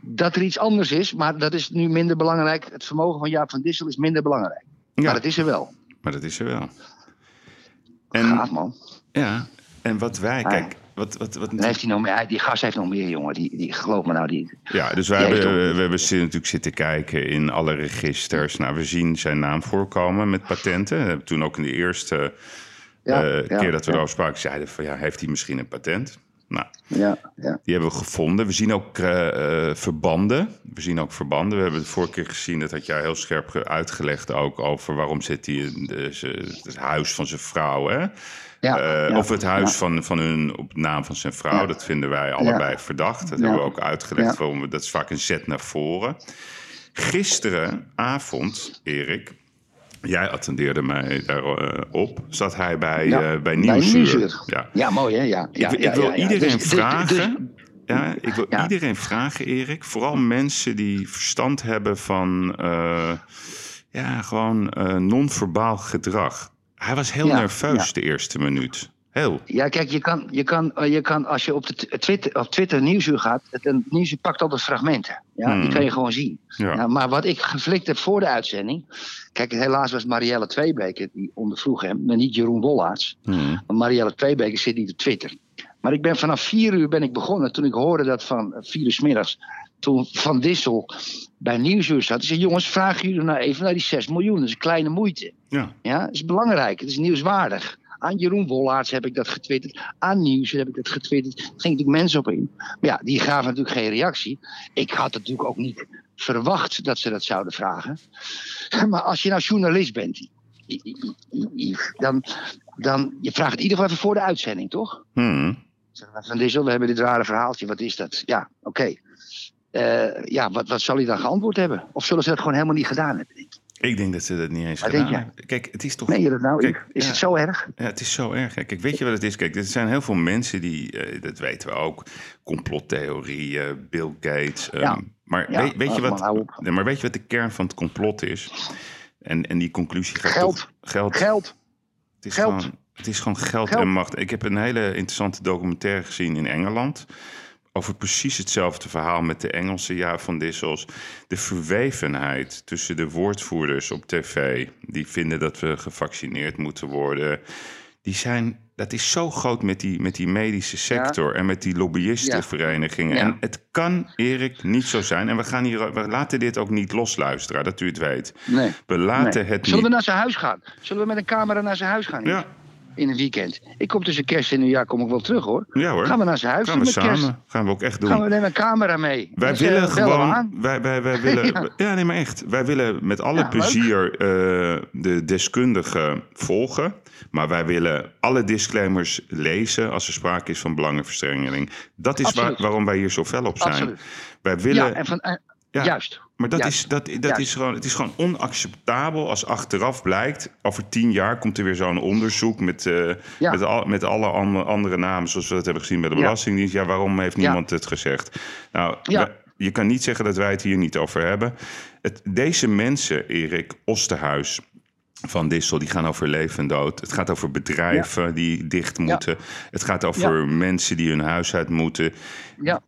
[0.02, 1.12] dat er iets anders is.
[1.14, 2.68] Maar dat is nu minder belangrijk.
[2.72, 4.64] Het vermogen van Jaap van Dissel is minder belangrijk.
[4.94, 5.72] Ja, Maar dat is er wel.
[6.00, 6.68] maar dat is er wel.
[8.10, 8.74] En, Gaaf, man.
[9.12, 9.46] ja,
[9.82, 10.50] en wat wij, Ah.
[10.50, 13.34] kijk, wat, wat, wat, Dan heeft hij nog meer, die gast heeft nog meer, jongen.
[13.34, 16.72] Die, die, geloof me nou, die, Ja, dus wij hebben, we hebben zitten- natuurlijk zitten
[16.72, 18.56] kijken in alle registers.
[18.56, 20.98] Nou, we zien zijn naam voorkomen met patenten.
[20.98, 22.32] We hebben Toen ook in de eerste
[23.04, 23.96] Ja, eh, ja, keer dat we ja.
[23.96, 26.18] erover spraken, zeiden van ja, heeft hij misschien een patent?
[26.48, 27.60] Nou, ja, ja.
[27.64, 28.46] die hebben we gevonden.
[28.46, 30.48] We zien ook eh, eh, verbanden.
[30.74, 31.56] We zien ook verbanden.
[31.58, 34.94] We hebben de vorige keer gezien, dat had jij heel scherp ge- uitgelegd ook over
[34.94, 35.90] waarom zit hij in
[36.62, 38.06] het huis van zijn vrouw, hè?
[38.60, 39.76] Ja, Eh, ja, of het huis ja.
[39.76, 41.66] van, van hun op naam van zijn vrouw.
[41.66, 43.20] Dat vinden wij allebei verdacht.
[43.28, 44.36] Dat hebben we ook uitgelegd.
[44.36, 46.16] Waarom we, dat is vaak een zet naar voren.
[46.92, 49.34] Gisterenavond, Erik,
[50.02, 52.20] jij attendeerde mij daarop.
[52.28, 54.42] zat hij bij, Ja, eh, bij Nieuwsuur.
[54.46, 54.68] Ja.
[54.72, 55.22] Ja, mooi hè?
[55.22, 57.06] Ja, ja, ik, wil iedereen Dus- dus- vragen.
[57.06, 59.84] dus- ja, ik wil iedereen vragen, Erik.
[59.84, 63.12] Vooral mensen die verstand hebben van eh,
[63.90, 66.52] ja, gewoon eh non-verbaal gedrag.
[66.74, 68.90] Hij was heel nerveus de eerste minuut.
[69.10, 69.40] Heel.
[69.44, 72.34] Ja, kijk, je kan, je kan, eh, je kan als je op, de t- Twitter,
[72.38, 75.22] op Twitter Nieuwsuur gaat, het een Nieuwsuur pakt altijd fragmenten.
[75.36, 75.60] Ja, Hmm.
[75.60, 76.38] Die kan je gewoon zien.
[76.46, 76.74] Ja.
[76.74, 78.84] Ja, maar wat ik geflikt heb voor de uitzending.
[79.32, 83.16] Kijk, helaas was Marielle Tweebeke die ondervroeg hem, maar niet Jeroen Wollaerts.
[83.22, 83.62] Hmm.
[83.66, 85.34] Marielle Tweebeke zit niet op Twitter.
[85.80, 88.58] Maar ik ben vanaf vier uur ben ik begonnen toen ik hoorde dat van eh,
[88.62, 89.38] vier uur 's middags.
[89.78, 90.88] Toen Van Dissel
[91.38, 92.24] bij Nieuwsuur zat.
[92.24, 94.34] Zei: Jongens, vragen jullie nou even naar die 6 miljoen.
[94.36, 95.32] Dat is een kleine moeite.
[95.48, 95.72] Ja.
[95.82, 96.80] Ja, dat is belangrijk.
[96.80, 97.78] Het is nieuwswaardig.
[97.98, 99.80] Aan Jeroen Wollaerts heb ik dat getwitterd.
[99.98, 101.38] Aan Nieuws heb ik dat getwitterd.
[101.38, 102.50] Er gingen natuurlijk mensen op in.
[102.56, 104.38] Maar ja, die gaven natuurlijk geen reactie.
[104.74, 107.98] Ik had natuurlijk ook niet verwacht dat ze dat zouden vragen.
[108.88, 110.28] Maar als je nou journalist bent,
[111.96, 112.24] dan,
[112.76, 115.04] dan je vraagt in ieder geval even voor de uitzending, toch?
[115.12, 115.66] Hmm.
[116.12, 117.66] Van Dissel, we hebben dit rare verhaaltje.
[117.66, 118.22] Wat is dat?
[118.24, 118.94] Ja, oké.
[119.70, 121.84] Eh, ja, wat, wat zal hij dan geantwoord hebben?
[121.92, 123.36] Of zullen ze dat gewoon helemaal niet gedaan hebben?
[123.36, 123.52] Ik
[123.96, 125.46] denk dat ze dat niet eens Wat gedaan denk hebben.
[125.46, 126.16] Kijk, het is toch...
[126.16, 126.60] Je dat nou?
[126.60, 127.08] Kijk, is ja.
[127.08, 127.68] het zo erg?
[127.76, 128.54] Ja, het is zo erg.
[128.54, 128.64] hè.
[128.64, 129.36] Kijk, weet je wat het is?
[129.36, 132.02] Kijk, er zijn heel veel mensen die, eh, dat weten we ook,
[132.42, 134.70] complottheorieën, Bill Gates.
[134.70, 134.98] ehm, Ja.
[135.24, 137.74] Maar, Ja, weet, weet je wat, nee, maar weet je wat de kern van het
[137.74, 138.70] complot is?
[139.22, 140.56] En, en die conclusie gaat Geld.
[140.56, 140.70] toch...
[140.92, 141.16] Geld.
[141.16, 141.56] Geld.
[142.16, 142.62] Het is, Geld.
[142.62, 143.80] Gewoon, het is gewoon geld, Geld.
[143.82, 144.18] en macht.
[144.18, 147.06] Ik heb een hele interessante documentaire gezien in Engeland.
[147.78, 150.86] Over precies hetzelfde verhaal met de Engelse ja van Dissels.
[151.28, 154.66] De verwevenheid tussen de woordvoerders op tv.
[154.80, 157.40] Die vinden dat we gevaccineerd moeten worden.
[158.02, 161.76] Die zijn, dat is zo groot met die, met die medische sector en met die
[161.76, 163.16] lobbyistenverenigingen.
[163.16, 163.22] Ja.
[163.22, 165.28] En het kan, Erik, niet zo zijn.
[165.28, 168.34] En we, gaan hier, we laten dit ook niet losluisteren, dat u het weet.
[168.44, 168.72] Nee.
[168.86, 169.50] We laten nee.
[169.52, 169.92] het Zullen we niet.
[169.92, 170.62] naar zijn huis gaan?
[170.80, 172.24] Zullen we met een camera naar zijn huis gaan?
[172.24, 172.44] Ja,
[172.98, 173.60] In een weekend.
[173.76, 175.66] Ik kom tussen kerst en nieuwjaar kom ik wel terug hoor.
[175.72, 176.06] ja hoor.
[176.06, 177.10] Gaan we naar zijn huis Gaan we samen.
[177.10, 177.30] kerst?
[177.46, 178.10] Gaan we ook echt doen.
[178.10, 179.32] Gaan we nemen een camera mee?
[179.34, 180.50] Wij Dus, willen eh, gewoon.
[180.60, 181.44] Wij, wij, wij willen.
[181.44, 181.68] ja.
[181.76, 181.94] Ja.
[181.94, 182.44] nee, maar echt.
[182.48, 184.18] Wij willen met alle Ja, plezier eh,
[184.92, 186.94] de deskundigen volgen.
[187.30, 191.70] Maar wij willen alle disclaimers lezen als er sprake is van belangenverstrengeling.
[191.96, 193.72] Dat is waar, waarom wij hier zo fel op zijn.
[193.72, 194.00] Absoluut.
[194.42, 194.86] Wij willen.
[194.86, 195.20] Ja, en van,
[195.70, 195.84] Ja.
[195.84, 196.20] juist.
[196.36, 196.78] Maar dat, Juist.
[196.78, 197.38] is, dat, dat Juist.
[197.38, 200.50] is gewoon, het is gewoon onacceptabel als achteraf blijkt.
[200.62, 203.50] Over tien jaar komt er weer zo'n onderzoek met, eh, Ja.
[203.50, 204.26] met, al, met alle
[204.64, 206.14] andere, namen, zoals we dat hebben gezien bij de.
[206.14, 206.72] Belastingdienst.
[206.72, 208.40] Ja, waarom heeft niemand het gezegd?
[208.72, 208.96] Nou,
[209.56, 211.54] je kan niet zeggen dat wij het hier niet over hebben.
[212.02, 214.60] Het, deze mensen, Erik Osterhuis.
[215.26, 217.00] Van Dissel, die gaan over leven en dood.
[217.00, 219.36] Het gaat over bedrijven die dicht moeten.
[219.70, 222.12] Het gaat over mensen die hun huis uit moeten
[222.62, 222.80] Ja,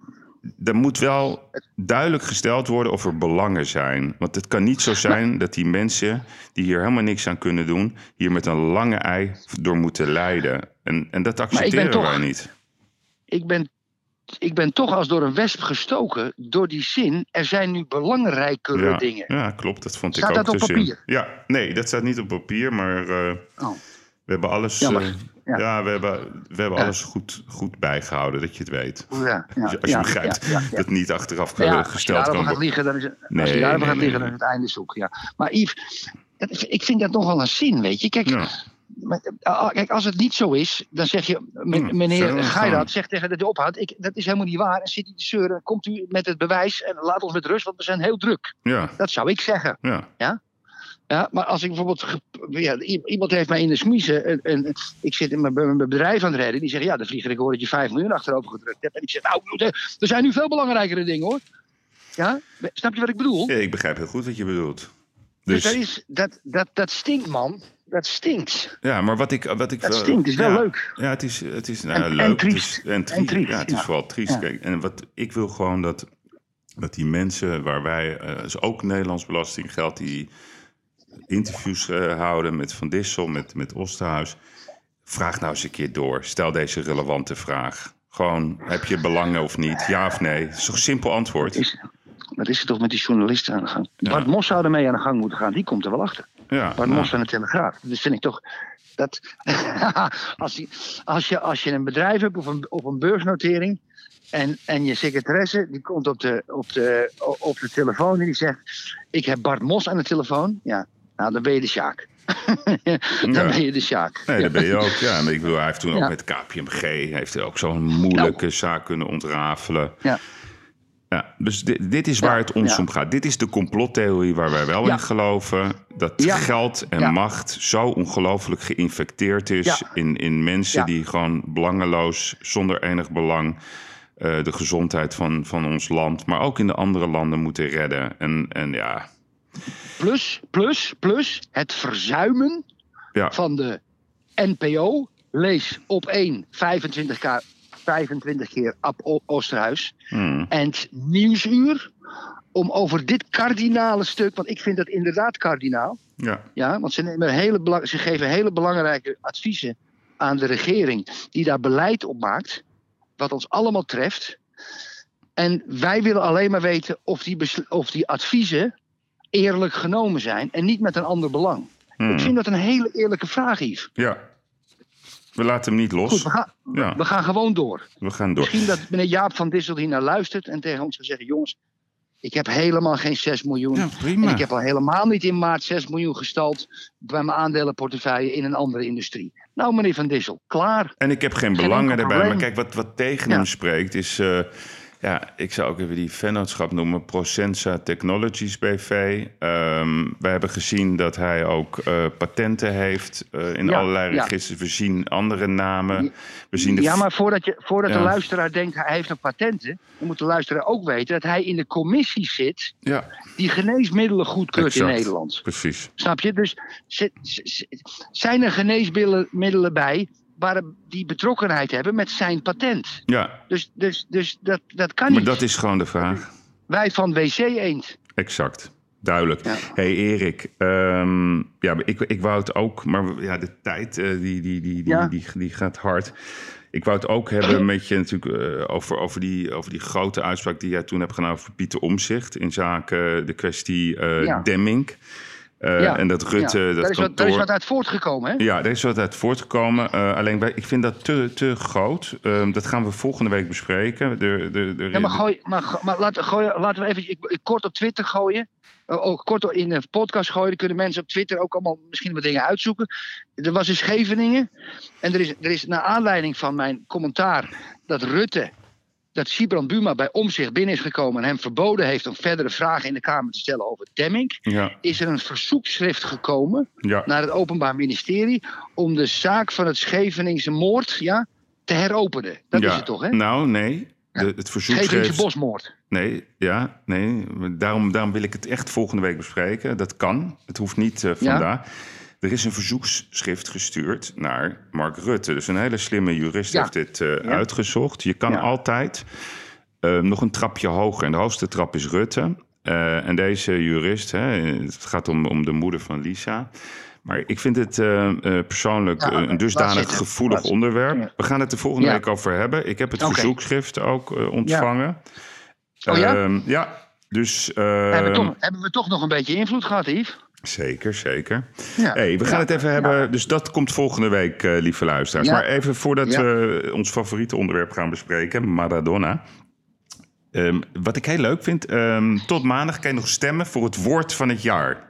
[0.65, 4.15] er moet wel duidelijk gesteld worden of er belangen zijn.
[4.19, 7.67] Want het kan niet zo zijn dat die mensen die hier helemaal niks aan kunnen
[7.67, 10.69] doen, hier met een lange ei door moeten lijden.
[10.83, 12.53] En, en dat accepteren toch- wij niet.
[13.25, 13.71] ik ben,
[14.39, 17.27] ik ben toch als door een wesp gestoken door die zin.
[17.31, 19.25] Er zijn nu belangrijkere Ja, dingen.
[19.29, 19.83] ja, klopt.
[19.83, 20.77] Dat vond Staat ik ook dat op zin.
[20.77, 21.03] papier?
[21.07, 23.71] Ja, nee, dat staat niet op papier, maar eh, Oh.
[24.25, 24.79] we hebben alles.
[25.45, 25.59] Ja.
[25.59, 25.83] ja.
[25.83, 26.85] we hebben, we hebben Ja.
[26.85, 29.07] alles goed, goed bijgehouden, dat je het weet.
[29.11, 32.59] Ja, Als je, als je begrijpt dat het niet achteraf als je gesteld kan worden.
[32.59, 34.95] liggen, dan is het, als Nee, je gaat liggen, dan is het einde zoek.
[34.95, 35.11] Ja.
[35.37, 38.09] Maar Yves, dat- ik vind dat nog wel een zin, weet je.
[38.09, 38.47] Kijk, Ja.
[39.03, 39.21] maar,
[39.73, 43.41] kijk als het niet zo is, dan zeg je, Ja, meneer Geirat, zegt tegen dat
[43.41, 43.79] hij ophoudt.
[43.81, 44.81] Ik, dat is helemaal niet waar.
[44.81, 47.65] En zit hij te zeuren, komt u met het bewijs en laat ons met rust,
[47.65, 48.55] want we zijn heel druk.
[48.63, 49.79] Ja, Dat zou ik zeggen.
[49.81, 50.09] ja.
[50.17, 50.41] Ja,
[51.31, 52.05] maar als ik bijvoorbeeld.
[52.51, 54.25] Ja, iemand heeft mij in de smiezen.
[54.25, 56.61] En, en ik zit in mijn, mijn bedrijf aan het redden.
[56.61, 58.97] Die zegt: Ja, de vlieger, ik hoor dat je 5 miljoen achterover gedrukt hebt.
[58.97, 59.43] En ik zeg: Nou,
[59.99, 61.41] er zijn nu veel belangrijkere dingen hoor.
[62.15, 62.41] Ja,
[62.73, 63.49] snap je wat ik bedoel?
[63.49, 64.91] Ja, ik begrijp heel goed wat je bedoelt.
[65.45, 67.63] Dus, Dus, dat, is, dat, dat, dat stinkt, man.
[67.85, 68.79] Dat stinkt.
[68.81, 70.19] ja, maar wat ik, wat ik Dat stinkt.
[70.19, 70.93] Het is wel ja, leuk.
[70.95, 72.39] Ja, het is, het is nou, En- en leuk.
[72.39, 72.77] triest.
[72.77, 73.83] Het is, en, tri- En triest, Ja, het is ja.
[73.85, 74.33] vooral triest.
[74.33, 74.39] Ja.
[74.39, 76.07] Kijk, en wat ik wil gewoon dat,
[76.77, 80.29] dat die mensen waar wij, eh is ook Nederlands belastinggeld, die
[81.27, 84.37] interviews eh, houden met Van Dissel, met, met Osterhuis.
[85.05, 86.25] Vraag nou eens een keer door.
[86.25, 87.95] Stel deze relevante vraag.
[88.09, 89.85] Gewoon, heb je belangen of niet?
[89.87, 90.49] Ja of nee?
[90.49, 91.57] Dat is toch een simpel antwoord?
[91.57, 91.79] Is,
[92.35, 93.89] wat is er toch met die journalisten aan de gang?
[93.97, 94.11] Ja.
[94.11, 95.53] Bart Mos zou ermee aan de gang moeten gaan.
[95.53, 96.27] Die komt er wel achter.
[96.49, 97.79] Ja, Bart nou, Mos van de Telegraaf.
[97.83, 98.41] Dus vind ik toch.
[98.95, 99.21] Dat,
[100.37, 100.69] als, je,
[101.05, 103.81] als, je, als je een bedrijf hebt of een, of een beursnotering.
[104.31, 108.35] En, en je secretaresse die komt op de, op, de, op de telefoon en die
[108.35, 108.59] zegt:
[109.11, 110.61] Ik heb Bart Mos aan de telefoon.
[110.63, 110.87] Ja,
[111.21, 112.09] nou dan ben je de Sjaak.
[113.23, 113.47] dan Ja.
[113.49, 114.23] ben je de Sjaak.
[114.27, 114.97] Nee, dat ben je ook.
[115.01, 116.81] Ja, ik bedoel, hij heeft toen ook met KPMG
[117.11, 119.93] heeft hij ook zo'n moeilijke zaak kunnen ontrafelen.
[120.01, 120.19] Ja.
[121.09, 123.11] Ja, dus dit, dit is waar Ja, het ons om gaat.
[123.11, 125.73] Dit is de complottheorie waar wij wel in geloven.
[125.97, 132.83] Dat geld en macht zo ongelooflijk geïnfecteerd is in, in mensen die gewoon belangeloos, zonder
[132.83, 133.57] enig belang,
[134.17, 138.19] eh, de gezondheid van, van ons land, maar ook in de andere landen moeten redden.
[138.19, 139.09] En, en ja,
[139.99, 142.65] Plus, plus, plus het verzuimen
[143.13, 143.81] ja, van de
[144.35, 149.95] NPO lees op één 25, ka- 25 keer Ab O- Oosterhuis.
[150.09, 150.47] Hmm.
[150.49, 151.91] En Nieuwsuur
[152.53, 155.99] om over dit kardinale stuk, want ik vind dat inderdaad kardinaal.
[156.17, 156.43] Ja.
[156.55, 159.77] Ja, want ze, nemen hele ze geven hele belangrijke adviezen
[160.17, 162.63] aan de regering, die daar beleid op maakt,
[163.17, 164.39] wat ons allemaal treft.
[165.35, 167.37] En wij willen alleen maar weten of die,
[167.69, 168.80] of die adviezen
[169.31, 171.67] eerlijk genomen zijn en niet met een ander belang.
[171.97, 172.13] Hmm.
[172.13, 173.91] Ik vind dat een hele eerlijke vraag, Yves.
[173.93, 174.29] ja.
[175.31, 176.11] We laten hem niet los.
[176.13, 176.97] Goed, we gaan, Ja.
[176.97, 177.87] we gaan gewoon door.
[177.99, 178.45] We gaan door.
[178.45, 181.57] Misschien dat meneer Jaap van Dissel hier naar luistert en tegen ons gaat zeggen: jongens,
[182.21, 183.75] ik heb helemaal geen 6 miljoen.
[183.77, 184.31] Ja, En prima.
[184.31, 186.67] ik heb al helemaal niet in maart 6 miljoen gestald
[186.99, 189.33] bij mijn aandelenportefeuille in een andere industrie.
[189.55, 190.95] Nou, meneer Van Dissel, klaar.
[190.99, 192.19] En ik heb geen belangen erbij.
[192.29, 193.35] Maar kijk, wat, wat tegen Ja.
[193.37, 194.19] hem spreekt is...
[194.19, 194.41] eh,
[195.01, 197.05] ja, ik zou ook even die vennootschap noemen.
[197.05, 199.27] Procensa Technologies BV.
[199.39, 204.23] Ehm, we hebben gezien dat hij ook eh, patenten heeft eh, in Ja, allerlei ja.
[204.25, 204.59] registers.
[204.59, 206.13] We zien andere namen.
[206.51, 207.97] We zien de Ja, maar voordat, je, voordat Ja.
[207.99, 211.43] de luisteraar denkt hij heeft nog patenten, dan moet de luisteraar ook weten dat hij
[211.45, 214.85] in de commissie zit Ja, die geneesmiddelen goedkeurt in.
[214.87, 215.41] Nederland.
[215.43, 215.91] precies.
[215.95, 216.33] Snap je?
[216.33, 216.57] Dus
[216.87, 217.13] zit-
[218.11, 220.09] zijn er geneesmiddelen bij
[220.41, 223.03] waar die betrokkenheid hebben met zijn patent?
[223.07, 225.29] Ja, Dus, dus, dus dat, dat kan maar niet.
[225.29, 226.31] dat is gewoon de vraag.
[226.67, 227.99] Wij van WC Eend.
[228.15, 228.73] Exact.
[229.03, 229.45] Duidelijk.
[229.45, 229.57] Ja.
[229.75, 234.41] hey Erik, ehm, ja, ik, ik wou het ook, maar ja, de tijd eh, die,
[234.41, 235.07] die, die, die, Ja.
[235.09, 236.13] die, die gaat hard.
[236.71, 240.23] Ik wou het ook hebben met je natuurlijk eh, over, over, die, over die grote
[240.23, 244.41] uitspraak die jij toen hebt gedaan over Pieter Omzicht in zaken de kwestie eh, Ja.
[244.43, 244.91] Demming.
[245.61, 245.97] Eh, Ja.
[245.97, 246.67] En dat Rutte, Ja.
[246.73, 248.45] dat daar, is wat, daar is wat uit voortgekomen, hè?
[248.45, 249.93] Ja, er is wat uit voortgekomen.
[249.93, 252.19] Eh, alleen ik vind dat te, te groot.
[252.23, 254.19] Ehm, dat gaan we volgende week bespreken.
[254.19, 257.39] De, de, de, Ja, maar, gooi, maar, maar laten, gooi, laten we even ik, ik
[257.43, 258.49] kort op Twitter gooien.
[258.87, 260.49] Eh, ook kort in de podcast gooien.
[260.49, 262.87] Dan kunnen mensen op Twitter ook allemaal misschien wat dingen uitzoeken.
[263.35, 264.51] Er was in Scheveningen.
[265.01, 267.55] En er is, er is naar aanleiding van mijn commentaar
[267.87, 268.51] dat Rutte.
[269.13, 272.89] Dat Sibrand Buma bij omzicht binnen is gekomen en hem verboden heeft om verdere vragen
[272.89, 274.39] in de Kamer te stellen over Demming.
[274.41, 278.43] ja, Is er een verzoekschrift gekomen ja, naar het Openbaar Ministerie
[278.75, 281.27] om de zaak van het Scheveningse moord ja,
[281.65, 282.39] te heropenen.
[282.49, 282.69] Dat ja.
[282.69, 283.09] is het toch, hè?
[283.09, 283.89] Nou, nee.
[284.13, 285.17] De, het Scheveningse verzoekschrift...
[285.17, 285.75] bosmoord.
[285.89, 287.25] Nee, ja, nee.
[287.57, 289.77] Daarom, daarom wil ik het echt volgende week bespreken.
[289.77, 290.39] Dat kan.
[290.47, 291.31] Het hoeft niet eh, Ja.
[291.31, 291.69] vandaag.
[292.21, 295.35] Er is een verzoeksschrift gestuurd naar Mark Rutte.
[295.35, 296.61] Dus een hele slimme jurist Ja.
[296.61, 297.31] heeft dit eh, Ja.
[297.31, 298.03] uitgezocht.
[298.03, 298.39] Je kan Ja.
[298.39, 299.05] altijd
[299.81, 301.05] eh, nog een trapje hoger.
[301.05, 302.37] En de hoogste trap is Rutte.
[302.63, 306.51] Eh, en deze jurist, hè, het gaat om, om de moeder van Lisa.
[307.03, 307.75] Maar ik vind het
[308.47, 310.99] persoonlijk Ja, een dusdanig gevoelig onderwerp.
[310.99, 311.13] Ja.
[311.17, 311.93] We gaan het er volgende Ja.
[311.93, 312.69] week over hebben.
[312.69, 314.97] Ik heb het verzoekschrift ook ontvangen.
[315.91, 316.15] Oh ja?
[316.17, 317.51] Ehm, ja, dus...
[317.55, 320.19] hebben, we ehm, toch, hebben we toch nog een beetje invloed gehad, Yves?
[320.43, 321.45] Zeker, zeker.
[321.77, 321.93] Ja.
[321.93, 322.41] Hey, we gaan Ja.
[322.41, 323.13] het even hebben.
[323.13, 325.29] Dus dat komt volgende week, eh, lieve luisteraars.
[325.29, 329.23] Maar even voordat we ons favoriete onderwerp gaan bespreken, Maradona.
[330.31, 333.83] Ehm, wat ik heel leuk vind, ehm, tot maandag kan je nog stemmen voor het
[333.83, 334.89] woord van het jaar.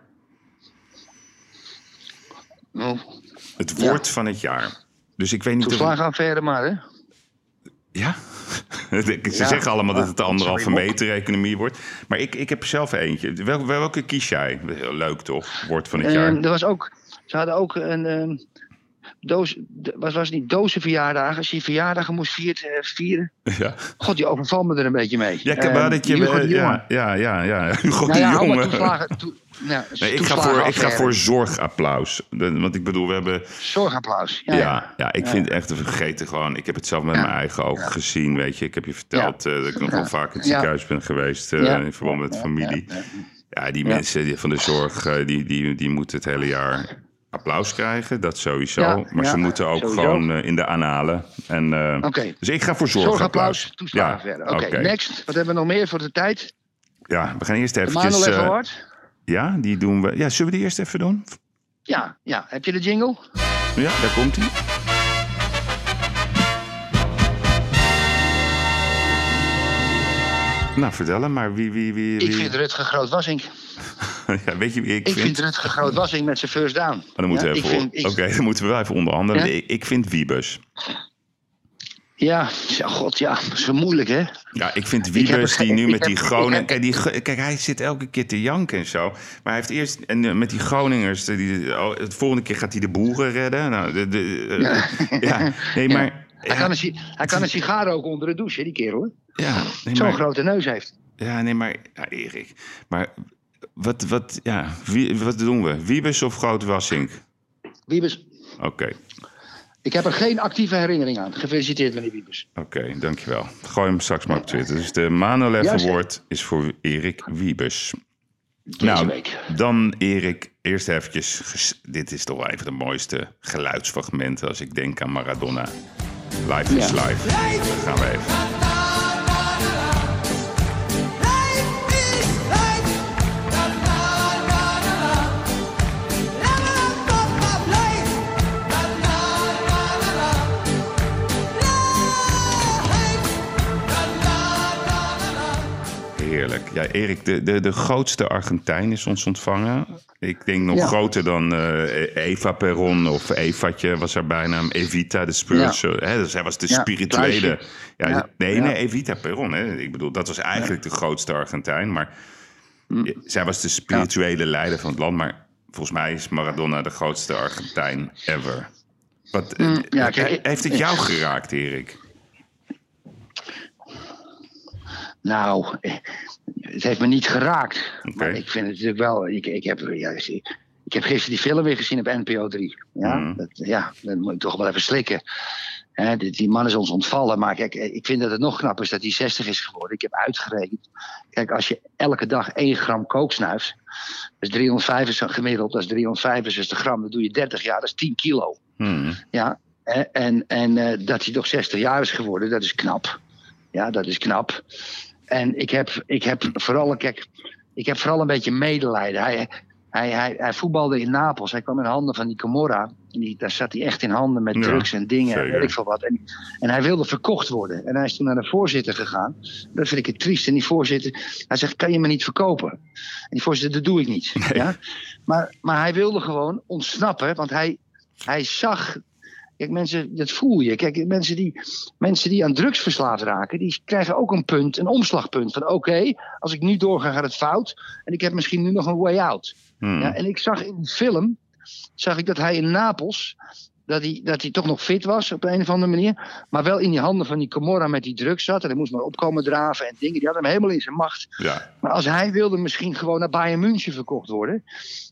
[2.72, 3.00] Oh,
[3.56, 4.76] Het woord van het jaar.
[5.16, 5.70] Dus ik weet niet of...
[5.72, 6.72] toeslagenaffaire maar, hè?
[7.92, 8.14] Ja?
[8.90, 9.46] Ze Ja.
[9.46, 11.78] zeggen allemaal dat het de anderhalve meter economie wordt.
[12.08, 13.32] Maar ik, ik heb zelf eentje.
[13.32, 14.60] Wel, welke kies jij?
[14.66, 15.64] Heel leuk toch?
[15.68, 16.26] Woord van het jaar.
[16.26, 16.92] En er was ook,
[17.26, 18.36] ze hadden ook een ehm,
[19.20, 19.56] doos,
[19.94, 21.36] was, was niet dozenverjaardagen?
[21.36, 23.32] Als je verjaardagen moest eh, vieren.
[23.58, 25.40] Ja, God, die overvalt me er een beetje mee.
[25.42, 26.14] ja ik heb wel dat je...
[26.14, 26.82] Hugo de eh, Jonge.
[26.88, 27.74] ja, ja, ja, ja.
[27.82, 28.68] Hugo Nou ja, allemaal Jonge.
[28.68, 32.22] toeslagen, toe, nou, Nee, ik ga, voor, ik ga voor zorgapplaus.
[32.30, 33.42] Want ik bedoel, we hebben...
[33.60, 34.42] Zorgapplaus.
[34.44, 34.94] Ja, Ja, ja.
[34.96, 36.56] ja, ik vind het echt een vergeten gewoon.
[36.56, 37.20] Ik heb het zelf met Ja.
[37.20, 38.64] mijn eigen ogen gezien, weet je.
[38.64, 39.96] Ik heb je verteld eh, dat ik nog Ja.
[39.96, 40.52] wel vaak in het Ja.
[40.52, 41.52] ziekenhuis ben geweest...
[41.52, 41.76] eh, Ja.
[41.78, 42.84] in verband met familie.
[42.88, 43.02] Ja, ja.
[43.64, 43.94] Ja, die Ja.
[43.94, 46.96] mensen van de zorg, die, die, die moeten het hele jaar
[47.30, 48.20] applaus krijgen.
[48.20, 48.80] Dat sowieso.
[48.80, 50.02] Ja, maar ja, ze moeten ook sowieso.
[50.02, 51.24] gewoon eh, in de analen.
[51.46, 52.34] En, eh, Oké.
[52.38, 53.72] Dus ik ga voor Zorgapplaus, zorgapplaus.
[53.74, 54.44] toeslagenaffaire.
[54.44, 55.24] Ja, Oké, next.
[55.24, 56.54] Wat hebben we nog meer voor de tijd?
[57.02, 58.18] Ja, we gaan eerst De eventjes...
[58.18, 58.86] Manuel eh, Award?
[59.24, 60.16] ja, die doen we...
[60.16, 61.24] Ja, zullen we die eerst even doen?
[61.82, 62.44] Ja, ja.
[62.48, 63.16] Heb je de jingle?
[63.76, 64.48] Ja, daar komt hij.
[70.76, 71.54] Nou, vertel hem maar.
[71.54, 72.28] Wie, wie, wie, wie...
[72.28, 73.42] Ik vind Rutger Groot-Wassink.
[74.46, 75.24] ja, weet je wie ik, Ik vind?
[75.24, 76.96] vind Rutger Groot-Wassink met zijn first down.
[76.96, 77.70] Maar dan moeten Ja, we even...
[77.70, 79.46] vind- ik- Oké, dan moeten we wel even onderhandelen.
[79.46, 79.52] Ja?
[79.52, 80.60] Ik, ik vind Wiebus.
[82.14, 83.34] Ja, ja, god, ja.
[83.34, 84.24] Dat is zo moeilijk, hè?
[84.52, 86.64] Ja, ik vind Wiebus het- die nu met die Groningen...
[86.64, 89.08] Kijk, die, kijk, hij zit elke keer te janken en zo.
[89.10, 89.98] Maar hij heeft eerst...
[90.06, 91.24] En eh, met die Groningers...
[91.24, 93.70] Die, oh, de volgende keer gaat hij de boeren redden.
[93.70, 94.46] Nou, de, de,
[95.10, 95.52] eh, ja.
[95.74, 96.26] nee, maar...
[96.36, 99.02] Hij, kan een, hij kan een sigaar roken onder de douche, hè, die kerel.
[99.34, 99.44] hè?
[99.44, 100.98] ja, nee, Zo'n grote neus heeft.
[101.16, 102.52] Ja, nee, maar ja, Erik.
[102.88, 103.08] Maar
[103.72, 105.84] wat, wat, ja, wie, wat doen we?
[105.84, 107.10] Wiebes of Groot Wassink?
[107.86, 108.26] Wiebes.
[108.60, 108.88] Oké.
[109.82, 111.34] Ik heb er geen actieve herinnering aan.
[111.34, 112.48] Gefeliciteerd, meneer Wiebes.
[112.54, 113.46] Oké, dankjewel.
[113.62, 114.74] Gooi hem straks maar op Twitter.
[114.76, 115.66] Dus de Manolev.
[115.66, 117.92] Award is voor Erik Wiebes.
[118.64, 119.38] Deze nou, week.
[119.56, 121.80] dan Erik, eerst eventjes...
[121.82, 125.68] Dit is toch wel even de mooiste geluidsfragmenten als ik denk aan Maradona.
[126.48, 127.06] Live is Ja.
[127.06, 127.28] live.
[127.84, 128.79] Gaan we even.
[146.30, 146.68] Heerlijk.
[146.74, 149.86] Ja, Erik, de, de, de grootste Argentijn is ons ontvangen.
[150.18, 150.86] Ik denk nog Ja.
[150.86, 154.70] groter dan eh, Eva Perron of Evatje was haar bijnaam.
[154.70, 155.96] Evita, de spiritual.
[155.98, 157.58] Hè, dus hij was de Ja, spirituele.
[157.96, 158.62] Ja, Ja, Nee, ja.
[158.62, 159.52] nee, Evita Perron.
[159.52, 159.76] Hè.
[159.76, 161.92] Ik bedoel, dat was eigenlijk de grootste Argentijn.
[161.92, 162.12] Maar
[162.88, 163.12] Hm.
[163.24, 165.16] zij was de spirituele leider van het land.
[165.16, 168.68] Maar volgens mij is Maradona de grootste Argentijn ever.
[169.30, 171.98] Wat, eh, ja, kijk, heeft het jou geraakt, Erik?
[175.22, 175.94] Nou, eh,
[176.60, 177.92] het heeft me niet geraakt.
[178.02, 179.28] Maar ik vind het natuurlijk wel.
[179.28, 182.76] Ik, ik, heb, ja, ik heb gisteren die film weer gezien op NPO 3.
[182.92, 183.36] Ja, Mhm.
[183.36, 185.22] dat, ja dat moet ik toch wel even slikken.
[186.18, 187.38] Die, die man is ons ontvallen.
[187.38, 189.94] Maar kijk, eh, ik vind dat het nog knapper is dat hij 60 is geworden.
[189.96, 190.88] Ik heb uitgerekend.
[191.30, 193.74] Kijk, als je elke dag 1 gram kook snuift.
[194.38, 195.72] Dat is 365 gemiddeld.
[195.72, 197.02] Dat is 365 gram.
[197.02, 197.80] Dat doe je 30 jaar.
[197.80, 198.56] Dat is 10 kilo.
[198.76, 199.14] Hmm.
[199.30, 203.20] Ja, hè, en, en eh, dat hij toch 60 jaar is geworden, dat is knap.
[203.70, 204.62] Ja, dat is knap.
[205.30, 207.26] En ik heb, ik heb vooral, kijk,
[207.74, 209.22] ik heb vooral een beetje medelijden.
[209.22, 209.48] Hij,
[209.90, 211.52] hij, hij, hij voetbalde in Napels.
[211.52, 212.90] Hij kwam in handen van die Camorra.
[213.08, 215.70] Die, daar zat hij echt in handen met Ja, drugs en dingen en weet ik
[215.70, 216.02] veel wat.
[216.02, 216.20] En,
[216.58, 217.86] en hij wilde verkocht worden.
[217.86, 219.36] En hij is toen naar de voorzitter gegaan.
[219.72, 220.46] Dat vind ik het triest.
[220.46, 222.70] En die voorzitter, hij zegt, kan je me niet verkopen?
[222.70, 222.80] En
[223.30, 224.32] die voorzitter, dat doe ik niet.
[224.52, 224.76] Ja?
[225.24, 227.34] Maar, maar hij wilde gewoon ontsnappen.
[227.34, 227.78] Want hij,
[228.24, 228.96] hij zag
[229.60, 230.74] Kijk, mensen, dat voel je.
[230.74, 231.60] Kijk, mensen die,
[231.98, 235.52] mensen die aan drugs verslaafd raken, die krijgen ook een punt, een omslagpunt.
[235.52, 237.82] Van oké, als ik nu doorga, gaat het fout.
[238.04, 239.56] En ik heb misschien nu nog een way out.
[239.78, 240.00] Hmm.
[240.00, 241.36] Ja, en ik zag in die film,
[241.94, 243.36] zag ik dat hij in Napels,
[243.90, 246.44] dat hij, dat hij toch nog fit was op een of andere manier.
[246.48, 248.62] Maar wel in die handen van die Camorra met die drugs zat.
[248.62, 250.18] En hij moest maar opkomen draven en dingen.
[250.18, 251.26] Die had hem helemaal in zijn macht.
[251.36, 254.64] Ja, Maar als hij wilde misschien gewoon naar Bayern München verkocht worden,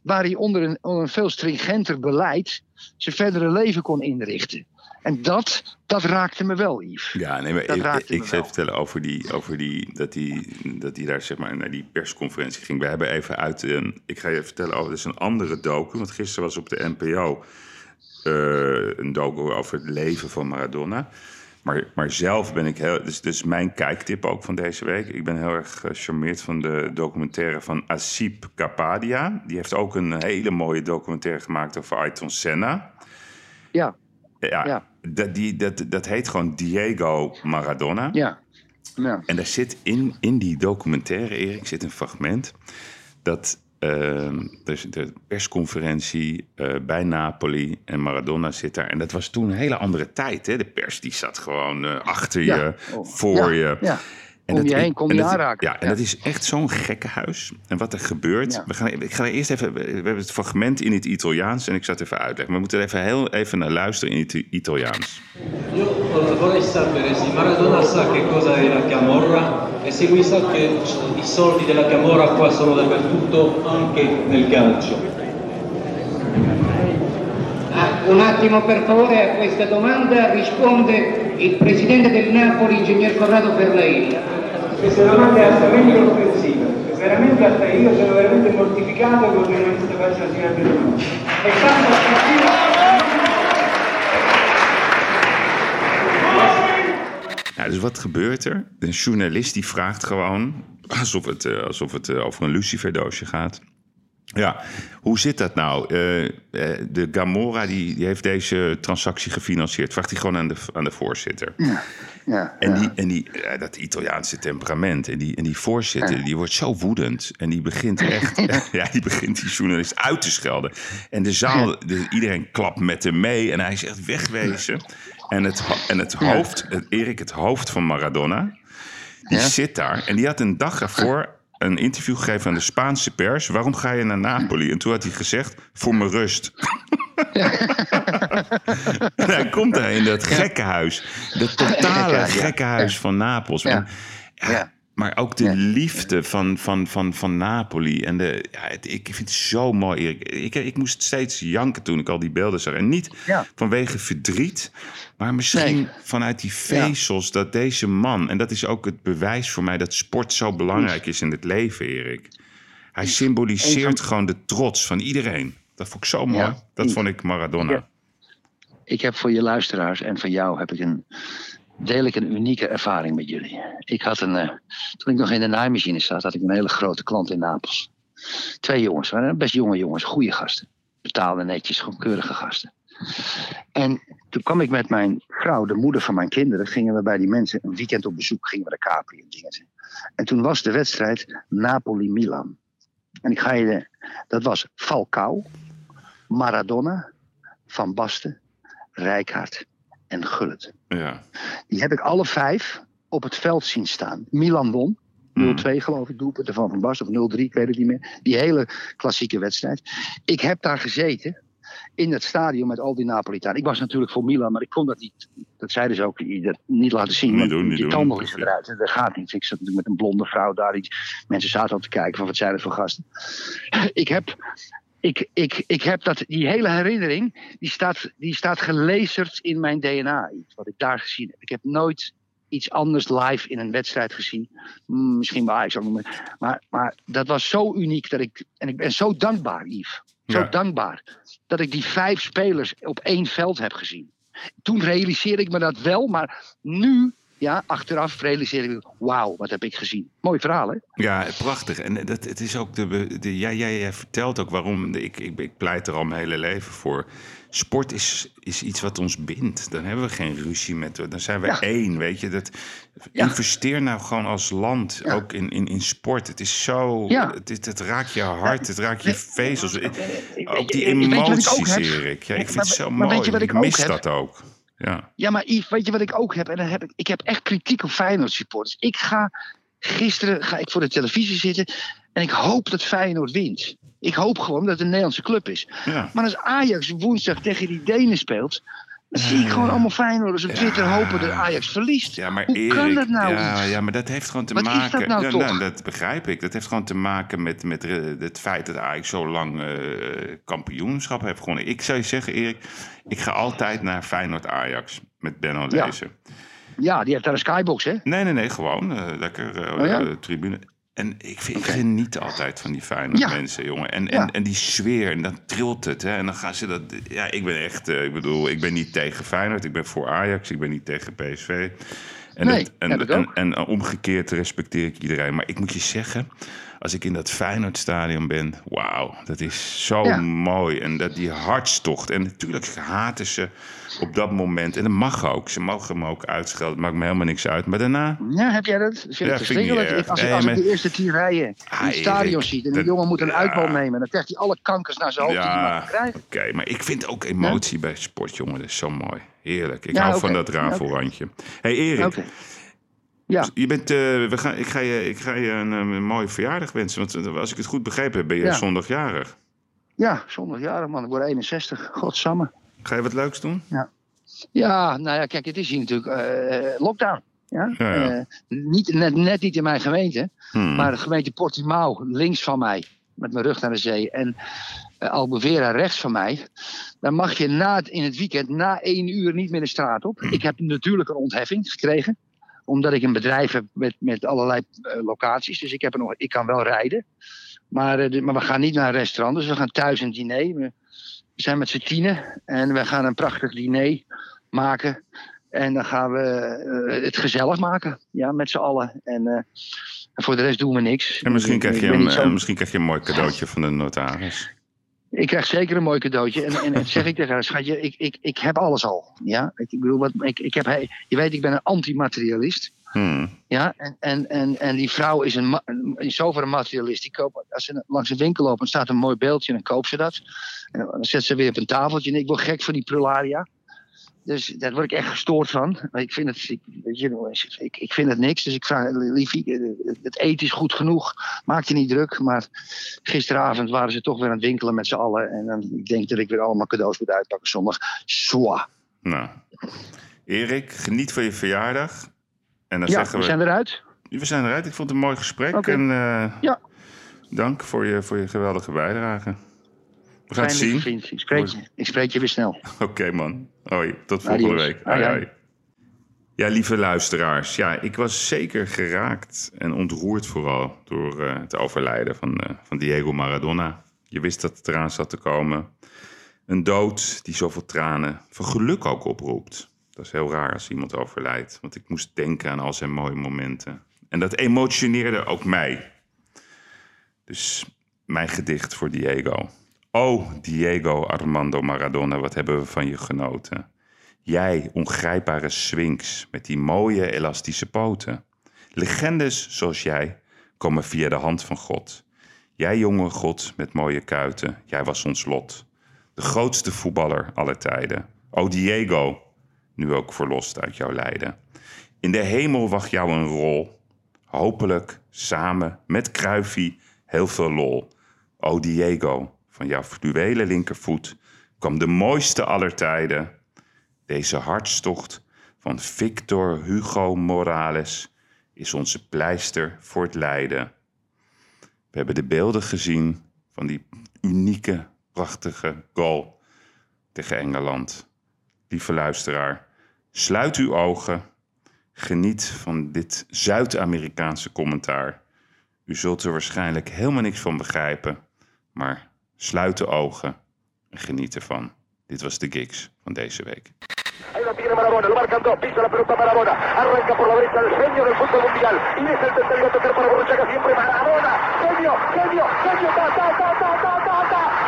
[0.03, 2.63] waar hij onder een, onder een veel stringenter beleid
[2.97, 4.67] zijn verdere leven kon inrichten.
[5.03, 7.15] En dat, dat raakte me wel, Yves.
[7.19, 10.95] Ja, nee, maar Dat ik, ik zou vertellen over die, over die dat hij dat
[10.95, 12.81] die daar zeg maar naar die persconferentie ging.
[12.81, 15.97] We hebben even uit een, ik ga je vertellen over, dat is een andere docu,
[15.97, 17.45] want gisteren was op de NPO
[18.97, 21.09] een docu over het leven van Maradona.
[21.63, 25.07] Maar, maar zelf ben ik heel, dus, dus mijn kijktip ook van deze week.
[25.07, 29.43] Ik ben heel erg gecharmeerd van de documentaire van Asip Kapadia.
[29.47, 32.91] Die heeft ook een hele mooie documentaire gemaakt over Ayrton Senna.
[33.71, 33.97] Ja,
[34.41, 34.87] Ja, Ja.
[35.03, 38.11] Dat, die, dat, dat heet gewoon Diego Maradona.
[38.13, 38.39] ja.
[38.95, 39.23] ja.
[39.27, 42.55] En daar zit in, in die documentaire, Erik, zit een fragment.
[43.23, 48.87] Dat ehm, dus de persconferentie eh, bij Napoli en Maradona zit daar.
[48.87, 50.47] En dat was toen een hele andere tijd.
[50.47, 50.57] Hè?
[50.57, 52.57] De pers die zat gewoon eh, achter Ja.
[52.57, 53.77] je, Oh, voor ja, je.
[53.81, 53.99] ja.
[54.49, 55.69] En Om je dat- heen kon en je dat- aanraken.
[55.69, 55.89] Ja, en Ja.
[55.89, 57.53] dat is echt zo'n gekkenhuis.
[57.69, 58.53] En wat er gebeurt...
[58.53, 58.65] Ja.
[58.66, 59.73] We gaan, ik ga er eerst even...
[59.75, 62.55] We hebben het fragment in het Italiaans en ik zal het even uitleggen.
[62.55, 65.20] We moeten er even heel even naar luisteren in het Italiaans.
[65.75, 65.85] Io
[66.41, 70.70] vorrei sapere se Maradona sa che cosa è la Camorra e se lui sa che
[71.20, 74.97] i soldi della Camorra qua sono dappertutto, anche nel calcio.
[77.73, 83.53] Ah, Un attimo per favore a questa domanda risponde il presidente del Napoli, ingegner Corrado
[84.79, 84.95] Ferlaini.
[84.95, 89.97] Questa domanda è altamente offensiva, è veramente alta- io sono veramente mortificato che un giornalista
[89.97, 91.03] faccia una simile domanda.
[91.43, 92.77] È tanto offensiva.
[97.57, 98.67] Ja, dus wat gebeurt er?
[98.79, 103.61] Een journalist die vraagt gewoon, alsof het, eh, alsof het eh, over een luciferdoosje gaat.
[104.25, 104.61] Ja,
[105.01, 105.95] hoe zit dat nou?
[105.95, 106.31] Eh, eh,
[106.91, 109.93] de Gamora die, die heeft deze transactie gefinancierd.
[109.93, 111.53] Vraagt hij gewoon aan de, aan de voorzitter.
[111.57, 111.83] ja,
[112.59, 112.79] En, ja.
[112.79, 115.09] die, en die, dat Italiaanse temperament.
[115.09, 117.31] En die, en die voorzitter, die wordt zo woedend.
[117.37, 118.37] En die begint echt,
[118.73, 120.73] ja, die begint die journalist uit te schelden.
[121.11, 123.53] En de zaal, de, iedereen klapt met hem mee.
[123.53, 124.81] En hij zegt wegwezen.
[125.29, 128.57] En het, en het hoofd, het, Erik, het hoofd van Maradona,
[129.29, 130.07] die zit daar.
[130.07, 133.47] En die had een dag ervoor een interview gegeven aan de Spaanse pers.
[133.47, 134.70] Waarom ga je naar Napoli?
[134.70, 136.52] En toen had hij gezegd, voor mijn rust.
[139.16, 141.05] En hij komt daar in dat gekkenhuis.
[141.39, 142.26] Dat totale Ja, ja.
[142.26, 143.62] gekkenhuis van Napels.
[143.62, 143.85] Ja.
[144.99, 145.53] Maar ook de Ja.
[145.55, 148.01] liefde van, van, van, van Napoli.
[148.01, 150.01] En de, ja, het- ik vind het zo mooi.
[150.01, 150.29] Erik.
[150.29, 152.75] Ik, ik moest steeds janken toen ik al die beelden zag.
[152.75, 153.47] En niet Ja.
[153.55, 154.73] vanwege verdriet,
[155.16, 155.89] maar misschien Nee.
[156.03, 158.31] vanuit die vezels dat deze man...
[158.31, 161.45] en dat is ook het bewijs voor mij dat sport zo belangrijk is in het
[161.45, 162.29] leven, Erik.
[162.93, 165.55] Hij symboliseert gewoon de trots van iedereen.
[165.75, 166.55] Dat vond ik zo mooi.
[166.75, 167.89] Dat vond ik Maradona.
[168.85, 171.05] Ik heb voor je luisteraars en voor jou heb ik een,
[171.79, 173.61] deel ik een unieke ervaring met jullie.
[173.79, 174.49] Ik had een, eh,
[174.97, 177.91] toen ik nog in de naaimachine zat, had ik een hele grote klant in Napels.
[178.61, 180.69] Twee jongens, waren best jonge jongens, goede gasten.
[181.01, 182.73] Betaalden netjes, keurige gasten.
[183.73, 187.19] En toen kwam ik met mijn vrouw, de moeder van mijn kinderen, gingen we bij
[187.19, 189.67] die mensen een weekend op bezoek, gingen we de Capri en dingen.
[190.15, 192.57] En toen was de wedstrijd Napoli-Milan.
[193.23, 193.89] En ik ga je,
[194.27, 195.43] dat was Falcao,
[196.29, 197.13] Maradona,
[197.67, 198.41] Van Basten,
[198.93, 199.67] Rijkaard
[200.07, 200.73] en Gullit.
[200.89, 201.23] Ja.
[201.69, 204.27] Die heb ik alle vijf op het veld zien staan.
[204.31, 204.98] Milan won.
[205.39, 207.19] 0-2 geloof ik, doelpunten van Van Basten.
[207.19, 208.19] Of 0-3, ik weet het niet meer.
[208.23, 209.82] Die hele klassieke wedstrijd.
[210.24, 211.43] Ik heb daar gezeten.
[211.94, 213.59] In het stadion met al die Napolitanen.
[213.59, 215.28] Ik was natuurlijk voor Milan, maar ik kon dat niet.
[215.59, 217.36] Dat zeiden ze ook, dat niet laten zien.
[217.36, 217.85] Niet doen, niet je
[218.36, 218.74] eruit.
[218.78, 219.32] Dat gaat niet.
[219.32, 220.73] Ik zat natuurlijk met een blonde vrouw daar.
[220.73, 220.89] Die,
[221.28, 223.05] mensen zaten al te kijken van wat zijn het voor gasten.
[223.93, 224.36] Ik heb,
[225.01, 229.81] ik, ik, ik heb dat, die hele herinnering, die staat, die staat gelezerd in mijn
[229.81, 230.31] DNA.
[230.31, 231.43] Iets wat ik daar gezien heb.
[231.43, 232.12] Ik heb nooit
[232.49, 234.49] iets anders live in een wedstrijd gezien.
[234.87, 235.93] Hmm, Misschien bij Ajax ook nog.
[235.93, 238.45] Maar, maar, maar dat was zo uniek dat ik.
[238.57, 240.03] En ik ben zo dankbaar, Yves.
[240.27, 240.45] Zo Ja.
[240.45, 241.03] dankbaar.
[241.47, 244.11] Dat ik die vijf spelers op één veld heb gezien.
[244.62, 248.82] Toen realiseerde ik me dat wel, maar nu, ja, achteraf realiseer ik me.
[248.98, 250.09] Wauw, wat heb ik gezien.
[250.20, 250.77] Mooi verhaal, hè?
[250.94, 251.78] Ja, prachtig.
[251.78, 254.93] En dat, het is ook de, de jij, jij, jij vertelt ook waarom.
[254.93, 257.06] de- Ik, ik, ik pleit er al mijn hele leven voor.
[257.51, 259.70] Sport is, is iets wat ons bindt.
[259.70, 260.97] Dan hebben we geen ruzie met.
[261.09, 261.60] Dan zijn we Ja.
[261.60, 262.28] één, weet je.
[262.28, 262.51] Dat,
[263.12, 263.24] Ja.
[263.24, 265.15] Investeer nou gewoon als land Ja.
[265.15, 266.27] ook in, in, in sport.
[266.27, 267.06] Het is zo.
[267.09, 267.31] Ja.
[267.35, 269.74] Het, het, het raakt je hart, het raakt je vezels.
[269.81, 269.82] Ook
[270.69, 271.78] die ik ook emoties, heb?
[271.85, 272.23] Erik.
[272.23, 273.16] Ja, ik vind Maar- het zo maar mooi.
[273.16, 273.89] weet je wat ik ik ook mis heb?
[273.89, 274.43] dat ook.
[274.79, 275.13] Ja.
[275.15, 276.49] Ja, maar Yves, weet je wat ik ook heb?
[276.49, 278.77] En dan heb ik, ik heb echt kritiek op Feyenoord supporters.
[278.79, 279.31] Ik ga
[279.79, 281.75] gisteren ga ik voor de televisie zitten
[282.13, 283.77] en ik hoop dat Feyenoord wint.
[284.01, 285.69] Ik hoop gewoon dat het een Nederlandse club is.
[285.85, 286.11] Ja.
[286.13, 288.63] Maar als Ajax woensdag tegen die Denen speelt,
[289.09, 290.97] dan zie ik gewoon allemaal Feyenoorders op Twitter Ja.
[290.98, 292.14] hopen dat Ajax verliest.
[292.16, 293.32] Ja, maar Hoe Erik, kan dat nou?
[293.32, 294.98] ja, ja, maar dat heeft gewoon te Wat is maken.
[294.98, 295.59] dat nou ja, toch?
[295.59, 296.40] dat begrijp ik.
[296.40, 299.68] Dat heeft gewoon te maken met, met eh, het feit dat Ajax zo lang eh,
[300.44, 301.66] kampioenschap heeft gewonnen.
[301.68, 302.56] Ik zou je zeggen, Erik,
[303.06, 305.66] ik ga altijd naar Feyenoord Ajax met Benno.
[305.66, 306.10] Lezen.
[306.78, 307.94] Ja, die heeft daar een skybox, hè?
[308.02, 310.01] Nee, nee, nee, gewoon eh, lekker Oh ja?
[310.01, 310.59] eh, tribune.
[310.99, 313.29] En ik, vind, ik geniet altijd van die Ja.
[313.29, 313.91] mensen, jongen.
[313.91, 314.11] En, Ja.
[314.23, 316.03] en, en die sfeer, en dan trilt het.
[316.03, 316.16] Hè?
[316.16, 316.83] En dan gaan ze dat...
[317.09, 317.89] Ja, ik ben echt...
[317.89, 319.65] eh, ik bedoel, ik ben niet tegen Feyenoord.
[319.65, 320.51] Ik ben voor Ajax.
[320.51, 321.69] Ik ben niet tegen PSV.
[322.35, 325.35] En, Nee, dat- en, heb ik en, en, omgekeerd respecteer ik iedereen.
[325.35, 326.29] Maar ik moet je zeggen...
[326.79, 328.55] Als ik in dat Feyenoordstadion ben...
[328.65, 330.17] Wauw, dat is zo Ja.
[330.21, 330.79] mooi.
[330.79, 332.11] En dat die hartstocht.
[332.11, 333.49] En natuurlijk haten ze
[334.01, 334.77] op dat moment.
[334.77, 335.49] En dat mag ook.
[335.49, 336.81] Ze mogen hem ook uitschelden.
[336.81, 337.67] Maakt me helemaal niks uit.
[337.67, 338.17] Maar daarna...
[338.31, 338.99] Ja, heb jij dat?
[339.01, 339.91] Vind Ja, ik vind ik niet.
[339.91, 342.65] Ik- Als, Nee, als maar- ik de eerste tien rijen in Ah, het stadion ziet
[342.65, 343.33] en dat- die jongen moet een ja.
[343.35, 346.21] uitbal nemen, dan krijgt hij alle kankers naar zijn hoofd die hij krijgen.
[346.27, 346.51] oké.
[346.53, 348.55] maar ik vind ook emotie bij sport, jongen.
[348.61, 349.21] Dat is zo mooi.
[349.43, 349.87] Heerlijk.
[349.87, 351.29] Ik hou van dat rafelrandje.
[351.61, 352.15] hey Erik,
[353.29, 353.49] Ja.
[353.55, 353.97] je bent, eh,
[354.29, 356.99] we gaan, ik, ga je, ik ga je een, een mooie verjaardag wensen.
[356.99, 358.53] Want eh, als ik het goed begrepen heb, ben je Ja.
[358.55, 359.37] zondagjarig.
[359.95, 361.89] Ja, zondagjarig man, ik word 61.
[361.93, 362.51] Godsamme.
[362.83, 363.63] Ga je wat leuks doen?
[364.53, 367.21] Ja, nou ja, kijk, het is hier natuurlijk eh, lockdown.
[367.49, 367.75] Ja?
[367.79, 368.27] Ja, ja.
[368.49, 370.75] Niet, net, net niet in mijn gemeente, Hmm.
[370.75, 372.85] maar de gemeente Portimao, links van mij,
[373.15, 374.37] met mijn rug naar de zee, en
[374.99, 376.47] eh, Albevera rechts van mij.
[377.01, 380.05] Dan mag je na het, in het weekend na één uur niet meer de straat
[380.05, 380.21] op.
[380.21, 382.17] Ik heb natuurlijk een ontheffing gekregen,
[382.69, 385.59] omdat ik een bedrijf heb met, met allerlei eh, locaties.
[385.59, 387.05] Dus ik, heb nog, ik kan wel rijden.
[387.69, 390.55] Maar, eh, maar we gaan niet naar een restaurant, dus we gaan thuis een diner.
[390.55, 390.73] We,
[391.35, 394.03] we zijn met z'n tienen en we gaan een prachtig diner
[394.51, 395.05] maken.
[395.51, 399.01] En dan gaan we eh, het gezellig maken, ja, met z'n allen.
[399.05, 399.47] En,
[400.15, 401.23] voor de rest doen we niks.
[401.23, 404.51] En misschien krijg, je een, zo- misschien krijg je een mooi cadeautje van de notaris.
[405.10, 406.44] Ik krijg zeker een mooi cadeautje.
[406.44, 409.05] En, en zeg ik tegen haar, schatje, ik, ik, ik heb alles al.
[409.24, 409.52] Ja?
[409.55, 412.72] Ik, ik bedoel, wat, ik, ik heb, je weet, ik ben een antimaterialist.
[412.82, 413.30] Hmm.
[413.47, 413.74] Ja?
[413.76, 415.60] En, en, en, en die vrouw is een,
[415.97, 417.02] in zover een materialist.
[417.02, 419.89] Die koopt, als ze langs een winkel loopt en staat een mooi beeldje, dan koopt
[419.89, 420.20] ze dat.
[420.70, 422.10] En dan zet ze weer op een tafeltje.
[422.12, 423.47] En ik word gek van die prularia.
[424.29, 425.79] Dus daar word ik echt gestoord van.
[425.91, 428.43] Maar ik vind het, ik, weet je, ik, ik vind het niks.
[428.45, 431.15] Dus ik vraag, liefie, eh, het eten is goed genoeg.
[431.45, 432.19] Maak je niet druk.
[432.19, 432.47] Maar
[433.03, 435.31] gisteravond waren ze toch weer aan het winkelen met z'n allen.
[435.31, 437.77] En dan, ik denk dat ik weer allemaal cadeaus moet uitpakken zondag.
[438.05, 438.69] Zwa.
[439.01, 439.29] Nou,
[440.25, 442.09] Erik, geniet van je verjaardag.
[442.69, 443.25] En dan Ja, zeggen we we...
[443.25, 443.83] zijn eruit.
[444.09, 444.67] we zijn eruit.
[444.67, 445.67] Ik vond het een mooi gesprek.
[445.67, 446.59] En eh, Ja.
[447.31, 449.35] dank voor je, voor je geweldige bijdrage.
[450.29, 450.81] We gaan het zien.
[450.81, 451.11] vriend.
[451.11, 451.59] Ik spreek, je.
[451.75, 452.61] ik spreek je weer snel.
[452.81, 453.49] Oké man.
[453.65, 454.63] Hoi, tot volgende Adios.
[454.67, 454.81] week.
[454.85, 455.17] Hoi, Hoi, hoi.
[455.19, 455.29] hoi.
[456.35, 457.57] Ja, lieve luisteraars.
[457.57, 462.79] Ja, ik was zeker geraakt en ontroerd vooral door eh, het overlijden van, eh, van
[462.79, 463.85] Diego Maradona.
[464.03, 465.69] Je wist dat het eraan zat te komen.
[466.47, 469.71] Een dood die zoveel tranen van geluk ook oproept.
[469.91, 471.59] Dat is heel raar als iemand overlijdt.
[471.61, 473.83] Want ik moest denken aan al zijn mooie momenten.
[474.09, 475.93] En dat emotioneerde ook mij.
[477.25, 477.65] Dus
[478.05, 479.51] mijn gedicht voor Diego.
[479.99, 483.70] Oh, Diego Armando Maradona, wat hebben we van je genoten.
[484.23, 488.25] Jij, ongrijpbare sphinx met die mooie elastische poten.
[488.73, 490.20] Legendes zoals jij
[490.57, 492.05] komen via de hand van God.
[492.55, 495.66] Jij, jonge God met mooie kuiten, jij was ons lot.
[496.15, 498.07] De grootste voetballer aller tijden.
[498.31, 499.23] O Diego,
[499.75, 501.37] nu ook verlost uit jouw lijden.
[502.01, 503.81] In de hemel wacht jou een rol.
[504.25, 507.89] Hopelijk samen met Kruifie heel veel lol.
[508.37, 511.16] O Diego, van jouw fluwelen linkervoet
[511.59, 513.30] kwam de mooiste aller tijden.
[514.06, 515.22] Deze hartstocht
[515.59, 518.14] van Victor Hugo Morales
[518.52, 520.72] is onze pleister voor het lijden.
[521.60, 523.86] We hebben de beelden gezien van die
[524.20, 526.40] unieke, prachtige goal
[527.12, 528.10] tegen Engeland.
[528.68, 529.66] Lieve luisteraar,
[530.10, 531.22] sluit uw ogen.
[531.93, 535.22] Geniet van dit Zuid-Amerikaanse commentaar.
[535.85, 538.18] U zult er waarschijnlijk helemaal niks van begrijpen,
[538.72, 539.07] maar
[539.39, 540.36] sluit de ogen
[540.90, 541.73] en geniet ervan.
[542.06, 543.70] Dit was de Gigs van deze week.
[544.35, 547.60] Ahí lo tiene Marabona, lo marcan dos, pisa la pelota Marabona, arranca por la derecha
[547.60, 551.32] el genio del fútbol mundial, y es el tercero a tocar para Borruchaga siempre Marabona,
[551.62, 554.68] genio, genio, genio, ta, ta, ta, ta, ta, ta, ta,